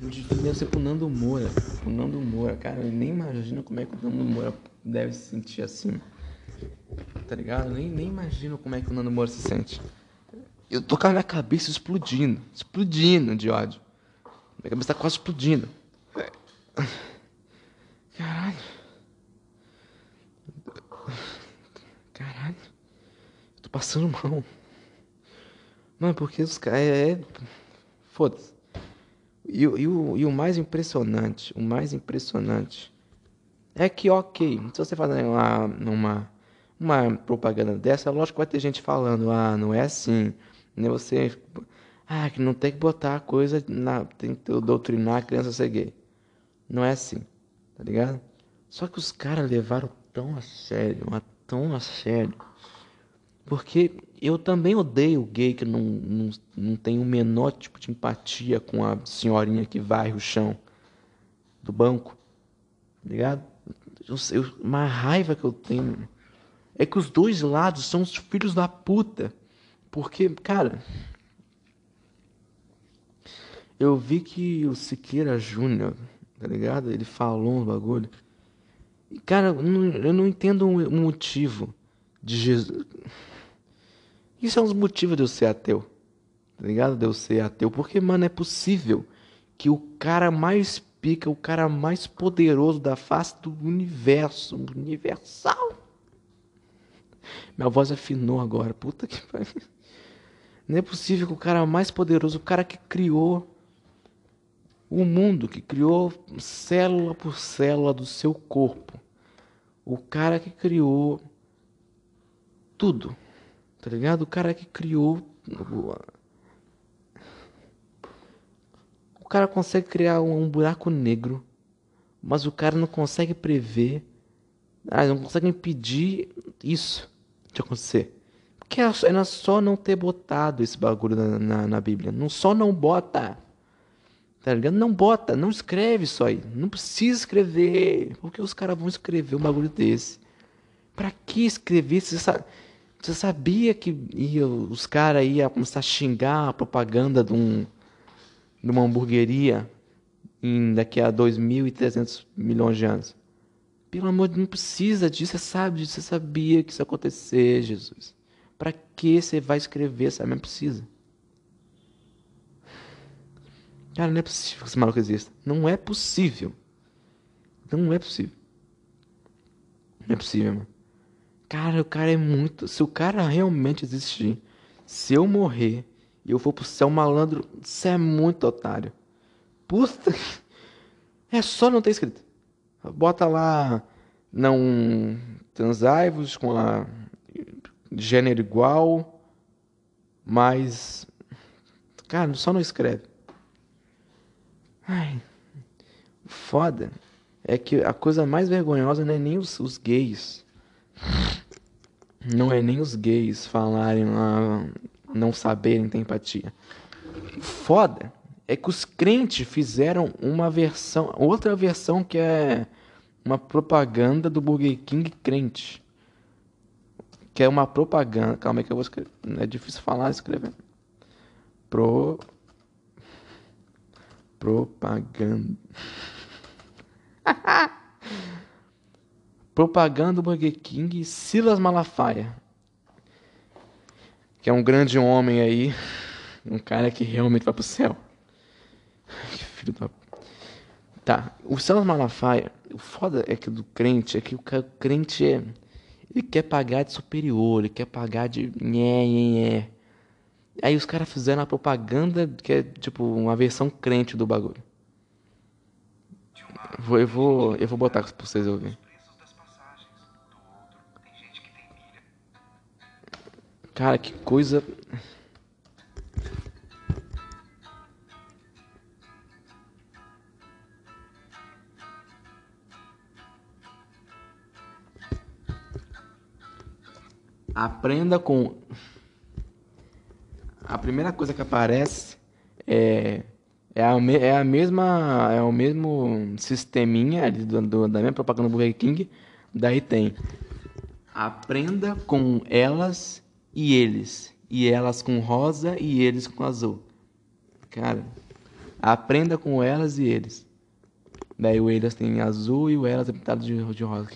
Deve 0.00 0.54
ser 0.54 0.66
pro 0.66 0.78
Nando 0.78 1.08
Moura. 1.08 1.48
O 1.86 1.90
Nando 1.90 2.20
Moura, 2.20 2.56
cara, 2.56 2.80
eu 2.80 2.92
nem 2.92 3.08
imagino 3.10 3.62
como 3.62 3.80
é 3.80 3.86
que 3.86 3.94
o 3.94 3.98
Nando 4.02 4.24
Moura 4.24 4.52
deve 4.84 5.12
se 5.14 5.30
sentir 5.30 5.62
assim. 5.62 6.00
Tá 7.26 7.34
ligado? 7.34 7.68
Eu 7.68 7.74
nem, 7.74 7.88
nem 7.88 8.08
imagino 8.08 8.58
como 8.58 8.74
é 8.74 8.80
que 8.80 8.90
o 8.90 8.92
Nando 8.92 9.10
Moura 9.10 9.30
se 9.30 9.40
sente. 9.40 9.80
Eu 10.70 10.82
tô 10.82 10.96
com 10.96 11.06
a 11.06 11.10
minha 11.10 11.22
cabeça 11.22 11.70
explodindo. 11.70 12.40
Explodindo 12.54 13.34
de 13.34 13.48
ódio. 13.48 13.80
Minha 14.62 14.70
cabeça 14.70 14.92
tá 14.92 15.00
quase 15.00 15.14
explodindo. 15.14 15.68
Caralho. 18.16 18.56
Caralho. 22.12 22.56
Eu 23.56 23.62
tô 23.62 23.70
passando 23.70 24.08
mal. 24.08 24.44
Mano, 25.98 26.14
porque 26.14 26.42
os 26.42 26.58
caras. 26.58 26.80
É... 26.80 27.12
é 27.12 27.20
foda-se. 28.12 28.59
E, 29.52 29.62
e, 29.62 29.88
o, 29.88 30.16
e 30.16 30.24
o 30.24 30.30
mais 30.30 30.56
impressionante, 30.56 31.52
o 31.56 31.60
mais 31.60 31.92
impressionante 31.92 32.92
é 33.74 33.88
que, 33.88 34.08
ok, 34.08 34.60
se 34.72 34.78
você 34.78 34.94
fazer 34.94 35.24
uma, 35.24 35.64
uma, 35.64 36.30
uma 36.78 37.16
propaganda 37.16 37.76
dessa, 37.76 38.10
lógico 38.10 38.36
que 38.36 38.40
vai 38.40 38.46
ter 38.46 38.60
gente 38.60 38.80
falando, 38.80 39.30
ah, 39.30 39.56
não 39.56 39.74
é 39.74 39.80
assim, 39.80 40.32
né? 40.76 40.88
Você, 40.88 41.36
ah, 42.06 42.30
que 42.30 42.40
não 42.40 42.54
tem 42.54 42.70
que 42.70 42.78
botar 42.78 43.16
a 43.16 43.20
coisa, 43.20 43.64
na, 43.68 44.04
tem 44.04 44.34
que 44.34 44.60
doutrinar 44.60 45.16
a 45.18 45.22
criança 45.22 45.48
a 45.48 45.52
ser 45.52 45.68
gay. 45.68 45.94
Não 46.68 46.84
é 46.84 46.92
assim, 46.92 47.18
tá 47.76 47.82
ligado? 47.82 48.20
Só 48.68 48.86
que 48.86 48.98
os 48.98 49.10
caras 49.10 49.50
levaram 49.50 49.90
tão 50.12 50.36
a 50.36 50.40
sério, 50.40 51.06
tão 51.46 51.74
a 51.74 51.80
sério, 51.80 52.34
porque 53.44 53.90
eu 54.20 54.38
também 54.38 54.74
odeio 54.74 55.24
gay 55.24 55.54
que 55.54 55.64
não, 55.64 55.80
não, 55.80 56.30
não 56.56 56.76
tem 56.76 56.98
o 56.98 57.04
menor 57.04 57.52
tipo 57.52 57.80
de 57.80 57.90
empatia 57.90 58.60
com 58.60 58.84
a 58.84 58.98
senhorinha 59.04 59.64
que 59.64 59.80
varre 59.80 60.12
o 60.12 60.20
chão 60.20 60.56
do 61.62 61.72
banco. 61.72 62.16
Tá 63.02 63.10
ligado? 63.10 63.42
Eu, 64.06 64.16
eu, 64.32 64.54
uma 64.60 64.84
raiva 64.86 65.34
que 65.34 65.44
eu 65.44 65.52
tenho 65.52 66.08
é 66.76 66.84
que 66.84 66.98
os 66.98 67.10
dois 67.10 67.40
lados 67.40 67.84
são 67.84 68.02
os 68.02 68.14
filhos 68.16 68.54
da 68.54 68.68
puta. 68.68 69.32
Porque, 69.90 70.28
cara. 70.30 70.82
Eu 73.78 73.96
vi 73.96 74.20
que 74.20 74.66
o 74.66 74.74
Siqueira 74.74 75.38
Júnior, 75.38 75.94
tá 76.38 76.46
ligado? 76.46 76.90
Ele 76.92 77.04
falou 77.04 77.60
um 77.60 77.64
bagulho. 77.64 78.10
E, 79.10 79.18
cara, 79.18 79.48
eu 79.48 79.62
não, 79.62 79.84
eu 79.86 80.12
não 80.12 80.26
entendo 80.26 80.68
o 80.68 80.90
motivo 80.90 81.74
de 82.22 82.36
Jesus. 82.36 82.86
Isso 84.40 84.58
é 84.58 84.62
um 84.62 84.66
dos 84.66 84.74
motivos 84.74 85.16
de 85.16 85.22
eu 85.22 85.28
ser 85.28 85.46
ateu. 85.46 85.84
tá 86.56 86.66
ligado? 86.66 86.96
De 86.96 87.04
eu 87.04 87.12
ser 87.12 87.40
ateu. 87.40 87.70
Porque, 87.70 88.00
mano, 88.00 88.24
é 88.24 88.28
possível 88.28 89.04
que 89.56 89.68
o 89.68 89.78
cara 89.98 90.30
mais 90.30 90.78
pica, 90.78 91.28
o 91.28 91.36
cara 91.36 91.68
mais 91.68 92.06
poderoso 92.06 92.78
da 92.80 92.96
face 92.96 93.34
do 93.42 93.50
universo, 93.62 94.56
universal. 94.56 95.74
Minha 97.56 97.68
voz 97.68 97.92
afinou 97.92 98.40
agora, 98.40 98.72
puta 98.72 99.06
que 99.06 99.20
pariu. 99.26 99.62
Não 100.66 100.78
é 100.78 100.82
possível 100.82 101.26
que 101.26 101.32
o 101.32 101.36
cara 101.36 101.66
mais 101.66 101.90
poderoso, 101.90 102.38
o 102.38 102.40
cara 102.40 102.64
que 102.64 102.78
criou 102.88 103.46
o 104.88 105.04
mundo, 105.04 105.48
que 105.48 105.60
criou 105.60 106.12
célula 106.38 107.14
por 107.14 107.38
célula 107.38 107.92
do 107.92 108.06
seu 108.06 108.34
corpo, 108.34 109.00
o 109.84 109.96
cara 109.96 110.40
que 110.40 110.50
criou 110.50 111.20
tudo, 112.76 113.16
tá 113.80 113.90
ligado? 113.90 114.22
O 114.22 114.26
cara 114.26 114.54
que 114.54 114.64
criou. 114.64 115.20
O 119.20 119.28
cara 119.28 119.46
consegue 119.46 119.86
criar 119.86 120.20
um, 120.20 120.48
buraco 120.48 120.90
negro, 120.90 121.44
mas 122.22 122.46
o 122.46 122.52
cara 122.52 122.76
não 122.76 122.86
consegue 122.86 123.32
prever, 123.32 124.04
ah, 124.90 125.06
não 125.06 125.18
consegue 125.18 125.48
impedir 125.48 126.28
isso 126.62 127.10
de 127.52 127.60
acontecer. 127.60 128.16
Porque 128.58 128.80
era 128.80 129.24
só 129.24 129.60
não 129.60 129.76
ter 129.76 129.96
botado 129.96 130.62
esse 130.62 130.78
bagulho 130.78 131.16
na, 131.16 131.38
na, 131.38 131.66
na 131.66 131.80
Bíblia. 131.80 132.12
Não 132.12 132.28
só 132.28 132.54
não 132.54 132.72
bota. 132.72 133.36
Tá 134.42 134.54
ligado? 134.54 134.74
Não 134.74 134.92
bota, 134.92 135.36
não 135.36 135.50
escreve 135.50 136.04
isso 136.04 136.24
aí. 136.24 136.40
Não 136.54 136.68
precisa 136.68 137.18
escrever. 137.18 138.16
Por 138.20 138.30
que 138.32 138.40
os 138.40 138.54
caras 138.54 138.78
vão 138.78 138.88
escrever 138.88 139.36
um 139.36 139.40
bagulho 139.40 139.68
desse? 139.68 140.18
Pra 140.94 141.10
que 141.10 141.44
escrever? 141.44 142.00
Você, 142.00 142.18
sa 142.18 142.44
você 143.02 143.14
sabia 143.14 143.72
que 143.72 143.96
ia, 144.12 144.46
os 144.46 144.86
caras 144.86 145.26
iam 145.26 145.48
começar 145.48 145.78
a 145.78 145.82
xingar 145.82 146.48
a 146.48 146.52
propaganda 146.52 147.24
de, 147.24 147.32
um, 147.32 147.64
de 148.62 148.70
uma 148.70 148.82
hamburgueria 148.82 149.70
em, 150.42 150.74
daqui 150.74 151.00
a 151.00 151.10
2.300 151.10 152.26
milhões 152.36 152.76
de 152.76 152.84
anos? 152.84 153.16
Pelo 153.90 154.08
amor 154.08 154.28
de 154.28 154.34
Deus, 154.34 154.40
não 154.40 154.46
precisa 154.46 155.10
disso. 155.10 155.32
Você 155.32 155.38
sabe 155.38 155.80
disso. 155.80 155.94
Você 155.94 156.02
sabia 156.02 156.62
que 156.62 156.70
isso 156.72 156.80
ia 156.80 156.84
acontecer, 156.84 157.62
Jesus. 157.62 158.14
Para 158.58 158.72
que 158.72 159.20
você 159.20 159.40
vai 159.40 159.56
escrever? 159.56 160.12
Sabe? 160.12 160.30
Não 160.30 160.38
precisa. 160.38 160.86
Cara, 163.96 164.12
não 164.12 164.18
é 164.18 164.22
possível 164.22 164.62
que 164.62 164.68
esse 164.68 164.78
maluco 164.78 164.98
exista. 164.98 165.32
Não 165.44 165.68
é 165.68 165.76
possível. 165.76 166.52
Não 167.72 167.92
é 167.92 167.98
possível. 167.98 168.36
Não 170.06 170.14
é 170.14 170.16
possível, 170.16 170.54
mano. 170.54 170.66
Cara, 171.50 171.80
o 171.80 171.84
cara 171.84 172.12
é 172.12 172.16
muito. 172.16 172.68
Se 172.68 172.80
o 172.80 172.86
cara 172.86 173.26
realmente 173.26 173.84
existir, 173.84 174.40
se 174.86 175.14
eu 175.14 175.26
morrer 175.26 175.84
e 176.24 176.30
eu 176.30 176.38
for 176.38 176.52
pro 176.52 176.64
céu 176.64 176.88
malandro, 176.88 177.44
você 177.60 177.88
é 177.88 177.98
muito 177.98 178.46
otário. 178.46 178.92
Puta. 179.68 180.14
É 181.32 181.42
só 181.42 181.70
não 181.70 181.80
ter 181.80 181.90
escrito. 181.90 182.20
Bota 182.82 183.24
lá. 183.24 183.84
Não 184.32 185.16
transai-vos 185.54 186.36
com 186.36 186.58
a 186.58 186.84
gênero 187.92 188.40
igual, 188.40 189.22
mas. 190.26 191.06
Cara, 192.08 192.34
só 192.34 192.52
não 192.52 192.60
escreve. 192.60 193.04
Ai, 194.88 195.22
foda 196.26 196.90
é 197.44 197.56
que 197.56 197.76
a 197.76 197.92
coisa 197.92 198.26
mais 198.26 198.48
vergonhosa 198.48 199.04
não 199.04 199.14
é 199.14 199.18
nem 199.20 199.38
os, 199.38 199.60
os 199.60 199.78
gays. 199.78 200.44
Não 202.24 202.52
é 202.52 202.60
nem 202.60 202.80
os 202.80 202.94
gays 202.94 203.46
falarem 203.46 204.04
lá, 204.04 204.66
não 205.12 205.32
saberem 205.32 205.88
ter 205.88 205.98
empatia. 205.98 206.52
Foda 207.40 208.12
é 208.46 208.56
que 208.56 208.68
os 208.68 208.84
crentes 208.84 209.46
fizeram 209.48 210.12
uma 210.20 210.50
versão, 210.50 211.14
outra 211.16 211.56
versão 211.56 212.04
que 212.04 212.18
é 212.18 212.66
uma 213.24 213.38
propaganda 213.38 214.28
do 214.28 214.40
Burger 214.40 214.78
King 214.84 215.10
crente 215.22 215.82
que 217.40 217.44
é 217.44 217.48
uma 217.48 217.66
propaganda. 217.66 218.36
Calma 218.36 218.60
aí 218.60 218.64
que 218.64 218.70
eu 218.70 218.76
vou 218.76 218.82
escrever. 218.82 219.10
É 219.38 219.46
difícil 219.46 219.80
falar 219.80 220.10
escrever. 220.10 220.52
Pro. 221.70 222.20
Propaganda. 224.38 225.56
propaganda 229.60 230.22
Burger 230.22 230.58
King 230.58 231.04
Silas 231.04 231.58
Malafaia. 231.58 232.34
Que 234.40 234.48
é 234.48 234.52
um 234.52 234.62
grande 234.62 234.98
homem 234.98 235.38
aí. 235.42 235.74
Um 236.46 236.58
cara 236.58 236.90
que 236.90 237.04
realmente 237.04 237.44
vai 237.44 237.52
pro 237.52 237.62
céu. 237.62 237.94
Que 239.32 239.44
filho 239.44 239.74
da. 239.74 239.90
Tá. 241.04 241.36
O 241.44 241.58
Silas 241.58 241.84
Malafaia. 241.84 242.50
O 242.72 242.78
foda 242.78 243.22
é 243.28 243.36
que 243.36 243.50
do 243.50 243.62
crente 243.62 244.16
é 244.16 244.20
que 244.22 244.34
o 244.34 244.38
crente 244.38 245.26
é 245.26 245.42
ele 246.14 246.22
quer 246.22 246.42
pagar 246.42 246.82
de 246.82 246.92
superior, 246.92 247.60
ele 247.60 247.68
quer 247.68 247.84
pagar 247.84 248.28
de 248.28 248.50
nhé, 248.60 249.04
nhé, 249.04 249.28
nhé. 249.28 249.70
Aí 250.62 250.74
os 250.74 250.86
caras 250.86 251.12
fizeram 251.12 251.42
a 251.42 251.46
propaganda 251.46 252.26
que 252.26 252.52
é 252.52 252.62
tipo 252.62 253.04
uma 253.04 253.36
versão 253.36 253.68
crente 253.68 254.16
do 254.16 254.26
bagulho. 254.26 254.62
Eu 256.90 257.06
vou, 257.06 257.56
eu 257.56 257.68
vou 257.68 257.76
botar 257.76 258.02
pra 258.02 258.26
vocês 258.26 258.46
ouvirem. 258.46 258.78
Cara, 263.80 263.96
que 263.96 264.12
coisa. 264.12 264.62
Aprenda 277.54 278.18
com. 278.18 278.54
A 280.62 280.76
primeira 280.76 281.10
coisa 281.10 281.32
que 281.32 281.40
aparece 281.40 282.18
é, 282.66 283.22
é, 283.74 283.82
a, 283.82 283.92
é 284.20 284.36
a 284.36 284.44
mesma. 284.44 285.32
É 285.32 285.40
o 285.40 285.50
mesmo 285.50 286.34
sisteminha 286.36 287.32
do, 287.32 287.62
do, 287.62 287.88
da 287.88 288.00
minha 288.00 288.12
propaganda 288.12 288.46
do 288.46 288.52
Burger 288.52 288.74
King. 288.74 289.10
Daí 289.54 289.80
tem. 289.80 290.14
Aprenda 291.14 291.96
com 292.06 292.42
elas 292.44 293.22
e 293.54 293.74
eles. 293.74 294.34
E 294.48 294.68
elas 294.68 295.00
com 295.02 295.20
rosa 295.20 295.76
e 295.80 296.02
eles 296.02 296.26
com 296.26 296.42
azul. 296.44 296.80
Cara, 297.70 298.04
aprenda 298.80 299.38
com 299.38 299.62
elas 299.62 299.98
e 299.98 300.04
eles. 300.04 300.46
Daí 301.38 301.60
o 301.60 301.70
eles 301.70 301.94
tem 301.94 302.20
azul 302.20 302.68
e 302.68 302.76
o 302.76 302.86
elas 302.86 303.08
é 303.08 303.12
pintado 303.12 303.44
de, 303.44 303.64
de 303.72 303.84
rosa. 303.84 304.10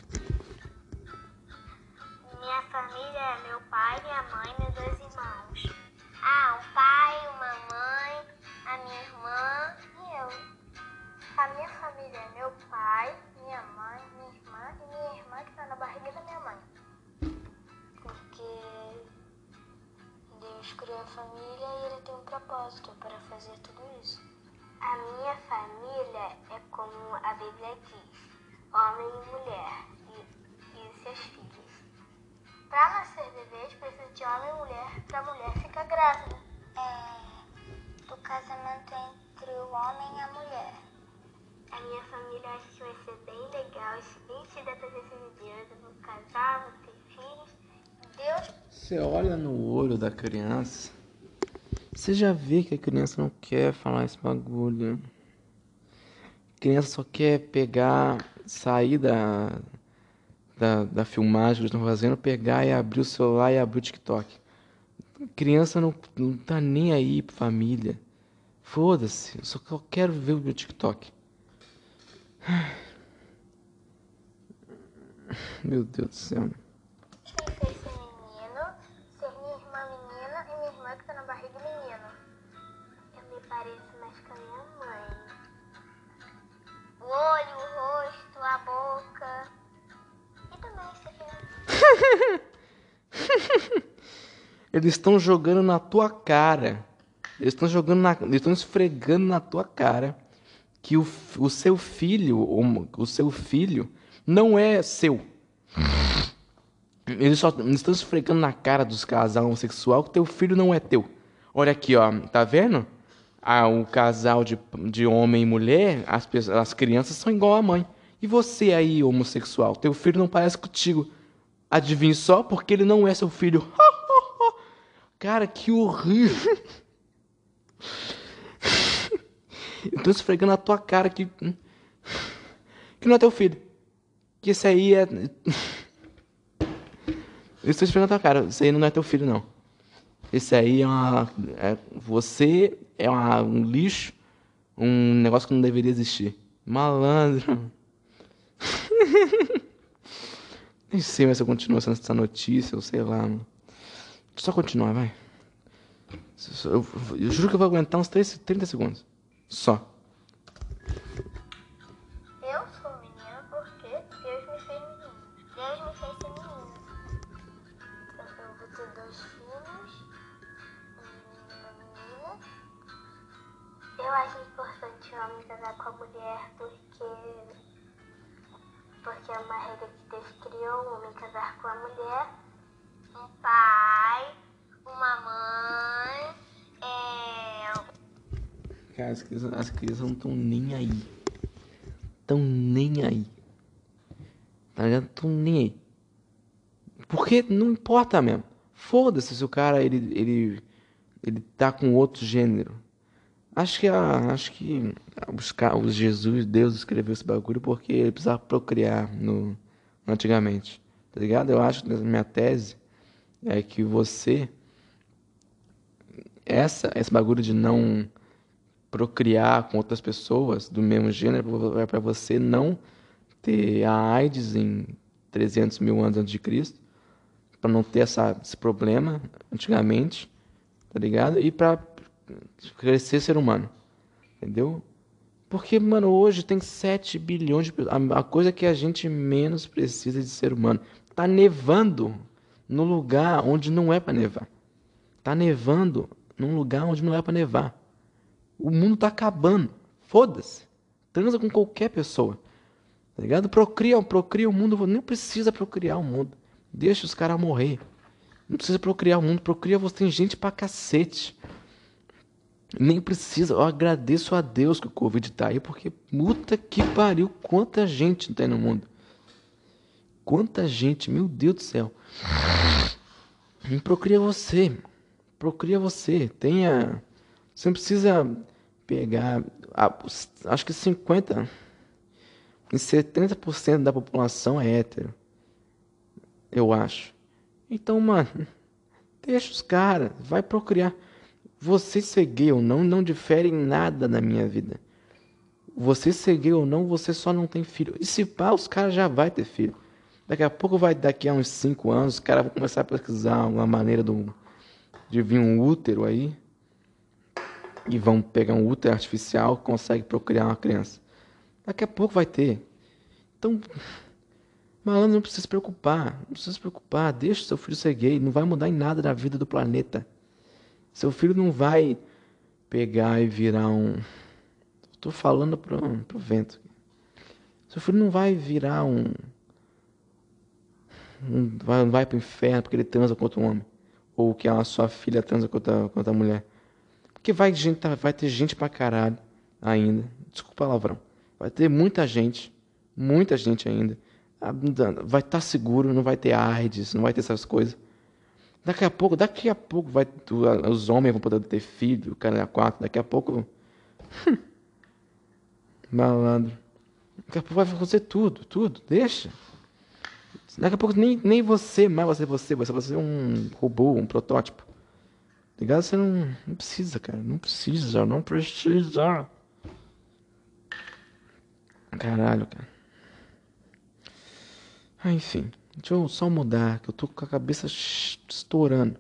Como 26.75 27.15
a 27.15 27.35
Bíblia 27.35 27.77
diz: 27.87 28.11
homem 28.73 29.07
e 29.07 29.31
mulher 29.31 29.87
e, 30.11 30.79
e 30.79 31.03
seus 31.03 31.19
filhos. 31.19 31.75
Para 32.69 32.91
nascer 32.91 33.31
bebês 33.31 33.73
precisa 33.75 34.09
de 34.13 34.25
homem 34.25 34.51
e 34.51 34.59
mulher 34.59 35.05
para 35.07 35.21
a 35.21 35.23
mulher 35.23 35.53
ficar 35.63 35.85
grávida. 35.85 36.37
É 36.77 38.09
do 38.09 38.17
casamento 38.19 38.93
entre 38.93 39.51
o 39.51 39.71
homem 39.71 40.17
e 40.17 40.21
a 40.21 40.33
mulher. 40.33 40.75
A 41.71 41.81
minha 41.81 42.03
família 42.05 42.51
acha 42.51 42.69
que 42.69 42.81
vai 42.81 42.95
ser 43.05 43.17
bem 43.25 43.41
legal, 43.51 43.99
bem 44.29 44.65
da 44.65 44.77
presença 44.77 45.17
de 45.17 45.31
Deus. 45.43 45.71
Eu 45.71 45.77
vou 45.83 45.95
casar, 46.03 46.65
vou 46.65 46.73
ter 46.85 46.95
filhos. 47.09 47.51
Deus. 48.17 48.55
Você 48.71 48.99
olha 48.99 49.37
no 49.37 49.73
olho 49.73 49.97
da 49.97 50.11
criança 50.11 50.93
você 51.95 52.13
já 52.13 52.33
vê 52.33 52.63
que 52.65 52.75
a 52.75 52.79
criança 52.79 53.23
não 53.23 53.31
quer 53.41 53.73
falar 53.73 54.05
esse 54.05 54.19
bagulho. 54.19 55.01
Criança 56.65 56.89
só 56.89 57.05
quer 57.05 57.41
pegar, 57.51 58.27
sair 58.47 58.97
da, 58.97 59.61
da, 60.57 60.85
da 60.85 61.05
filmagem 61.05 61.57
que 61.57 61.61
eles 61.61 61.71
estão 61.75 61.85
fazendo, 61.85 62.17
pegar 62.17 62.65
e 62.65 62.73
abrir 62.73 63.01
o 63.01 63.05
celular 63.05 63.53
e 63.53 63.59
abrir 63.59 63.81
o 63.81 63.83
TikTok. 63.83 64.41
Criança 65.37 65.79
não, 65.79 65.95
não 66.17 66.35
tá 66.39 66.63
nem 66.63 66.95
aí 66.95 67.21
pra 67.21 67.37
família. 67.37 68.01
Foda-se, 68.63 69.37
eu 69.37 69.45
só 69.45 69.61
quero 69.91 70.15
ver 70.15 70.33
o 70.33 70.41
meu 70.41 70.55
TikTok. 70.55 71.13
Meu 75.63 75.85
Deus 75.85 76.09
do 76.09 76.15
céu. 76.15 76.51
Eles 94.75 94.95
estão 94.95 95.21
jogando 95.21 95.63
na 95.63 95.79
tua 95.79 96.11
cara. 96.11 96.85
Eles 97.39 97.55
estão 97.55 97.69
jogando 97.69 98.01
na, 98.01 98.17
eles 98.23 98.35
estão 98.35 98.53
esfregando 98.53 99.25
na 99.25 99.39
tua 99.39 99.63
cara 99.63 100.19
que 100.83 100.97
o, 100.97 101.07
o 101.39 101.49
seu 101.49 101.77
filho, 101.77 102.39
o, 102.39 102.89
o 102.99 103.07
seu 103.07 103.31
filho 103.31 103.89
não 104.27 104.59
é 104.59 104.83
seu. 104.83 105.21
Eles 107.07 107.39
só 107.39 107.55
eles 107.57 107.77
estão 107.77 107.95
esfregando 107.95 108.41
na 108.41 108.53
cara 108.53 108.85
dos 108.85 109.05
casal 109.05 109.47
homossexual 109.47 110.03
que 110.03 110.11
teu 110.11 110.25
filho 110.25 110.57
não 110.57 110.75
é 110.75 110.81
teu. 110.81 111.05
Olha 111.55 111.71
aqui, 111.71 111.95
ó, 111.95 112.11
tá 112.33 112.43
vendo? 112.43 112.85
Ah, 113.41 113.69
o 113.69 113.87
casal 113.87 114.43
de, 114.43 114.59
de 114.91 115.07
homem 115.07 115.43
e 115.43 115.47
mulher, 115.47 116.03
as, 116.09 116.29
as 116.49 116.75
crianças 116.75 117.17
são 117.17 117.33
igual 117.33 117.55
à 117.55 117.63
mãe. 117.63 117.87
E 118.21 118.27
você 118.27 118.73
aí, 118.73 119.05
homossexual, 119.05 119.77
teu 119.77 119.95
filho 119.95 120.19
não 120.19 120.27
parece 120.27 120.59
contigo. 120.59 121.09
Adivinhe 121.71 122.15
só 122.15 122.43
porque 122.43 122.75
ele 122.75 122.85
não 122.85 123.07
é 123.07 123.15
seu 123.15 123.31
filho. 123.31 123.65
Cara, 125.25 125.47
que 125.47 125.73
horrível. 125.73 126.59
Eu 129.91 130.03
tô 130.03 130.11
esfregando 130.11 130.51
na 130.51 130.59
tua 130.59 130.77
cara 130.77 131.09
que. 131.09 131.25
Que 133.01 133.09
não 133.09 133.15
é 133.15 133.19
teu 133.19 133.31
filho. 133.31 133.57
Que 134.43 134.51
esse 134.51 134.67
aí 134.67 134.93
é. 134.93 135.09
Eu 137.63 137.71
estou 137.71 137.87
esfregando 137.87 138.13
na 138.13 138.19
tua 138.19 138.23
cara. 138.23 138.45
Esse 138.45 138.65
aí 138.65 138.71
não 138.71 138.87
é 138.87 138.91
teu 138.91 139.03
filho, 139.03 139.25
não. 139.25 139.43
Esse 140.31 140.55
aí 140.55 140.83
é 140.83 140.87
uma. 140.87 141.33
É, 141.57 141.79
você 141.91 142.77
é 142.99 143.09
uma, 143.09 143.41
um 143.41 143.65
lixo. 143.65 144.13
Um 144.77 145.15
negócio 145.15 145.49
que 145.49 145.55
não 145.55 145.63
deveria 145.63 145.91
existir. 145.91 146.39
Malandro. 146.67 147.73
Nem 150.93 151.01
sei 151.01 151.35
se 151.35 151.43
eu 151.43 151.47
continuo 151.47 151.79
essa 151.79 152.13
notícia 152.13 152.77
ou 152.77 152.83
sei 152.83 153.03
lá. 153.03 153.23
Mano. 153.23 153.54
Só 154.37 154.53
continuar, 154.53 154.93
vai. 154.93 155.15
Eu, 156.65 156.87
eu, 157.19 157.31
juro 157.31 157.49
que 157.49 157.55
eu 157.55 157.59
vou 157.59 157.67
aguentar 157.67 158.01
uns 158.01 158.09
30, 158.09 158.39
30 158.45 158.67
segundos. 158.67 159.05
Só. 159.49 159.87
Eu 162.43 162.67
sou 162.83 162.97
menina 162.99 163.47
porque 163.51 163.89
Deus 163.89 164.43
me 164.51 164.59
fez 164.61 164.81
menina. 164.81 165.15
Deus 165.55 165.81
me 165.81 165.95
fez 165.95 166.19
menina. 166.23 166.55
Eu, 168.77 168.95
dois 168.95 169.23
filhos, 169.23 169.93
um 170.99 171.05
menino 171.07 171.49
e 171.49 171.55
uma 171.55 171.73
menina. 171.79 172.31
Eu 173.99 174.13
acho 174.13 174.39
importante 174.39 175.15
o 175.15 175.19
homem 175.19 175.43
casar 175.47 175.77
com 175.77 175.89
a 175.89 175.93
mulher 175.93 176.51
porque 176.59 177.05
porque 179.05 179.33
é 179.33 179.39
uma 179.39 179.59
regra 179.59 179.87
que 179.87 180.11
Deus 180.11 180.27
criou, 180.41 180.83
o 180.83 180.95
homem 180.97 181.13
casar 181.13 181.59
com 181.59 181.69
a 181.69 181.75
mulher, 181.75 182.27
um 183.15 183.29
pai, 183.43 184.35
uma 184.87 185.21
mãe, 185.21 186.35
é... 186.81 187.73
Cara, 188.97 189.11
as 189.11 189.23
crianças, 189.23 189.53
as 189.53 189.71
crianças 189.71 190.01
não 190.01 190.13
estão 190.13 190.37
nem 190.37 190.75
aí. 190.75 190.91
Estão 192.21 192.39
nem 192.39 193.05
aí. 193.05 193.27
Tá 194.75 194.85
ligado? 194.85 195.05
Estão 195.07 195.31
nem 195.31 195.59
aí. 195.59 195.77
Porque 197.09 197.45
não 197.49 197.73
importa 197.73 198.23
mesmo. 198.23 198.45
Foda-se 198.73 199.35
se 199.35 199.45
o 199.45 199.49
cara 199.49 199.83
ele, 199.83 199.97
ele, 200.15 200.63
ele 201.23 201.41
tá 201.57 201.73
com 201.73 201.95
outro 201.95 202.25
gênero. 202.25 202.75
Acho 203.55 203.79
que, 203.79 203.89
acho 203.89 204.53
que 204.53 204.95
buscar 205.33 205.77
os 205.77 205.95
Jesus, 205.95 206.45
Deus 206.45 206.75
escreveu 206.75 207.13
esse 207.13 207.25
bagulho 207.25 207.61
porque 207.61 207.93
ele 207.93 208.13
precisava 208.13 208.39
procriar 208.41 209.15
no, 209.15 209.57
antigamente. 210.07 210.83
Tá 211.13 211.21
ligado? 211.21 211.51
Eu 211.51 211.61
acho 211.61 211.85
que 211.85 211.93
a 211.93 211.97
minha 211.97 212.25
tese 212.25 212.77
é 213.45 213.63
que 213.63 213.85
você 213.85 214.49
essa 216.45 216.91
esse 216.97 217.13
bagulho 217.13 217.43
de 217.43 217.55
não 217.55 218.09
procriar 218.95 219.65
com 219.65 219.77
outras 219.77 220.01
pessoas 220.01 220.69
do 220.69 220.81
mesmo 220.81 221.11
gênero 221.11 221.81
é 221.81 221.85
para 221.85 221.99
você 221.99 222.39
não 222.39 222.79
ter 223.43 223.83
a 223.83 224.13
AIDS 224.13 224.55
em 224.55 224.87
300 225.33 225.81
mil 225.81 226.01
anos 226.01 226.17
antes 226.17 226.31
de 226.31 226.39
Cristo, 226.39 226.79
para 227.61 227.73
não 227.73 227.83
ter 227.83 228.01
essa, 228.01 228.39
esse 228.41 228.57
problema 228.57 229.21
antigamente, 229.53 230.31
tá 230.93 231.01
ligado? 231.01 231.41
E 231.41 231.51
para 231.51 231.83
crescer 232.79 233.19
ser 233.19 233.37
humano. 233.37 233.69
Entendeu? 234.37 234.81
Porque, 235.49 235.81
mano, 235.81 236.11
hoje 236.11 236.45
tem 236.45 236.61
7 236.61 237.19
bilhões 237.19 237.67
de 237.67 237.73
pessoas. 237.73 238.13
A, 238.13 238.23
coisa 238.23 238.53
que 238.53 238.65
a 238.65 238.75
gente 238.75 239.09
menos 239.09 239.67
precisa 239.67 240.21
de 240.21 240.29
ser 240.29 240.53
humano. 240.53 240.79
Tá 241.17 241.27
nevando 241.27 242.15
no 242.69 242.85
lugar 242.85 243.45
onde 243.45 243.73
não 243.73 243.93
é 243.93 243.99
para 243.99 244.13
nevar. 244.13 244.49
Tá 245.21 245.35
nevando 245.35 246.09
num 246.39 246.55
lugar 246.55 246.85
onde 246.85 247.03
não 247.03 247.13
é 247.13 247.21
para 247.21 247.33
nevar. 247.33 247.84
O 248.59 248.71
mundo 248.71 248.97
tá 248.97 249.09
acabando. 249.09 249.71
Foda-se. 250.03 250.65
Transa 251.13 251.39
com 251.39 251.49
qualquer 251.49 251.91
pessoa. 251.91 252.39
Tá 253.17 253.23
ligado? 253.23 253.49
Procria, 253.49 254.01
procria 254.03 254.49
o 254.49 254.53
mundo. 254.53 254.87
Nem 254.87 255.01
precisa 255.01 255.53
procriar 255.53 255.99
o 255.99 256.05
mundo. 256.05 256.37
Deixa 256.73 257.07
os 257.07 257.15
caras 257.15 257.41
morrer. 257.41 257.79
Não 258.49 258.57
precisa 258.57 258.79
procriar 258.79 259.19
o 259.19 259.23
mundo. 259.23 259.41
Procria 259.41 259.79
você. 259.79 259.95
Tem 259.97 260.11
gente 260.11 260.37
pra 260.37 260.51
cacete. 260.51 261.37
Nem 262.79 263.01
precisa. 263.01 263.55
Eu 263.55 263.63
agradeço 263.63 264.35
a 264.35 264.41
Deus 264.41 264.81
que 264.81 264.87
o 264.87 264.91
Covid 264.91 265.31
tá 265.33 265.49
aí, 265.49 265.61
porque 265.61 265.91
puta 265.91 266.57
que 266.57 266.83
pariu, 266.95 267.29
quanta 267.43 267.87
gente 267.87 268.35
tem 268.35 268.49
no 268.49 268.59
mundo. 268.59 268.89
Quanta 270.25 270.67
gente, 270.67 271.11
meu 271.11 271.29
Deus 271.29 271.55
do 271.55 271.63
céu. 271.63 271.95
Procria 273.83 274.19
você. 274.19 274.77
Procria 275.39 275.79
você. 275.79 276.29
Tenha. 276.29 277.03
Você 277.55 277.69
não 277.69 277.73
precisa 277.73 278.37
pegar. 278.87 279.45
Acho 280.45 280.67
que 280.67 280.73
50 280.73 281.49
e 282.73 282.77
70% 282.77 283.83
da 283.83 283.93
população 283.93 284.61
é 284.61 284.69
hétero. 284.79 285.15
Eu 286.51 286.73
acho. 286.73 287.15
Então, 287.71 288.01
mano, 288.01 288.47
deixa 289.25 289.53
os 289.53 289.63
caras. 289.63 290.11
Vai 290.19 290.43
procriar. 290.43 290.95
Você 291.61 292.01
ser 292.01 292.27
gay 292.27 292.53
ou 292.53 292.61
não 292.61 292.85
não 292.85 293.03
difere 293.03 293.49
em 293.49 293.65
nada 293.65 294.07
na 294.07 294.21
minha 294.21 294.47
vida. 294.47 294.79
Você 295.77 296.13
ser 296.13 296.37
gay 296.37 296.53
ou 296.53 296.67
não, 296.67 296.87
você 296.87 297.13
só 297.13 297.33
não 297.33 297.47
tem 297.47 297.65
filho. 297.65 297.97
E 297.99 298.05
se 298.05 298.25
pá, 298.25 298.53
os 298.53 298.69
caras 298.69 298.95
já 298.95 299.09
vai 299.09 299.31
ter 299.31 299.45
filho. 299.45 299.75
Daqui 300.27 300.43
a 300.43 300.51
pouco 300.51 300.79
vai, 300.79 300.95
daqui 300.95 301.29
a 301.29 301.35
uns 301.35 301.49
5 301.49 301.91
anos, 301.91 302.15
os 302.15 302.21
caras 302.21 302.45
vão 302.45 302.55
começar 302.55 302.81
a 302.81 302.85
pesquisar 302.85 303.47
uma 303.47 303.67
maneira 303.67 304.03
do, 304.03 304.33
de 305.11 305.21
vir 305.21 305.39
um 305.39 305.61
útero 305.61 306.05
aí. 306.05 306.35
E 307.89 307.99
vão 307.99 308.23
pegar 308.23 308.55
um 308.55 308.67
útero 308.67 308.95
artificial 308.95 309.57
consegue 309.57 310.03
procriar 310.03 310.47
uma 310.47 310.57
criança. 310.57 311.01
Daqui 311.67 311.85
a 311.85 311.87
pouco 311.87 312.15
vai 312.15 312.27
ter. 312.27 312.67
Então, 313.39 313.61
malandro, 314.85 315.15
não 315.15 315.21
precisa 315.21 315.43
se 315.43 315.49
preocupar. 315.49 316.19
Não 316.21 316.33
precisa 316.33 316.53
se 316.53 316.61
preocupar. 316.61 317.13
Deixa 317.13 317.45
seu 317.45 317.57
filho 317.57 317.77
ser 317.77 317.95
gay. 317.95 318.19
Não 318.19 318.31
vai 318.31 318.45
mudar 318.45 318.69
em 318.69 318.73
nada 318.73 319.03
na 319.03 319.13
vida 319.13 319.37
do 319.39 319.47
planeta. 319.47 320.07
Seu 320.93 321.11
filho 321.11 321.35
não 321.35 321.51
vai 321.51 321.99
pegar 322.71 323.21
e 323.21 323.27
virar 323.27 323.69
um. 323.69 323.97
Estou 324.93 325.13
falando 325.13 325.57
pro, 325.57 325.99
pro 326.01 326.19
vento. 326.19 326.61
Seu 327.69 327.81
filho 327.83 327.99
não 327.99 328.11
vai 328.11 328.35
virar 328.35 328.85
um. 328.85 329.13
Não 331.21 331.59
vai, 331.65 331.85
vai 331.87 332.07
pro 332.07 332.17
inferno 332.17 332.63
porque 332.63 332.77
ele 332.77 332.85
transa 332.85 333.17
contra 333.17 333.41
um 333.41 333.45
homem. 333.45 333.65
Ou 334.17 334.35
que 334.35 334.49
a 334.49 334.63
sua 334.65 334.89
filha 334.89 335.23
transa 335.23 335.49
contra, 335.49 335.89
contra 335.89 336.13
a 336.13 336.17
mulher. 336.17 336.47
Porque 337.25 337.33
vai, 337.33 337.55
gente, 337.55 337.81
vai 338.03 338.13
ter 338.13 338.29
gente 338.29 338.55
pra 338.55 338.69
caralho 338.69 339.17
ainda. 339.63 340.05
Desculpa 340.31 340.53
o 340.53 340.57
palavrão. 340.57 340.99
Vai 341.39 341.49
ter 341.49 341.71
muita 341.71 342.07
gente. 342.07 342.53
Muita 342.95 343.35
gente 343.35 343.67
ainda. 343.67 343.97
Vai 345.07 345.21
estar 345.21 345.39
tá 345.39 345.41
seguro, 345.41 345.95
não 345.95 346.03
vai 346.03 346.19
ter 346.19 346.35
AIDS, 346.35 346.93
não 346.93 347.01
vai 347.01 347.15
ter 347.15 347.21
essas 347.21 347.47
coisas. 347.47 347.79
Daqui 348.63 348.85
a 348.85 348.91
pouco, 348.91 349.17
daqui 349.17 349.49
a 349.49 349.55
pouco 349.55 349.89
vai, 349.89 350.07
os 350.71 350.91
homens 350.91 351.13
vão 351.13 351.21
poder 351.21 351.41
ter 351.41 351.61
filho, 351.61 352.13
o 352.13 352.15
cara 352.15 352.39
é 352.39 352.45
quatro, 352.45 352.83
daqui 352.83 352.99
a 352.99 353.05
pouco. 353.05 353.47
Malandro. 355.91 356.53
Daqui 357.27 357.39
a 357.39 357.43
pouco 357.43 357.55
vai 357.55 357.65
acontecer 357.67 358.01
tudo, 358.01 358.45
tudo, 358.45 358.83
deixa. 358.87 359.31
Daqui 360.59 360.75
a 360.75 360.79
pouco 360.79 360.95
nem, 360.95 361.19
nem 361.25 361.41
você 361.41 361.89
mais 361.89 362.07
vai 362.07 362.17
ser 362.17 362.27
você, 362.27 362.55
vai 362.55 362.83
ser 362.83 362.97
um 362.97 363.49
robô, 363.59 363.93
um 363.93 364.05
protótipo. 364.05 364.74
Ligado? 365.59 365.83
Você 365.83 365.97
não, 365.97 366.37
não 366.47 366.55
precisa, 366.57 366.99
cara. 366.99 367.19
Não 367.19 367.39
precisa, 367.39 368.05
não 368.05 368.23
precisa. 368.23 369.29
Caralho, 371.99 372.47
cara. 372.47 372.69
Ah, 375.03 375.13
enfim. 375.13 375.51
Deixa 375.77 375.95
eu 375.95 376.09
só 376.09 376.31
mudar, 376.31 376.81
que 376.81 376.89
eu 376.89 376.95
tô 376.95 377.07
com 377.07 377.25
a 377.25 377.29
cabeça 377.29 377.67
estourando. 377.67 378.97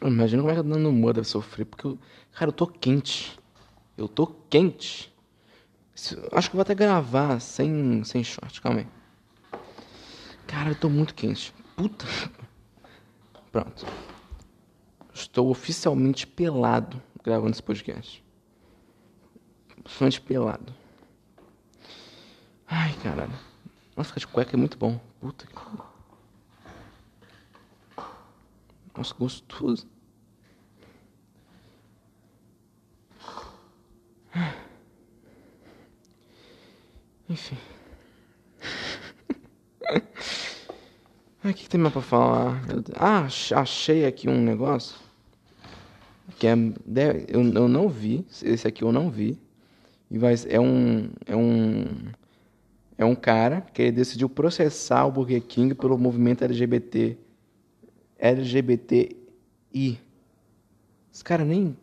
Imagina 0.00 0.42
como 0.42 0.50
é 0.50 0.54
que 0.54 0.60
a 0.60 0.62
dona 0.62 0.90
Moa 0.90 1.12
deve 1.12 1.26
sofrer, 1.26 1.64
porque 1.64 1.86
eu, 1.86 1.98
cara, 2.32 2.50
eu 2.50 2.52
tô 2.52 2.66
quente. 2.66 3.38
Eu 3.96 4.06
tô 4.06 4.26
quente. 4.26 5.12
Acho 6.32 6.50
que 6.50 6.56
vou 6.56 6.62
até 6.62 6.74
gravar 6.74 7.40
sem, 7.40 8.04
sem 8.04 8.22
short, 8.22 8.60
calma 8.60 8.80
aí. 8.80 8.86
Cara, 10.46 10.70
eu 10.70 10.76
tô 10.76 10.88
muito 10.88 11.14
quente. 11.14 11.52
Puta. 11.76 12.06
Pronto. 13.50 13.86
Estou 15.12 15.50
oficialmente 15.50 16.26
pelado 16.26 17.02
gravando 17.24 17.52
esse 17.52 17.62
podcast. 17.62 18.24
Oficialmente 19.84 20.20
pelado. 20.20 20.74
Ai, 22.66 22.94
caralho. 23.02 23.32
Nossa, 23.96 24.08
ficar 24.10 24.20
de 24.20 24.26
cueca 24.26 24.56
é 24.56 24.58
muito 24.58 24.76
bom. 24.76 25.00
Puta 25.20 25.46
que. 25.46 25.54
Nossa, 28.96 29.14
gostoso. 29.14 29.88
Enfim. 37.28 37.58
O 41.44 41.52
que, 41.54 41.68
tem 41.68 41.80
mais 41.80 41.92
pra 41.92 42.02
falar? 42.02 42.60
Ah, 42.96 43.28
achei 43.60 44.04
aqui 44.04 44.28
um 44.28 44.42
negócio. 44.42 44.96
Que 46.36 46.48
é. 46.48 46.54
Eu, 47.28 47.42
eu 47.52 47.68
não 47.68 47.88
vi. 47.88 48.26
Esse 48.42 48.66
aqui 48.66 48.82
eu 48.82 48.90
não 48.90 49.08
vi. 49.08 49.38
E 50.10 50.18
vai, 50.18 50.34
é 50.48 50.58
um. 50.58 51.08
É 51.24 51.36
um. 51.36 51.84
É 52.96 53.04
um 53.04 53.14
cara 53.14 53.60
que 53.60 53.92
decidiu 53.92 54.28
processar 54.28 55.06
o 55.06 55.12
Burger 55.12 55.40
King 55.40 55.76
pelo 55.76 55.96
movimento 55.96 56.42
LGBT. 56.42 57.16
LGBTI. 58.18 60.00
Esse 61.12 61.22
cara 61.22 61.44
nem. 61.44 61.76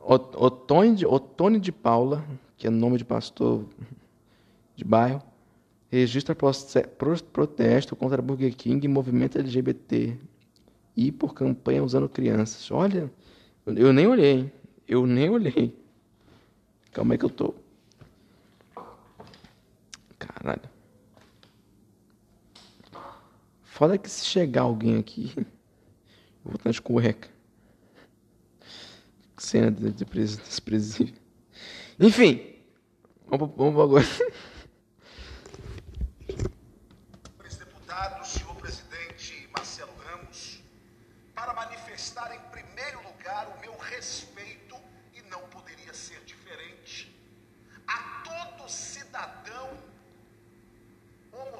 Otônio 0.00 0.94
de, 0.94 1.04
Otônio 1.04 1.58
de 1.58 1.72
Paula, 1.72 2.24
que 2.56 2.68
é 2.68 2.70
nome 2.70 2.96
de 2.96 3.04
pastor 3.04 3.64
de 4.76 4.84
bairro 4.84 5.20
registra 5.94 6.34
protesto 6.34 7.94
contra 7.94 8.20
Burger 8.20 8.54
King 8.56 8.84
e 8.84 8.88
movimento 8.88 9.38
LGBT 9.38 10.18
e 10.96 11.12
por 11.12 11.34
campanha 11.34 11.84
usando 11.84 12.08
crianças. 12.08 12.70
Olha, 12.70 13.10
eu 13.66 13.92
nem 13.92 14.06
olhei, 14.06 14.52
eu 14.88 15.06
nem 15.06 15.30
olhei. 15.30 15.76
Calma 16.92 17.14
aí 17.14 17.18
que 17.18 17.24
eu 17.24 17.30
tô. 17.30 17.54
Caralho. 20.18 20.68
Foda 23.62 23.98
que 23.98 24.08
se 24.08 24.24
chegar 24.24 24.62
alguém 24.62 24.98
aqui, 24.98 25.32
eu 25.36 25.44
vou 26.44 26.54
estar 26.54 26.70
de 26.70 26.80
cueca. 26.80 27.28
Cena 29.36 29.70
desprezível. 29.70 31.14
Enfim, 31.98 32.54
vamos, 33.28 33.50
vamos 33.56 33.82
agora. 33.82 34.04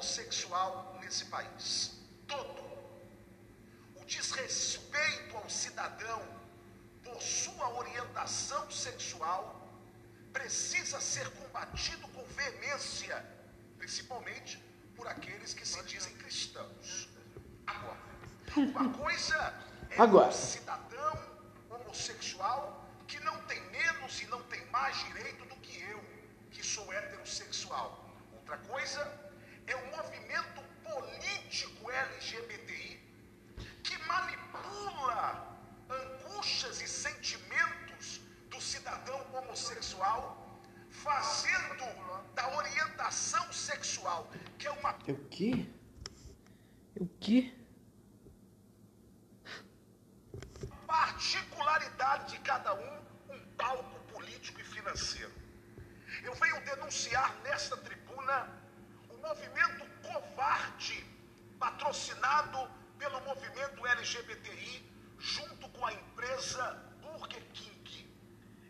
homossexual 0.05 0.97
nesse 1.01 1.25
país. 1.25 1.97
Todo. 2.27 2.63
O 3.95 4.05
desrespeito 4.05 5.35
ao 5.35 5.49
cidadão 5.49 6.21
por 7.03 7.21
sua 7.21 7.69
orientação 7.77 8.69
sexual 8.69 9.43
precisa 10.31 10.99
ser 10.99 11.29
combatido 11.31 12.07
com 12.09 12.23
veemência, 12.25 13.23
principalmente 13.77 14.57
por 14.95 15.07
aqueles 15.07 15.53
que 15.53 15.67
se 15.67 15.81
dizem 15.83 16.13
cristãos. 16.15 17.09
Agora, 17.65 17.99
uma 18.57 18.89
coisa 18.93 19.37
é 19.84 19.84
Agora. 19.97 20.27
um 20.27 20.31
cidadão 20.31 21.19
homossexual 21.69 22.85
que 23.07 23.19
não 23.21 23.37
tem 23.43 23.61
menos 23.69 24.21
e 24.21 24.25
não 24.27 24.41
tem 24.43 24.65
mais 24.67 24.97
direito 25.05 25.45
do 25.45 25.55
que 25.57 25.81
eu, 25.81 26.03
que 26.51 26.63
sou 26.63 26.91
heterossexual. 26.93 28.03
Outra 28.33 28.57
coisa 28.57 29.25
é 29.67 29.75
um 29.75 29.97
movimento 29.97 30.61
político 30.83 31.89
LGBTI 31.89 33.01
que 33.83 33.97
manipula 34.07 35.57
angústias 35.89 36.81
e 36.81 36.87
sentimentos 36.87 38.21
do 38.49 38.61
cidadão 38.61 39.19
homossexual, 39.33 40.59
fazendo 40.89 41.85
da 42.33 42.55
orientação 42.55 43.51
sexual, 43.51 44.31
que 44.57 44.67
é 44.67 44.71
uma. 44.71 44.97
É 45.07 45.11
o 45.11 45.25
quê? 45.29 45.67
É 46.99 47.03
o 47.03 47.07
quê? 47.19 47.53
Particularidade 50.85 52.33
de 52.33 52.39
cada 52.39 52.73
um, 52.73 53.33
um 53.33 53.39
palco 53.57 53.99
político 54.13 54.61
e 54.61 54.63
financeiro. 54.63 55.31
Eu 56.23 56.33
venho 56.35 56.63
denunciar 56.65 57.35
nesta 57.43 57.77
tribuna 57.77 58.65
movimento 59.27 59.85
covarde, 60.03 61.03
patrocinado 61.59 62.69
pelo 62.99 63.19
movimento 63.21 63.85
LGBTI, 63.85 64.85
junto 65.17 65.67
com 65.69 65.85
a 65.85 65.93
empresa 65.93 66.63
Burger 67.01 67.43
King. 67.53 68.07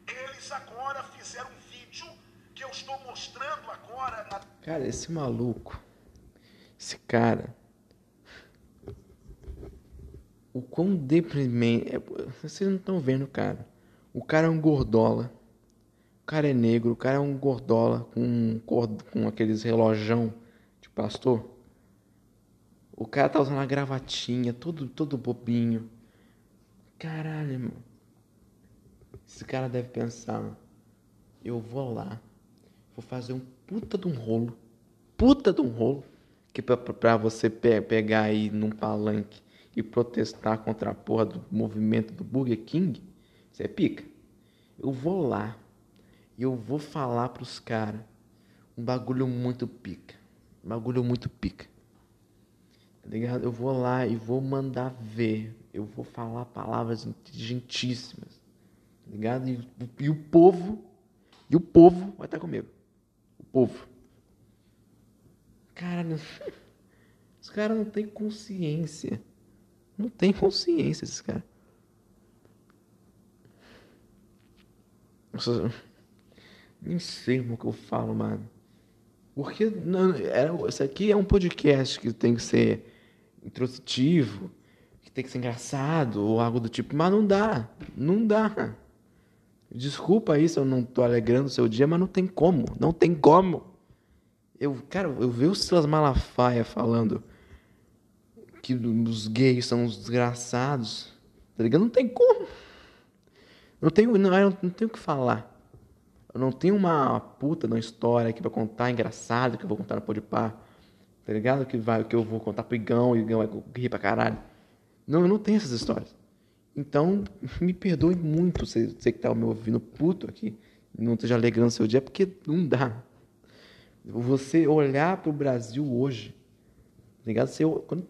Eles 0.08 0.52
agora 0.52 1.04
fizeram 1.04 1.52
um 1.52 1.60
vídeo 1.70 2.08
que 2.54 2.64
eu 2.64 2.70
estou 2.70 2.98
mostrando 3.02 3.70
agora 3.70 4.26
na. 4.32 4.40
Cara, 4.76 4.90
esse 4.90 5.10
maluco, 5.10 5.82
esse 6.78 6.98
cara, 6.98 7.56
o 10.54 10.62
quão 10.62 10.94
deprimente. 10.94 11.96
É, 11.96 12.00
vocês 12.42 12.70
não 12.70 12.76
estão 12.76 13.00
vendo, 13.00 13.26
cara. 13.26 13.66
O 14.14 14.22
cara 14.22 14.48
é 14.48 14.50
um 14.50 14.60
gordola. 14.60 15.32
O 16.24 16.26
cara 16.26 16.50
é 16.50 16.54
negro, 16.54 16.92
o 16.92 16.96
cara 16.96 17.16
é 17.16 17.20
um 17.20 17.38
gordola 17.38 18.02
com, 18.14 18.60
com 18.66 19.28
aqueles 19.30 19.64
relojão 19.64 20.34
pastor, 20.94 21.46
o 22.92 23.06
cara 23.06 23.28
tá 23.28 23.42
usando 23.42 23.56
uma 23.56 23.66
gravatinha, 23.66 24.54
todo, 24.54 24.88
todo 24.88 25.18
bobinho. 25.18 25.90
Caralho, 26.98 27.52
irmão. 27.52 27.74
Esse 29.28 29.44
cara 29.44 29.68
deve 29.68 29.90
pensar, 29.90 30.58
eu 31.44 31.60
vou 31.60 31.94
lá, 31.94 32.22
vou 32.96 33.04
fazer 33.04 33.34
um 33.34 33.42
puta 33.68 33.98
de 33.98 34.08
um 34.08 34.14
rolo, 34.14 34.58
puta 35.18 35.52
de 35.54 35.62
um 35.62 35.70
rolo, 35.70 36.04
que 36.54 36.62
pra 36.62 37.18
você 37.18 37.50
pe 37.50 37.82
pegar 37.82 38.24
aí 38.24 38.50
num 38.50 38.70
palanque 38.70 39.42
e 39.76 39.84
protestar 39.84 40.60
contra 40.60 40.92
a 40.92 40.96
porra 40.96 41.26
do 41.26 41.46
movimento 41.52 42.14
do 42.14 42.24
Burger 42.24 42.64
King, 42.64 43.02
você 43.52 43.64
é 43.64 43.68
pica. 43.68 44.04
Eu 44.80 44.92
vou 44.92 45.28
lá 45.28 45.58
e 46.38 46.44
eu 46.44 46.56
vou 46.56 46.80
falar 46.80 47.30
pros 47.30 47.60
caras 47.60 48.02
um 48.78 48.84
bagulho 48.84 49.28
muito 49.28 49.68
pica 49.68 50.16
bagulho 50.66 51.04
muito 51.04 51.30
pica. 51.30 51.66
Tá 53.04 53.10
ligado? 53.10 53.44
Eu 53.44 53.52
vou 53.52 53.72
lá 53.72 54.06
e 54.06 54.16
vou 54.16 54.42
mandar 54.42 54.90
ver. 55.00 55.56
Eu 55.72 55.86
vou 55.86 56.04
falar 56.04 56.46
palavras 56.46 57.06
inteligentíssimas. 57.06 58.42
Tá 59.06 59.12
ligado? 59.12 59.48
E, 59.48 59.68
e 60.00 60.10
o 60.10 60.16
povo, 60.16 60.84
e 61.50 61.56
o 61.56 61.60
povo 61.60 62.16
vai 62.18 62.26
estar 62.26 62.40
comigo. 62.40 62.68
O 63.38 63.44
povo. 63.44 63.88
Cara, 65.76 66.08
os 67.42 67.50
caras 67.50 67.78
não 67.78 67.86
têm 67.86 68.08
consciência. 68.08 69.22
Não 69.98 70.10
tem 70.10 70.34
consciência 70.34 71.04
esses 71.04 71.22
caras. 71.22 71.44
Nem 76.82 76.98
sei 76.98 77.40
o 77.40 77.58
que 77.58 77.66
eu 77.66 77.72
falo, 77.72 78.16
mano. 78.16 78.50
Porque 79.34 79.66
não, 79.66 80.14
é, 80.14 80.50
isso 80.68 80.82
aqui 80.82 81.12
é 81.12 81.16
um 81.16 81.24
podcast 81.24 82.00
que 82.00 82.14
tem 82.14 82.36
que 82.36 82.42
ser 82.42 82.86
introspectivo, 83.44 84.50
que 85.02 85.12
tem 85.12 85.24
que 85.24 85.30
ser 85.30 85.40
engraçado 85.40 86.24
ou 86.24 86.40
algo 86.40 86.60
do 86.60 86.70
tipo, 86.70 86.96
mas 86.96 87.12
não 87.12 87.26
dá, 87.26 87.70
não 87.96 88.26
dá. 88.26 88.74
Desculpa 89.70 90.36
aí 90.36 90.48
se 90.48 90.58
eu 90.58 90.64
não 90.64 90.84
tô 90.84 91.04
alegrando 91.04 91.48
o 91.48 91.50
seu 91.50 91.68
dia, 91.68 91.86
mas 91.86 92.00
não 92.00 92.08
tem 92.08 92.26
como, 92.26 92.66
não 92.80 92.94
tem 92.94 93.14
como. 93.14 93.75
Eu, 94.60 94.78
cara, 94.90 95.08
eu 95.08 95.30
vi 95.30 95.46
o 95.46 95.56
Silas 95.56 95.86
Malafaia 95.86 96.64
falando 96.64 97.24
que 98.62 98.74
os 98.74 99.28
gays 99.28 99.66
são 99.66 99.86
os 99.86 99.98
desgraçados, 99.98 101.14
tá 101.56 101.64
ligado? 101.64 101.82
Não 101.82 101.90
tem 101.90 102.08
como. 102.08 102.48
Não 103.82 103.90
tenho, 103.90 104.18
não, 104.18 104.32
não, 104.32 104.58
não 104.62 104.70
tenho 104.70 104.90
o 104.90 104.92
que 104.94 105.00
falar. 105.00 105.52
Eu 106.34 106.40
não 106.40 106.52
tenho 106.52 106.76
uma 106.76 107.20
puta 107.20 107.68
uma 107.68 107.80
história 107.80 108.34
que 108.34 108.42
vai 108.42 108.52
contar 108.52 108.90
engraçado, 108.90 109.58
que 109.58 109.64
eu 109.64 109.70
vou 109.70 109.78
contar 109.78 109.96
no 109.96 110.02
Podpah, 110.02 110.54
tá 111.26 111.34
ligado? 111.34 111.66
Que, 111.66 111.78
vai, 111.78 112.04
que 112.04 112.16
eu 112.16 112.24
vou 112.24 112.40
contar 112.40 112.64
pro 112.64 112.76
Igão 112.76 113.16
e 113.16 113.20
o 113.20 113.24
Igão 113.24 113.40
vai 113.40 113.64
rir 113.76 113.90
pra 113.90 114.00
caralho. 114.00 114.38
Não, 115.08 115.22
eu 115.22 115.28
não 115.28 115.38
tenho 115.38 115.58
essas 115.58 115.72
histórias. 115.72 116.16
Então, 116.76 117.24
me 117.62 117.74
perdoe 117.74 118.16
muito 118.16 118.66
você, 118.66 118.88
você 118.88 119.12
que 119.12 119.20
tá 119.20 119.34
me 119.34 119.44
ouvindo 119.44 119.80
puto 119.80 120.28
aqui, 120.28 120.58
não 120.98 121.14
esteja 121.14 121.36
alegrando 121.36 121.72
seu 121.72 121.88
dia, 121.88 122.02
porque 122.02 122.28
não 122.48 122.66
dá. 122.66 123.02
Você 124.08 124.68
olhar 124.68 125.18
pro 125.18 125.32
Brasil 125.34 125.86
hoje, 125.92 126.36
ligado? 127.26 127.48
Você, 127.48 127.64
quando, 127.88 128.06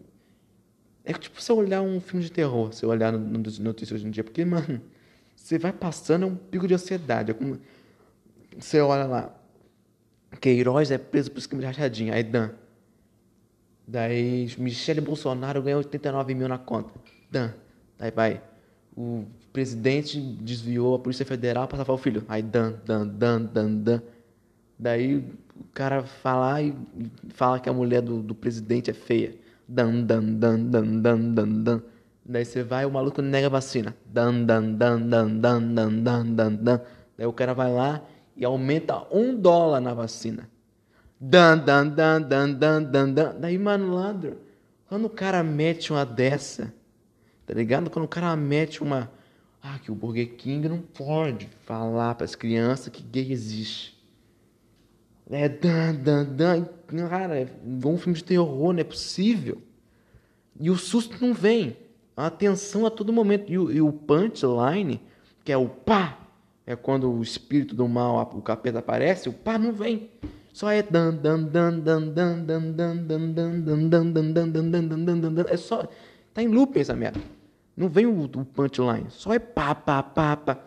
é 1.04 1.12
tipo 1.12 1.40
você 1.40 1.52
olhar 1.52 1.80
um 1.80 2.00
filme 2.00 2.22
de 2.22 2.30
terror, 2.30 2.72
você 2.72 2.84
olhar 2.84 3.12
no, 3.12 3.18
no, 3.18 3.38
notícias 3.60 4.00
hoje 4.00 4.06
em 4.06 4.10
dia, 4.10 4.22
porque, 4.22 4.44
mano, 4.44 4.80
você 5.34 5.58
vai 5.58 5.72
passando, 5.72 6.24
é 6.24 6.26
um 6.26 6.36
pico 6.36 6.68
de 6.68 6.74
ansiedade. 6.74 7.30
É 7.30 7.34
como, 7.34 7.58
você 8.58 8.80
olha 8.80 9.04
lá, 9.04 9.34
Queiroz 10.40 10.90
é 10.90 10.98
preso 10.98 11.30
por 11.30 11.38
esquema 11.38 11.60
de 11.60 11.66
rachadinha, 11.66 12.14
aí 12.14 12.22
Dan. 12.22 12.50
Daí 13.86 14.52
Michele 14.58 15.00
Bolsonaro 15.00 15.62
ganhou 15.62 15.78
89 15.78 16.34
mil 16.34 16.48
na 16.48 16.58
conta. 16.58 16.92
Dan. 17.30 17.52
Daí 17.96 18.10
vai. 18.10 18.42
O 18.96 19.24
presidente 19.52 20.20
desviou 20.20 20.96
a 20.96 20.98
Polícia 20.98 21.24
Federal 21.24 21.68
para 21.68 21.76
salvar 21.78 21.94
o 21.94 21.98
filho. 21.98 22.24
Aí 22.28 22.42
Dan, 22.42 22.74
Dan, 22.84 23.06
Dan, 23.06 23.42
Dan, 23.44 23.76
Dan. 23.76 24.02
Daí 24.78 25.24
o 25.60 25.64
cara 25.72 26.02
fala 26.02 26.62
e 26.62 26.74
fala 27.30 27.58
que 27.60 27.68
a 27.68 27.72
mulher 27.72 28.02
do, 28.02 28.22
do 28.22 28.34
presidente 28.34 28.90
é 28.90 28.94
feia. 28.94 29.34
Dan, 29.68 30.04
dan, 30.04 30.38
dan, 30.38 30.70
dan, 30.70 31.02
dan, 31.02 31.34
dan, 31.34 31.64
dan. 31.64 31.82
Daí 32.24 32.44
você 32.44 32.62
vai, 32.62 32.84
o 32.84 32.90
maluco 32.90 33.22
nega 33.22 33.46
a 33.46 33.50
vacina. 33.50 33.94
Dan, 34.04 34.44
dan, 34.46 34.76
dan, 34.76 35.08
dan, 35.08 35.40
dan, 35.40 35.74
dan, 35.74 36.04
dan, 36.04 36.34
dan, 36.34 36.56
dan. 36.56 36.80
Daí 37.16 37.26
o 37.26 37.32
cara 37.32 37.54
vai 37.54 37.72
lá 37.72 38.02
e 38.36 38.44
aumenta 38.44 39.06
um 39.12 39.34
dólar 39.34 39.80
na 39.80 39.94
vacina. 39.94 40.48
Dan, 41.18 41.64
dan, 41.64 41.94
dan, 41.94 42.28
dan, 42.28 42.58
dan, 42.58 42.90
dan, 42.90 43.14
dan. 43.14 43.40
Daí, 43.40 43.56
malandro, 43.56 44.38
quando 44.88 45.06
o 45.06 45.10
cara 45.10 45.42
mete 45.42 45.92
uma 45.92 46.04
dessa, 46.04 46.72
tá 47.46 47.54
ligado? 47.54 47.90
Quando 47.90 48.04
o 48.04 48.08
cara 48.08 48.36
mete 48.36 48.82
uma. 48.82 49.10
Ah, 49.62 49.78
que 49.80 49.90
o 49.90 49.94
Burger 49.94 50.36
King 50.36 50.68
não 50.68 50.78
pode 50.78 51.48
falar 51.64 52.14
para 52.14 52.24
as 52.24 52.36
crianças 52.36 52.88
que 52.88 53.02
gay 53.02 53.32
existe. 53.32 53.95
É 55.30 55.48
dan, 55.48 55.94
dan, 55.96 56.24
dan. 56.36 56.68
Cara, 57.08 57.40
é 57.40 57.48
um 57.84 57.98
filme 57.98 58.16
de 58.16 58.24
terror, 58.24 58.72
não 58.72 58.80
é 58.80 58.84
possível. 58.84 59.60
E 60.58 60.70
o 60.70 60.76
susto 60.76 61.16
não 61.20 61.34
vem. 61.34 61.76
A 62.16 62.26
atenção 62.26 62.86
a 62.86 62.90
todo 62.90 63.12
momento. 63.12 63.50
E 63.50 63.58
o, 63.58 63.70
e 63.70 63.80
o 63.80 63.92
punchline, 63.92 65.00
que 65.44 65.52
é 65.52 65.56
o 65.56 65.68
pá, 65.68 66.18
é 66.64 66.74
quando 66.74 67.10
o 67.10 67.22
espírito 67.22 67.74
do 67.74 67.86
mal, 67.88 68.32
o 68.34 68.40
capeta 68.40 68.78
aparece, 68.78 69.28
o 69.28 69.32
pá 69.32 69.58
não 69.58 69.72
vem. 69.72 70.10
Só 70.52 70.70
é 70.70 70.82
dan 70.82 71.16
dan 71.20 71.50
dan 71.50 71.82
dan 71.82 72.14
dan 72.14 72.46
dan 72.46 72.76
dan 72.76 73.06
dan 73.06 73.34
dan 73.34 73.90
dan 73.90 73.90
dan 73.92 74.22
dan 74.22 74.32
dan 74.32 74.70
dan 74.70 74.70
dan 74.70 75.04
dan 75.04 75.20
dan 75.20 75.34
dan 75.34 75.46
É 75.48 75.56
só. 75.56 75.86
Tá 76.32 76.42
em 76.42 76.48
loop 76.48 76.78
essa 76.78 76.94
merda. 76.94 77.20
Não 77.76 77.88
vem 77.88 78.06
o, 78.06 78.24
o 78.24 78.44
punchline. 78.44 79.06
Só 79.10 79.34
é 79.34 79.38
pá, 79.38 79.74
pá, 79.74 80.02
pá, 80.02 80.36
pá. 80.36 80.58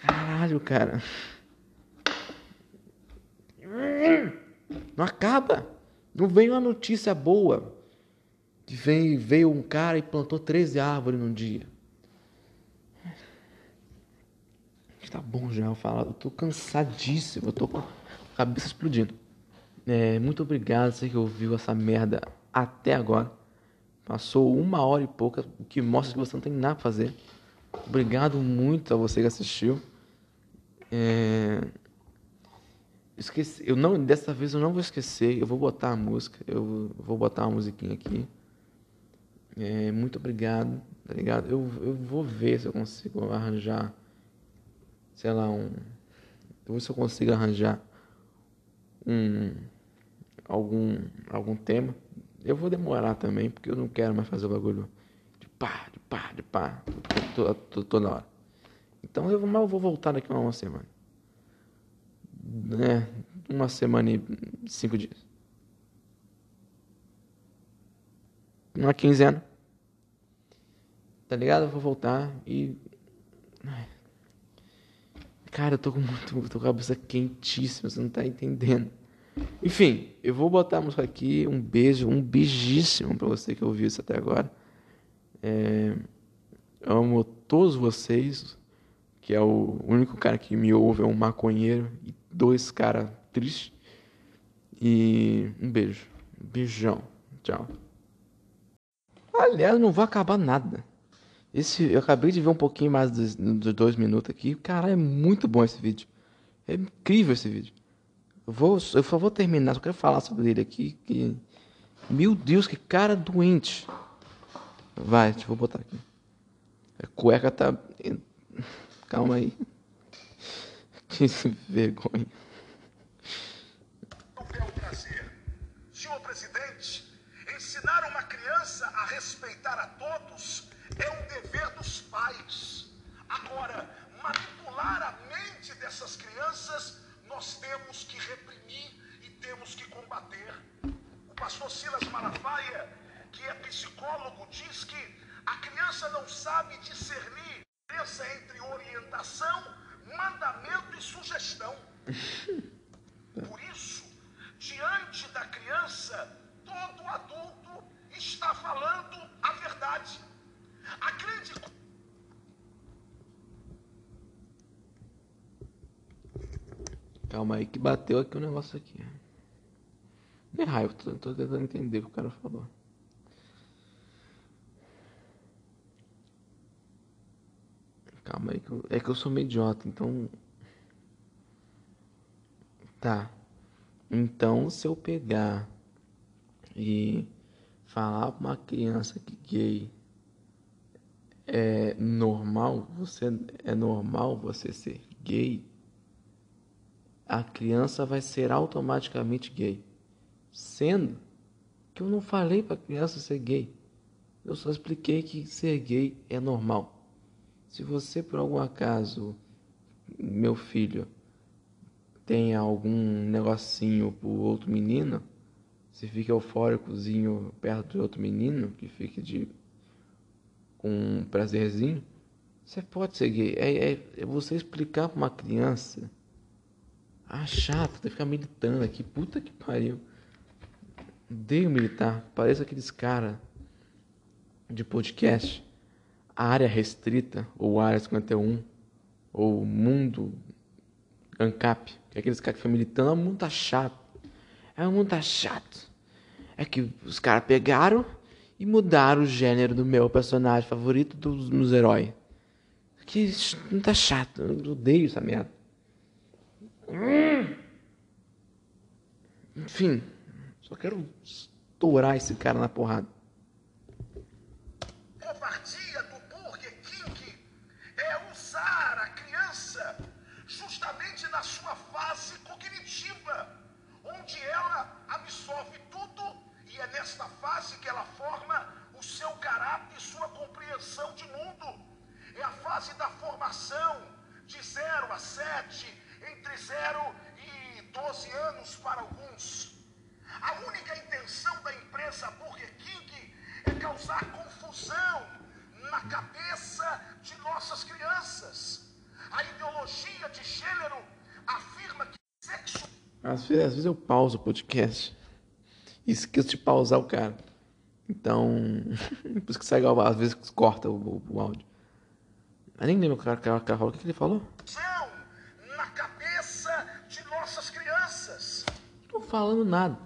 Caralho, 0.00 0.60
cara. 0.60 1.02
Não 5.00 5.06
acaba. 5.06 5.66
Não 6.14 6.28
vem 6.28 6.50
uma 6.50 6.60
notícia 6.60 7.14
boa. 7.14 7.74
Que 8.66 8.74
vem, 8.74 9.16
veio 9.16 9.50
um 9.50 9.62
cara 9.62 9.96
e 9.96 10.02
plantou 10.02 10.38
13 10.38 10.78
árvores 10.78 11.18
num 11.18 11.32
dia. 11.32 11.66
Tá 15.10 15.18
bom 15.18 15.50
já, 15.50 15.64
eu 15.64 15.74
falo. 15.74 16.10
Eu 16.10 16.12
tô 16.12 16.30
cansadíssimo. 16.30 17.48
Eu 17.48 17.52
tô 17.54 17.66
com 17.66 17.78
a 17.78 17.84
cabeça 18.36 18.66
explodindo. 18.66 19.14
É, 19.86 20.18
muito 20.18 20.42
obrigado 20.42 20.92
você 20.92 21.08
que 21.08 21.16
ouviu 21.16 21.54
essa 21.54 21.74
merda 21.74 22.20
até 22.52 22.92
agora. 22.92 23.32
Passou 24.04 24.54
uma 24.54 24.84
hora 24.84 25.02
e 25.02 25.08
pouca, 25.08 25.46
o 25.58 25.64
que 25.64 25.80
mostra 25.80 26.12
que 26.12 26.18
você 26.18 26.36
não 26.36 26.42
tem 26.42 26.52
nada 26.52 26.74
pra 26.74 26.82
fazer. 26.82 27.14
Obrigado 27.86 28.36
muito 28.36 28.92
a 28.92 28.98
você 28.98 29.22
que 29.22 29.26
assistiu. 29.26 29.80
É... 30.92 31.62
Esqueci, 33.20 33.62
eu 33.66 33.76
não, 33.76 34.02
dessa 34.02 34.32
vez 34.32 34.54
eu 34.54 34.60
não 34.60 34.72
vou 34.72 34.80
esquecer, 34.80 35.38
eu 35.38 35.46
vou 35.46 35.58
botar 35.58 35.90
a 35.90 35.96
música, 35.96 36.42
eu 36.46 36.90
vou 36.96 37.18
botar 37.18 37.46
uma 37.46 37.56
musiquinha 37.56 37.92
aqui. 37.92 38.26
É, 39.58 39.92
muito 39.92 40.16
obrigado, 40.18 40.80
tá 41.06 41.12
ligado? 41.12 41.46
Eu, 41.50 41.70
eu 41.82 41.92
vou 41.92 42.24
ver 42.24 42.58
se 42.58 42.64
eu 42.64 42.72
consigo 42.72 43.30
arranjar, 43.30 43.92
sei 45.14 45.32
lá, 45.34 45.50
um. 45.50 45.66
Eu 46.64 46.68
vou 46.68 46.80
se 46.80 46.88
eu 46.88 46.94
consigo 46.94 47.30
arranjar 47.30 47.78
um. 49.06 49.52
algum, 50.48 50.96
algum 51.28 51.54
tema. 51.56 51.94
Eu 52.42 52.56
vou 52.56 52.70
demorar 52.70 53.16
também, 53.16 53.50
porque 53.50 53.70
eu 53.70 53.76
não 53.76 53.86
quero 53.86 54.14
mais 54.14 54.28
fazer 54.28 54.46
o 54.46 54.48
bagulho 54.48 54.88
de 55.38 55.46
pá, 55.58 55.88
de 55.92 55.98
pá, 55.98 56.32
de 56.34 56.42
pá, 56.42 56.82
toda 57.86 58.08
hora. 58.08 58.26
Então 59.04 59.30
eu, 59.30 59.46
mas 59.46 59.60
eu 59.60 59.68
vou 59.68 59.78
voltar 59.78 60.12
daqui 60.12 60.32
a 60.32 60.38
uma 60.38 60.52
semana 60.52 60.86
né, 62.50 63.08
uma 63.48 63.68
semana 63.68 64.10
e 64.10 64.22
cinco 64.66 64.98
dias. 64.98 65.26
Uma 68.76 68.92
quinzena. 68.92 69.44
Tá 71.28 71.36
ligado? 71.36 71.64
Eu 71.64 71.68
vou 71.68 71.80
voltar 71.80 72.34
e. 72.44 72.76
Cara, 75.50 75.74
eu 75.74 75.78
tô 75.78 75.92
com 75.92 76.00
muito. 76.00 76.48
tô 76.48 76.58
com 76.58 76.64
a 76.64 76.68
cabeça 76.72 76.94
quentíssima, 76.96 77.88
você 77.88 78.00
não 78.00 78.08
tá 78.08 78.24
entendendo. 78.24 78.90
Enfim, 79.62 80.10
eu 80.22 80.34
vou 80.34 80.50
botar 80.50 80.78
a 80.78 80.80
música 80.80 81.02
aqui. 81.02 81.46
Um 81.46 81.60
beijo, 81.60 82.08
um 82.08 82.20
beijíssimo 82.20 83.16
pra 83.16 83.28
você 83.28 83.54
que 83.54 83.64
ouviu 83.64 83.86
isso 83.86 84.00
até 84.00 84.16
agora. 84.16 84.50
É, 85.42 85.96
amo 86.84 87.24
todos 87.24 87.74
vocês, 87.74 88.58
que 89.20 89.34
é 89.34 89.40
o 89.40 89.78
único 89.84 90.16
cara 90.16 90.38
que 90.38 90.56
me 90.56 90.72
ouve, 90.72 91.02
é 91.02 91.06
um 91.06 91.14
maconheiro. 91.14 91.90
E 92.06 92.14
dois 92.30 92.70
caras 92.70 93.10
tristes. 93.32 93.72
E 94.80 95.50
um 95.60 95.70
beijo. 95.70 96.06
Beijão. 96.40 97.02
Tchau. 97.42 97.68
Aliás, 99.34 99.78
não 99.78 99.92
vou 99.92 100.04
acabar 100.04 100.38
nada. 100.38 100.84
Esse, 101.52 101.84
eu 101.90 101.98
acabei 101.98 102.30
de 102.30 102.40
ver 102.40 102.48
um 102.48 102.54
pouquinho 102.54 102.90
mais 102.90 103.10
dos, 103.10 103.34
dos 103.34 103.74
dois 103.74 103.96
minutos 103.96 104.30
aqui. 104.30 104.54
Cara, 104.54 104.90
é 104.90 104.96
muito 104.96 105.48
bom 105.48 105.64
esse 105.64 105.80
vídeo. 105.80 106.06
É 106.66 106.74
incrível 106.74 107.32
esse 107.32 107.48
vídeo. 107.48 107.74
Eu, 108.46 108.52
vou, 108.52 108.74
eu 108.74 109.02
só 109.02 109.18
vou 109.18 109.30
terminar, 109.30 109.74
só 109.74 109.80
quero 109.80 109.94
falar 109.94 110.20
sobre 110.20 110.50
ele 110.50 110.60
aqui. 110.60 110.96
Que, 111.04 111.36
meu 112.08 112.34
Deus, 112.34 112.66
que 112.66 112.76
cara 112.76 113.16
doente. 113.16 113.86
Vai, 114.96 115.32
deixa 115.32 115.50
eu 115.50 115.56
botar 115.56 115.80
aqui. 115.80 115.96
A 117.02 117.06
cueca 117.08 117.50
tá. 117.50 117.76
Calma 119.08 119.36
aí. 119.36 119.52
Que 121.10 121.26
vergonha. 121.68 122.26
É 124.36 124.62
um 124.62 124.70
prazer. 124.70 125.30
Senhor 125.92 126.20
presidente, 126.20 127.04
ensinar 127.54 128.08
uma 128.10 128.22
criança 128.22 128.86
a 128.86 129.04
respeitar 129.06 129.74
a 129.74 129.86
todos 129.86 130.68
é 130.98 131.10
um 131.10 131.28
dever 131.28 131.68
dos 131.70 132.00
pais. 132.02 132.86
Agora, 133.28 133.88
manipular 134.22 135.02
a 135.02 135.12
mente 135.34 135.74
dessas 135.74 136.16
crianças, 136.16 137.00
nós 137.26 137.58
temos 137.58 138.04
que 138.04 138.18
reprimir 138.18 138.90
e 139.22 139.30
temos 139.40 139.74
que 139.74 139.84
combater. 139.88 140.54
O 141.28 141.34
pastor 141.34 141.70
Silas 141.70 142.02
Malafaia, 142.04 142.88
que 143.32 143.42
é 143.44 143.54
psicólogo, 143.54 144.46
diz 144.50 144.84
que 144.84 145.18
a 145.46 145.56
criança 145.56 146.08
não 146.10 146.26
sabe 146.28 146.76
discernir 146.78 147.60
a 147.60 148.04
diferença 148.04 148.26
entre 148.36 148.60
orientação 148.60 149.89
mandamento 150.16 150.96
e 150.98 151.02
sugestão. 151.02 151.74
Por 153.48 153.62
isso, 153.72 154.04
diante 154.58 155.28
da 155.28 155.44
criança, 155.46 156.36
todo 156.64 157.06
adulto 157.06 157.84
está 158.10 158.54
falando 158.54 159.30
a 159.42 159.52
verdade. 159.52 160.20
A 161.00 161.10
grande 161.12 161.52
Calma 167.28 167.56
aí 167.56 167.66
que 167.66 167.78
bateu 167.78 168.18
aqui 168.18 168.36
o 168.36 168.40
um 168.40 168.42
negócio 168.42 168.76
aqui. 168.76 169.00
É 170.58 170.64
raiva, 170.64 170.92
tô, 170.92 171.12
tô 171.14 171.32
tentando 171.32 171.62
entender 171.62 171.98
o 172.00 172.02
que 172.02 172.08
o 172.08 172.10
cara 172.10 172.30
falou. 172.30 172.66
Calma 178.30 178.52
aí, 178.52 178.60
que 178.60 178.70
eu, 178.70 178.84
é 178.88 179.00
que 179.00 179.08
eu 179.08 179.14
sou 179.16 179.30
meio 179.32 179.44
idiota, 179.44 179.88
então. 179.88 180.28
Tá. 183.00 183.28
Então, 184.08 184.70
se 184.70 184.86
eu 184.86 184.94
pegar 184.94 185.68
e 186.76 187.26
falar 187.86 188.30
pra 188.30 188.40
uma 188.40 188.56
criança 188.56 189.18
que 189.18 189.34
gay 189.34 189.90
é 191.44 191.94
normal, 191.94 192.86
você 192.94 193.36
é 193.64 193.74
normal 193.74 194.36
você 194.36 194.72
ser 194.72 195.00
gay, 195.24 195.64
a 197.26 197.42
criança 197.42 198.06
vai 198.06 198.20
ser 198.20 198.52
automaticamente 198.52 199.50
gay. 199.50 199.84
Sendo 200.52 201.18
que 201.92 202.00
eu 202.00 202.08
não 202.08 202.20
falei 202.20 202.62
para 202.62 202.74
a 202.74 202.78
criança 202.78 203.18
ser 203.18 203.40
gay. 203.40 203.74
Eu 204.44 204.54
só 204.54 204.70
expliquei 204.70 205.20
que 205.20 205.44
ser 205.46 205.76
gay 205.80 206.16
é 206.28 206.38
normal. 206.38 206.99
Se 207.70 207.84
você, 207.84 208.20
por 208.20 208.40
algum 208.40 208.58
acaso, 208.58 209.36
meu 210.18 210.56
filho, 210.56 211.06
tem 212.26 212.54
algum 212.54 213.28
negocinho 213.30 214.12
pro 214.12 214.28
outro 214.28 214.70
menino, 214.70 215.22
Você 215.92 216.06
fica 216.06 216.32
eufóricozinho 216.32 217.52
perto 217.60 217.92
de 217.92 217.98
outro 217.98 218.20
menino 218.20 218.70
que 218.72 218.88
fica 218.88 219.20
de 219.20 219.48
com 220.78 220.88
um 220.88 221.24
prazerzinho. 221.24 222.02
Você 222.64 222.80
pode 222.80 223.28
gay. 223.28 223.54
É, 223.56 223.92
é, 223.92 224.06
é 224.16 224.24
você 224.24 224.54
explicar 224.54 225.08
pra 225.08 225.16
uma 225.16 225.30
criança. 225.30 226.10
Ah, 227.28 227.44
chato, 227.46 228.00
tem 228.00 228.02
que 228.02 228.10
ficar 228.10 228.24
militando 228.24 228.82
aqui. 228.82 229.02
Puta 229.02 229.40
que 229.40 229.52
pariu. 229.52 230.00
Odeio 231.30 231.68
militar. 231.68 232.24
Parece 232.34 232.62
aqueles 232.62 232.90
caras 232.90 233.36
de 234.68 234.84
podcast. 234.84 235.62
Área 236.42 236.66
restrita, 236.66 237.46
ou 237.58 237.78
área 237.78 237.98
51, 237.98 238.62
ou 239.30 239.64
mundo 239.66 240.32
ANCAP. 241.38 241.92
Que 242.10 242.16
é 242.16 242.20
aqueles 242.20 242.40
caras 242.40 242.56
que 242.56 242.62
ficam 242.62 242.72
militando. 242.72 243.12
O 243.12 243.16
mundo 243.16 243.36
tá 243.36 243.50
chato. 243.50 243.98
É 244.74 244.88
um 244.88 244.92
mundo 244.92 245.08
tá 245.08 245.20
chato. 245.20 245.90
É 246.56 246.64
que 246.64 246.90
os 247.04 247.18
caras 247.18 247.44
pegaram 247.44 248.06
e 248.58 248.64
mudaram 248.64 249.22
o 249.22 249.26
gênero 249.26 249.74
do 249.74 249.84
meu 249.84 250.08
personagem 250.08 250.66
favorito 250.66 251.14
dos 251.14 251.50
meus 251.50 251.72
heróis. 251.72 252.10
Que 253.04 253.30
não 253.70 253.80
tá 253.80 253.92
chato. 253.92 254.40
Eu 254.40 254.72
odeio 254.72 255.06
essa 255.06 255.20
merda. 255.20 255.50
Enfim, 259.54 260.02
só 260.62 260.74
quero 260.74 261.06
estourar 261.22 262.16
esse 262.16 262.34
cara 262.34 262.58
na 262.58 262.68
porrada. 262.68 263.06
0 286.60 287.14
e 287.78 287.82
12 287.82 288.30
anos 288.30 288.76
para 288.76 289.00
alguns. 289.00 289.74
A 290.40 290.60
única 290.66 290.96
intenção 290.96 291.62
da 291.62 291.74
empresa 291.74 292.30
Burger 292.32 292.72
King 292.78 293.34
é 293.66 293.70
causar 293.72 294.24
confusão 294.32 295.26
na 295.90 296.00
cabeça 296.02 297.00
de 297.22 297.36
nossas 297.38 297.84
crianças. 297.84 298.86
A 299.30 299.42
ideologia 299.44 300.28
de 300.28 300.44
gênero 300.44 300.96
afirma 301.46 302.06
que 302.06 302.18
sexo. 302.40 302.88
Às 303.22 303.46
vezes, 303.46 303.64
às 303.64 303.70
vezes 303.70 303.84
eu 303.86 303.94
pauso 303.94 304.36
o 304.36 304.40
podcast 304.40 305.16
e 306.06 306.12
esqueço 306.12 306.48
de 306.50 306.56
pausar 306.56 306.98
o 306.98 307.04
cara. 307.04 307.36
Então, 308.08 308.82
por 309.44 309.50
isso 309.50 309.58
que 309.58 309.64
sai 309.64 309.82
às 309.84 310.16
vezes 310.16 310.34
corta 310.54 310.88
o, 310.88 310.94
o, 310.94 311.22
o 311.28 311.40
áudio. 311.40 311.66
Eu 312.80 312.86
nem 312.86 312.98
lembro 312.98 313.14
o 313.14 313.18
cara, 313.18 313.36
cara. 313.36 313.84
O 313.84 313.92
que, 313.92 314.06
ele 314.06 314.14
falou? 314.14 314.42
Na 314.74 314.79
falando 319.30 319.64
nada. 319.64 319.98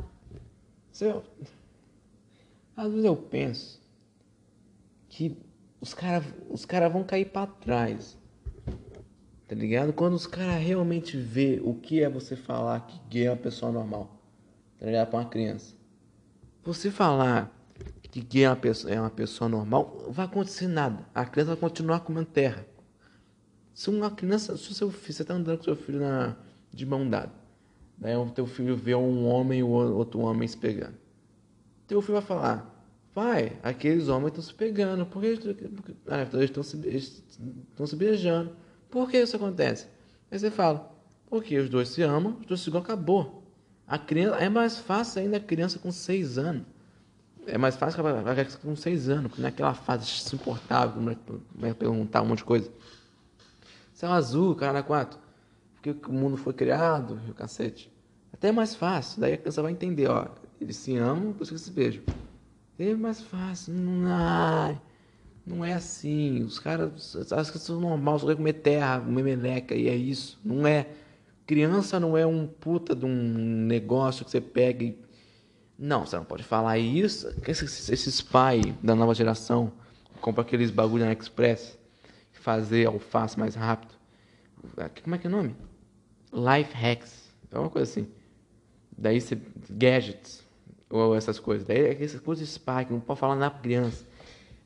Às 2.77 2.91
vezes 2.91 3.05
eu 3.05 3.17
penso 3.17 3.81
que 5.09 5.37
os 5.81 5.95
caras 5.95 6.25
os 6.49 6.65
cara 6.65 6.89
vão 6.89 7.03
cair 7.03 7.27
para 7.27 7.47
trás. 7.47 8.19
Tá 9.49 9.55
ligado? 9.55 9.93
Quando 9.93 10.15
os 10.15 10.27
caras 10.27 10.63
realmente 10.63 11.17
vê 11.17 11.61
o 11.65 11.75
que 11.75 12.03
é 12.03 12.09
você 12.09 12.37
falar 12.37 12.87
que 12.87 13.01
gay 13.09 13.27
é 13.27 13.31
uma 13.31 13.37
pessoa 13.37 13.73
normal. 13.73 14.21
Tá 14.79 14.87
ligado? 14.87 15.09
Pra 15.09 15.21
uma 15.21 15.29
criança. 15.29 15.75
Você 16.63 16.91
falar 16.91 17.53
que 18.11 18.21
gay 18.21 18.45
é 18.45 18.49
uma, 18.49 18.57
pessoa, 18.57 18.95
é 18.95 19.01
uma 19.01 19.11
pessoa 19.11 19.49
normal, 19.49 20.03
não 20.05 20.13
vai 20.13 20.25
acontecer 20.27 20.69
nada. 20.69 21.05
A 21.15 21.25
criança 21.25 21.51
vai 21.51 21.61
continuar 21.61 22.01
comendo 22.01 22.27
terra. 22.27 22.65
Se 23.75 23.91
uma 23.91 24.11
criança, 24.11 24.57
se 24.57 24.73
seu 24.73 24.91
filho, 24.91 25.13
você 25.13 25.23
está 25.23 25.35
andando 25.35 25.59
com 25.59 25.65
seu 25.65 25.77
filho 25.77 25.99
na, 25.99 26.37
de 26.73 26.87
mão 26.87 27.09
dada, 27.09 27.33
daí 27.99 28.17
o 28.17 28.27
teu 28.31 28.47
filho 28.47 28.77
vê 28.77 28.95
um 28.95 29.27
homem 29.27 29.61
e 29.61 29.63
o 29.63 29.69
outro 29.69 30.21
homem 30.21 30.47
se 30.47 30.57
pegando. 30.57 30.95
Teu 31.87 32.01
filho 32.01 32.15
vai 32.15 32.23
falar, 32.23 32.87
pai, 33.13 33.57
aqueles 33.63 34.09
homens 34.09 34.29
estão 34.29 34.43
se 34.43 34.55
pegando, 34.55 35.07
porque 35.07 35.27
eles 35.27 36.45
estão 36.45 36.63
se, 36.63 36.77
estão 37.71 37.87
se 37.87 37.97
beijando. 37.97 38.57
Por 38.91 39.11
que 39.11 39.19
isso 39.19 39.37
acontece? 39.37 39.87
Aí 40.31 40.39
você 40.39 40.51
fala, 40.51 40.91
porque 41.27 41.59
os 41.59 41.69
dois 41.69 41.89
se 41.89 42.03
amam, 42.03 42.37
os 42.41 42.47
dois 42.47 42.61
se 42.61 42.71
gostam, 42.71 42.95
acabou. 42.95 43.43
A 43.87 43.99
criança, 43.99 44.37
é 44.37 44.49
mais 44.49 44.79
fácil 44.79 45.23
ainda 45.23 45.37
a 45.37 45.41
criança 45.41 45.79
com 45.79 45.93
seis 45.93 46.39
anos 46.39 46.65
é 47.47 47.59
mais 47.59 47.77
fácil 47.77 48.03
com 48.63 48.77
seis 48.77 49.09
anos, 49.09 49.29
porque 49.29 49.43
naquela 49.43 49.75
fase 49.75 50.05
insuportável, 50.05 51.17
vai 51.55 51.75
perguntar 51.75 52.23
um 52.23 52.27
monte 52.27 52.39
de 52.39 52.45
coisa. 52.45 52.71
Céu 53.93 54.11
azul, 54.13 54.55
cara 54.55 54.83
quatro. 54.83 55.19
Porque 55.93 56.11
o 56.11 56.15
mundo 56.15 56.39
foi 56.39 56.55
criado, 56.55 57.21
o 57.29 57.35
cacete. 57.35 57.93
Até 58.33 58.49
é 58.49 58.53
mais 58.53 58.75
fácil, 58.75 59.21
daí 59.21 59.35
a 59.35 59.37
criança 59.37 59.61
vai 59.61 59.71
entender, 59.71 60.09
ó. 60.09 60.29
Eles 60.59 60.77
se 60.77 60.97
amam, 60.97 61.35
por 61.35 61.43
isso 61.43 61.53
que 61.53 61.61
se 61.61 61.71
beijam. 61.71 62.03
É 62.79 62.95
mais 62.95 63.21
fácil. 63.21 63.75
Não, 63.75 64.81
não 65.47 65.63
é 65.65 65.75
assim. 65.75 66.43
Os 66.43 66.59
caras 66.59 67.15
acham 67.31 67.53
que 67.53 67.59
são 67.59 67.79
normal, 67.79 68.19
só 68.19 68.27
quer 68.27 68.37
comer 68.37 68.55
terra, 68.55 69.01
comer 69.01 69.23
meleca, 69.23 69.75
e 69.75 69.89
é 69.89 69.95
isso. 69.95 70.41
Não 70.43 70.67
é. 70.67 70.89
Criança 71.47 72.01
não 72.01 72.17
é 72.17 72.25
um 72.25 72.47
puta 72.47 72.95
de 72.97 73.05
um 73.05 73.67
negócio 73.67 74.25
que 74.25 74.31
você 74.31 74.41
pega 74.41 74.85
e 74.85 74.99
não, 75.79 76.07
você 76.07 76.17
não 76.17 76.25
pode 76.25 76.43
falar 76.43 76.79
isso. 76.79 77.29
Esses, 77.47 77.91
esses 77.91 78.23
pais 78.23 78.65
da 78.83 78.95
nova 78.95 79.15
geração 79.15 79.71
compram 80.23 80.43
aqueles 80.43 80.71
bagulho 80.71 81.05
na 81.05 81.13
Express 81.13 81.79
fazer 82.33 82.87
alface 82.87 83.39
mais 83.39 83.55
rápido. 83.55 83.95
Como 85.03 85.15
é 85.15 85.19
que 85.19 85.27
é 85.27 85.31
o 85.31 85.33
nome? 85.33 85.55
Life 86.35 86.75
hacks. 86.75 87.33
É 87.51 87.59
uma 87.59 87.71
coisa 87.71 87.91
assim. 87.91 88.09
Daí 88.97 89.21
você. 89.21 89.39
Gadgets. 89.71 90.45
Ou 90.91 91.15
essas 91.15 91.39
coisas. 91.39 91.67
Daí 91.67 91.79
é 91.79 92.03
essas 92.03 92.21
coisas 92.21 92.59
que 92.59 92.93
não 92.93 93.01
pode 93.01 93.21
falar 93.21 93.37
nada 93.37 93.53
pra 93.53 93.63
criança. 93.63 94.05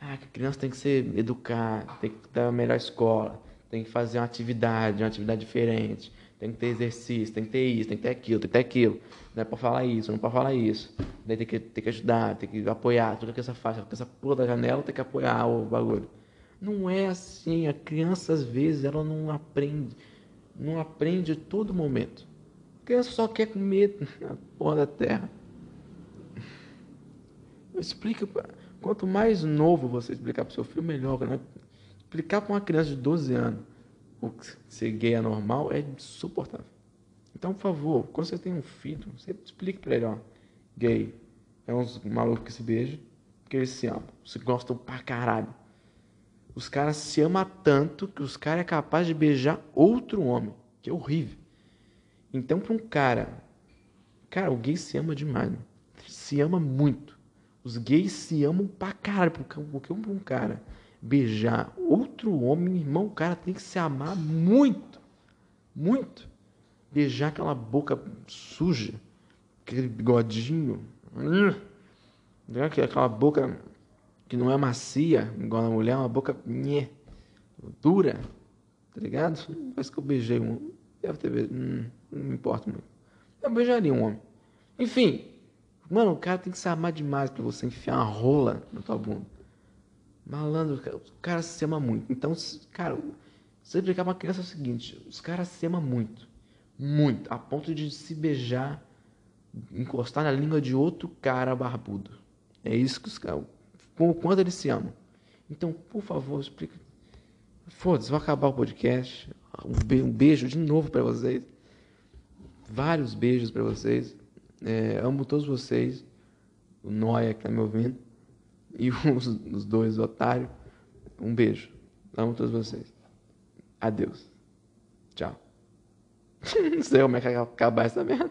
Ah, 0.00 0.16
que 0.16 0.26
criança 0.28 0.58
tem 0.58 0.70
que 0.70 0.76
ser 0.76 1.18
educada, 1.18 1.86
tem 2.00 2.10
que 2.10 2.16
dar 2.32 2.48
a 2.48 2.52
melhor 2.52 2.76
escola, 2.76 3.42
tem 3.68 3.82
que 3.82 3.90
fazer 3.90 4.18
uma 4.18 4.24
atividade, 4.24 5.02
uma 5.02 5.08
atividade 5.08 5.40
diferente 5.40 6.12
tem 6.38 6.52
que 6.52 6.58
ter 6.58 6.66
exercício, 6.66 7.34
tem 7.34 7.44
que 7.44 7.50
ter 7.50 7.66
isso, 7.66 7.88
tem 7.88 7.96
que 7.96 8.04
ter 8.04 8.10
aquilo, 8.10 8.40
tem 8.40 8.48
que 8.48 8.52
ter 8.52 8.60
aquilo. 8.60 9.00
Não 9.34 9.42
é 9.42 9.44
para 9.44 9.56
falar 9.56 9.84
isso, 9.84 10.10
não 10.10 10.16
é 10.16 10.20
para 10.20 10.30
falar 10.30 10.54
isso. 10.54 10.94
Daí 11.26 11.36
tem 11.36 11.46
que, 11.46 11.58
tem 11.58 11.82
que 11.82 11.88
ajudar, 11.90 12.36
tem 12.36 12.48
que 12.48 12.68
apoiar, 12.68 13.16
tudo 13.16 13.32
que 13.32 13.40
essa 13.40 13.54
faixa, 13.54 13.84
essa 13.90 14.06
porra 14.06 14.36
da 14.36 14.46
janela 14.46 14.82
tem 14.82 14.94
que 14.94 15.00
apoiar 15.00 15.46
o 15.46 15.64
bagulho. 15.64 16.08
Não 16.60 16.88
é 16.88 17.06
assim, 17.06 17.66
a 17.66 17.72
criança 17.72 18.32
às 18.32 18.42
vezes 18.42 18.84
ela 18.84 19.02
não 19.02 19.30
aprende, 19.30 19.96
não 20.58 20.80
aprende 20.80 21.36
todo 21.36 21.72
momento. 21.72 22.26
A 22.82 22.86
criança 22.86 23.10
só 23.10 23.28
quer 23.28 23.46
comer 23.46 23.96
a 24.28 24.34
porra 24.58 24.76
da 24.76 24.86
terra. 24.86 25.30
Explica, 27.74 28.26
quanto 28.80 29.06
mais 29.06 29.44
novo 29.44 29.86
você 29.86 30.12
explicar 30.12 30.44
para 30.44 30.52
o 30.52 30.54
seu 30.54 30.64
filho, 30.64 30.82
melhor. 30.82 31.20
Né? 31.20 31.38
Explicar 31.98 32.40
para 32.40 32.54
uma 32.54 32.60
criança 32.60 32.90
de 32.90 32.96
12 32.96 33.34
anos 33.34 33.60
o 34.20 34.32
ser 34.68 34.90
gay 34.92 35.14
é 35.14 35.20
normal 35.20 35.72
é 35.72 35.80
insuportável. 35.80 36.66
Então, 37.34 37.54
por 37.54 37.60
favor, 37.60 38.06
quando 38.08 38.26
você 38.26 38.38
tem 38.38 38.52
um 38.52 38.62
filho, 38.62 39.06
você 39.16 39.30
explique 39.44 39.78
para 39.78 39.94
ele, 39.94 40.04
ó, 40.06 40.16
gay 40.76 41.14
é 41.66 41.74
uns 41.74 42.02
malucos 42.02 42.44
que 42.44 42.52
se 42.52 42.62
beijam, 42.62 42.98
porque 43.44 43.56
eles 43.56 43.70
se 43.70 43.86
amam, 43.86 44.02
se 44.24 44.38
gostam 44.38 44.76
pra 44.76 44.98
caralho. 44.98 45.54
Os 46.54 46.68
caras 46.68 46.96
se 46.96 47.20
amam 47.20 47.44
tanto 47.62 48.08
que 48.08 48.22
os 48.22 48.36
caras 48.36 48.62
é 48.62 48.64
capaz 48.64 49.06
de 49.06 49.14
beijar 49.14 49.60
outro 49.74 50.22
homem, 50.22 50.54
que 50.82 50.90
é 50.90 50.92
horrível. 50.92 51.38
Então, 52.32 52.58
para 52.58 52.74
um 52.74 52.78
cara, 52.78 53.42
cara, 54.28 54.50
o 54.50 54.56
gay 54.56 54.76
se 54.76 54.98
ama 54.98 55.14
demais, 55.14 55.50
né? 55.50 55.58
se 56.06 56.40
ama 56.40 56.58
muito. 56.60 57.18
Os 57.64 57.76
gays 57.76 58.12
se 58.12 58.44
amam 58.44 58.66
pra 58.66 58.92
caralho, 58.92 59.30
porque 59.30 59.92
um 59.92 60.18
cara 60.18 60.62
beijar 61.00 61.72
outro 61.76 62.40
homem, 62.42 62.76
irmão, 62.76 63.06
o 63.06 63.10
cara 63.10 63.36
tem 63.36 63.54
que 63.54 63.62
se 63.62 63.78
amar 63.78 64.16
muito, 64.16 65.00
muito. 65.74 66.28
Beijar 66.90 67.28
aquela 67.28 67.54
boca 67.54 68.00
suja, 68.26 68.94
aquele 69.62 69.88
bigodinho, 69.88 70.84
hum, 71.14 71.54
aquela 72.82 73.08
boca 73.08 73.58
que 74.28 74.36
não 74.36 74.50
é 74.50 74.56
macia, 74.56 75.32
igual 75.38 75.64
a 75.64 75.70
mulher, 75.70 75.96
uma 75.96 76.08
boca 76.08 76.36
nhê, 76.46 76.88
dura, 77.80 78.20
tá 78.94 79.00
ligado? 79.00 79.46
Parece 79.74 79.90
que 79.90 79.98
eu 79.98 80.02
beijei 80.02 80.38
um, 80.38 80.70
deve 81.00 81.18
ter 81.18 81.30
beijado, 81.30 81.54
hum, 81.54 81.84
não 82.12 82.24
me 82.24 82.34
importa 82.34 82.70
muito. 82.70 82.84
Eu 83.42 83.50
beijaria 83.50 83.92
um 83.92 84.02
homem. 84.02 84.20
Enfim, 84.78 85.24
mano, 85.90 86.12
o 86.12 86.16
cara 86.16 86.38
tem 86.38 86.52
que 86.52 86.58
se 86.58 86.68
amar 86.68 86.92
demais 86.92 87.30
pra 87.30 87.42
você 87.42 87.66
enfiar 87.66 87.96
uma 87.96 88.04
rola 88.04 88.62
na 88.72 88.82
tua 88.82 88.98
bunda. 88.98 89.26
Malandro, 90.26 90.74
o 90.76 91.20
cara 91.22 91.40
se 91.40 91.64
ama 91.64 91.80
muito. 91.80 92.12
Então, 92.12 92.34
cara, 92.70 92.98
você 93.62 93.78
explicar 93.78 94.04
pra 94.04 94.12
uma 94.12 94.18
criança 94.18 94.40
é 94.40 94.42
o 94.42 94.46
seguinte: 94.46 95.02
os 95.08 95.20
caras 95.22 95.48
se 95.48 95.64
amam 95.64 95.80
muito. 95.80 96.28
Muito. 96.78 97.32
A 97.32 97.38
ponto 97.38 97.74
de 97.74 97.90
se 97.90 98.14
beijar 98.14 98.82
encostar 99.72 100.24
na 100.24 100.30
língua 100.30 100.60
de 100.60 100.74
outro 100.74 101.08
cara 101.20 101.56
barbudo. 101.56 102.10
É 102.62 102.76
isso 102.76 103.00
que 103.00 103.08
os 103.08 103.16
caras. 103.16 103.44
Com 103.98 104.10
o 104.10 104.14
quanto 104.14 104.38
eles 104.38 104.54
se 104.54 104.68
amam. 104.68 104.92
Então, 105.50 105.72
por 105.72 106.02
favor, 106.02 106.40
explica. 106.40 106.78
Foda-se, 107.66 108.10
vai 108.10 108.20
acabar 108.20 108.46
o 108.46 108.52
podcast. 108.52 109.28
Um 109.92 110.08
beijo 110.08 110.46
de 110.46 110.56
novo 110.56 110.88
para 110.88 111.02
vocês. 111.02 111.42
Vários 112.70 113.12
beijos 113.12 113.50
para 113.50 113.64
vocês. 113.64 114.16
É, 114.64 115.00
amo 115.02 115.24
todos 115.24 115.44
vocês. 115.44 116.04
O 116.84 116.90
Noia 116.90 117.34
que 117.34 117.42
tá 117.42 117.50
me 117.50 117.58
ouvindo. 117.58 117.98
E 118.78 118.88
os, 119.16 119.26
os 119.26 119.64
dois 119.64 119.98
otários. 119.98 120.48
Um 121.20 121.34
beijo. 121.34 121.68
Amo 122.16 122.34
todos 122.34 122.52
vocês. 122.52 122.94
Adeus. 123.80 124.30
Tchau. 125.16 125.36
Não 126.72 126.82
sei 126.82 127.02
como 127.02 127.16
é 127.16 127.20
que 127.20 127.26
vai 127.26 127.36
acabar 127.36 127.86
essa 127.86 128.04
merda. 128.04 128.30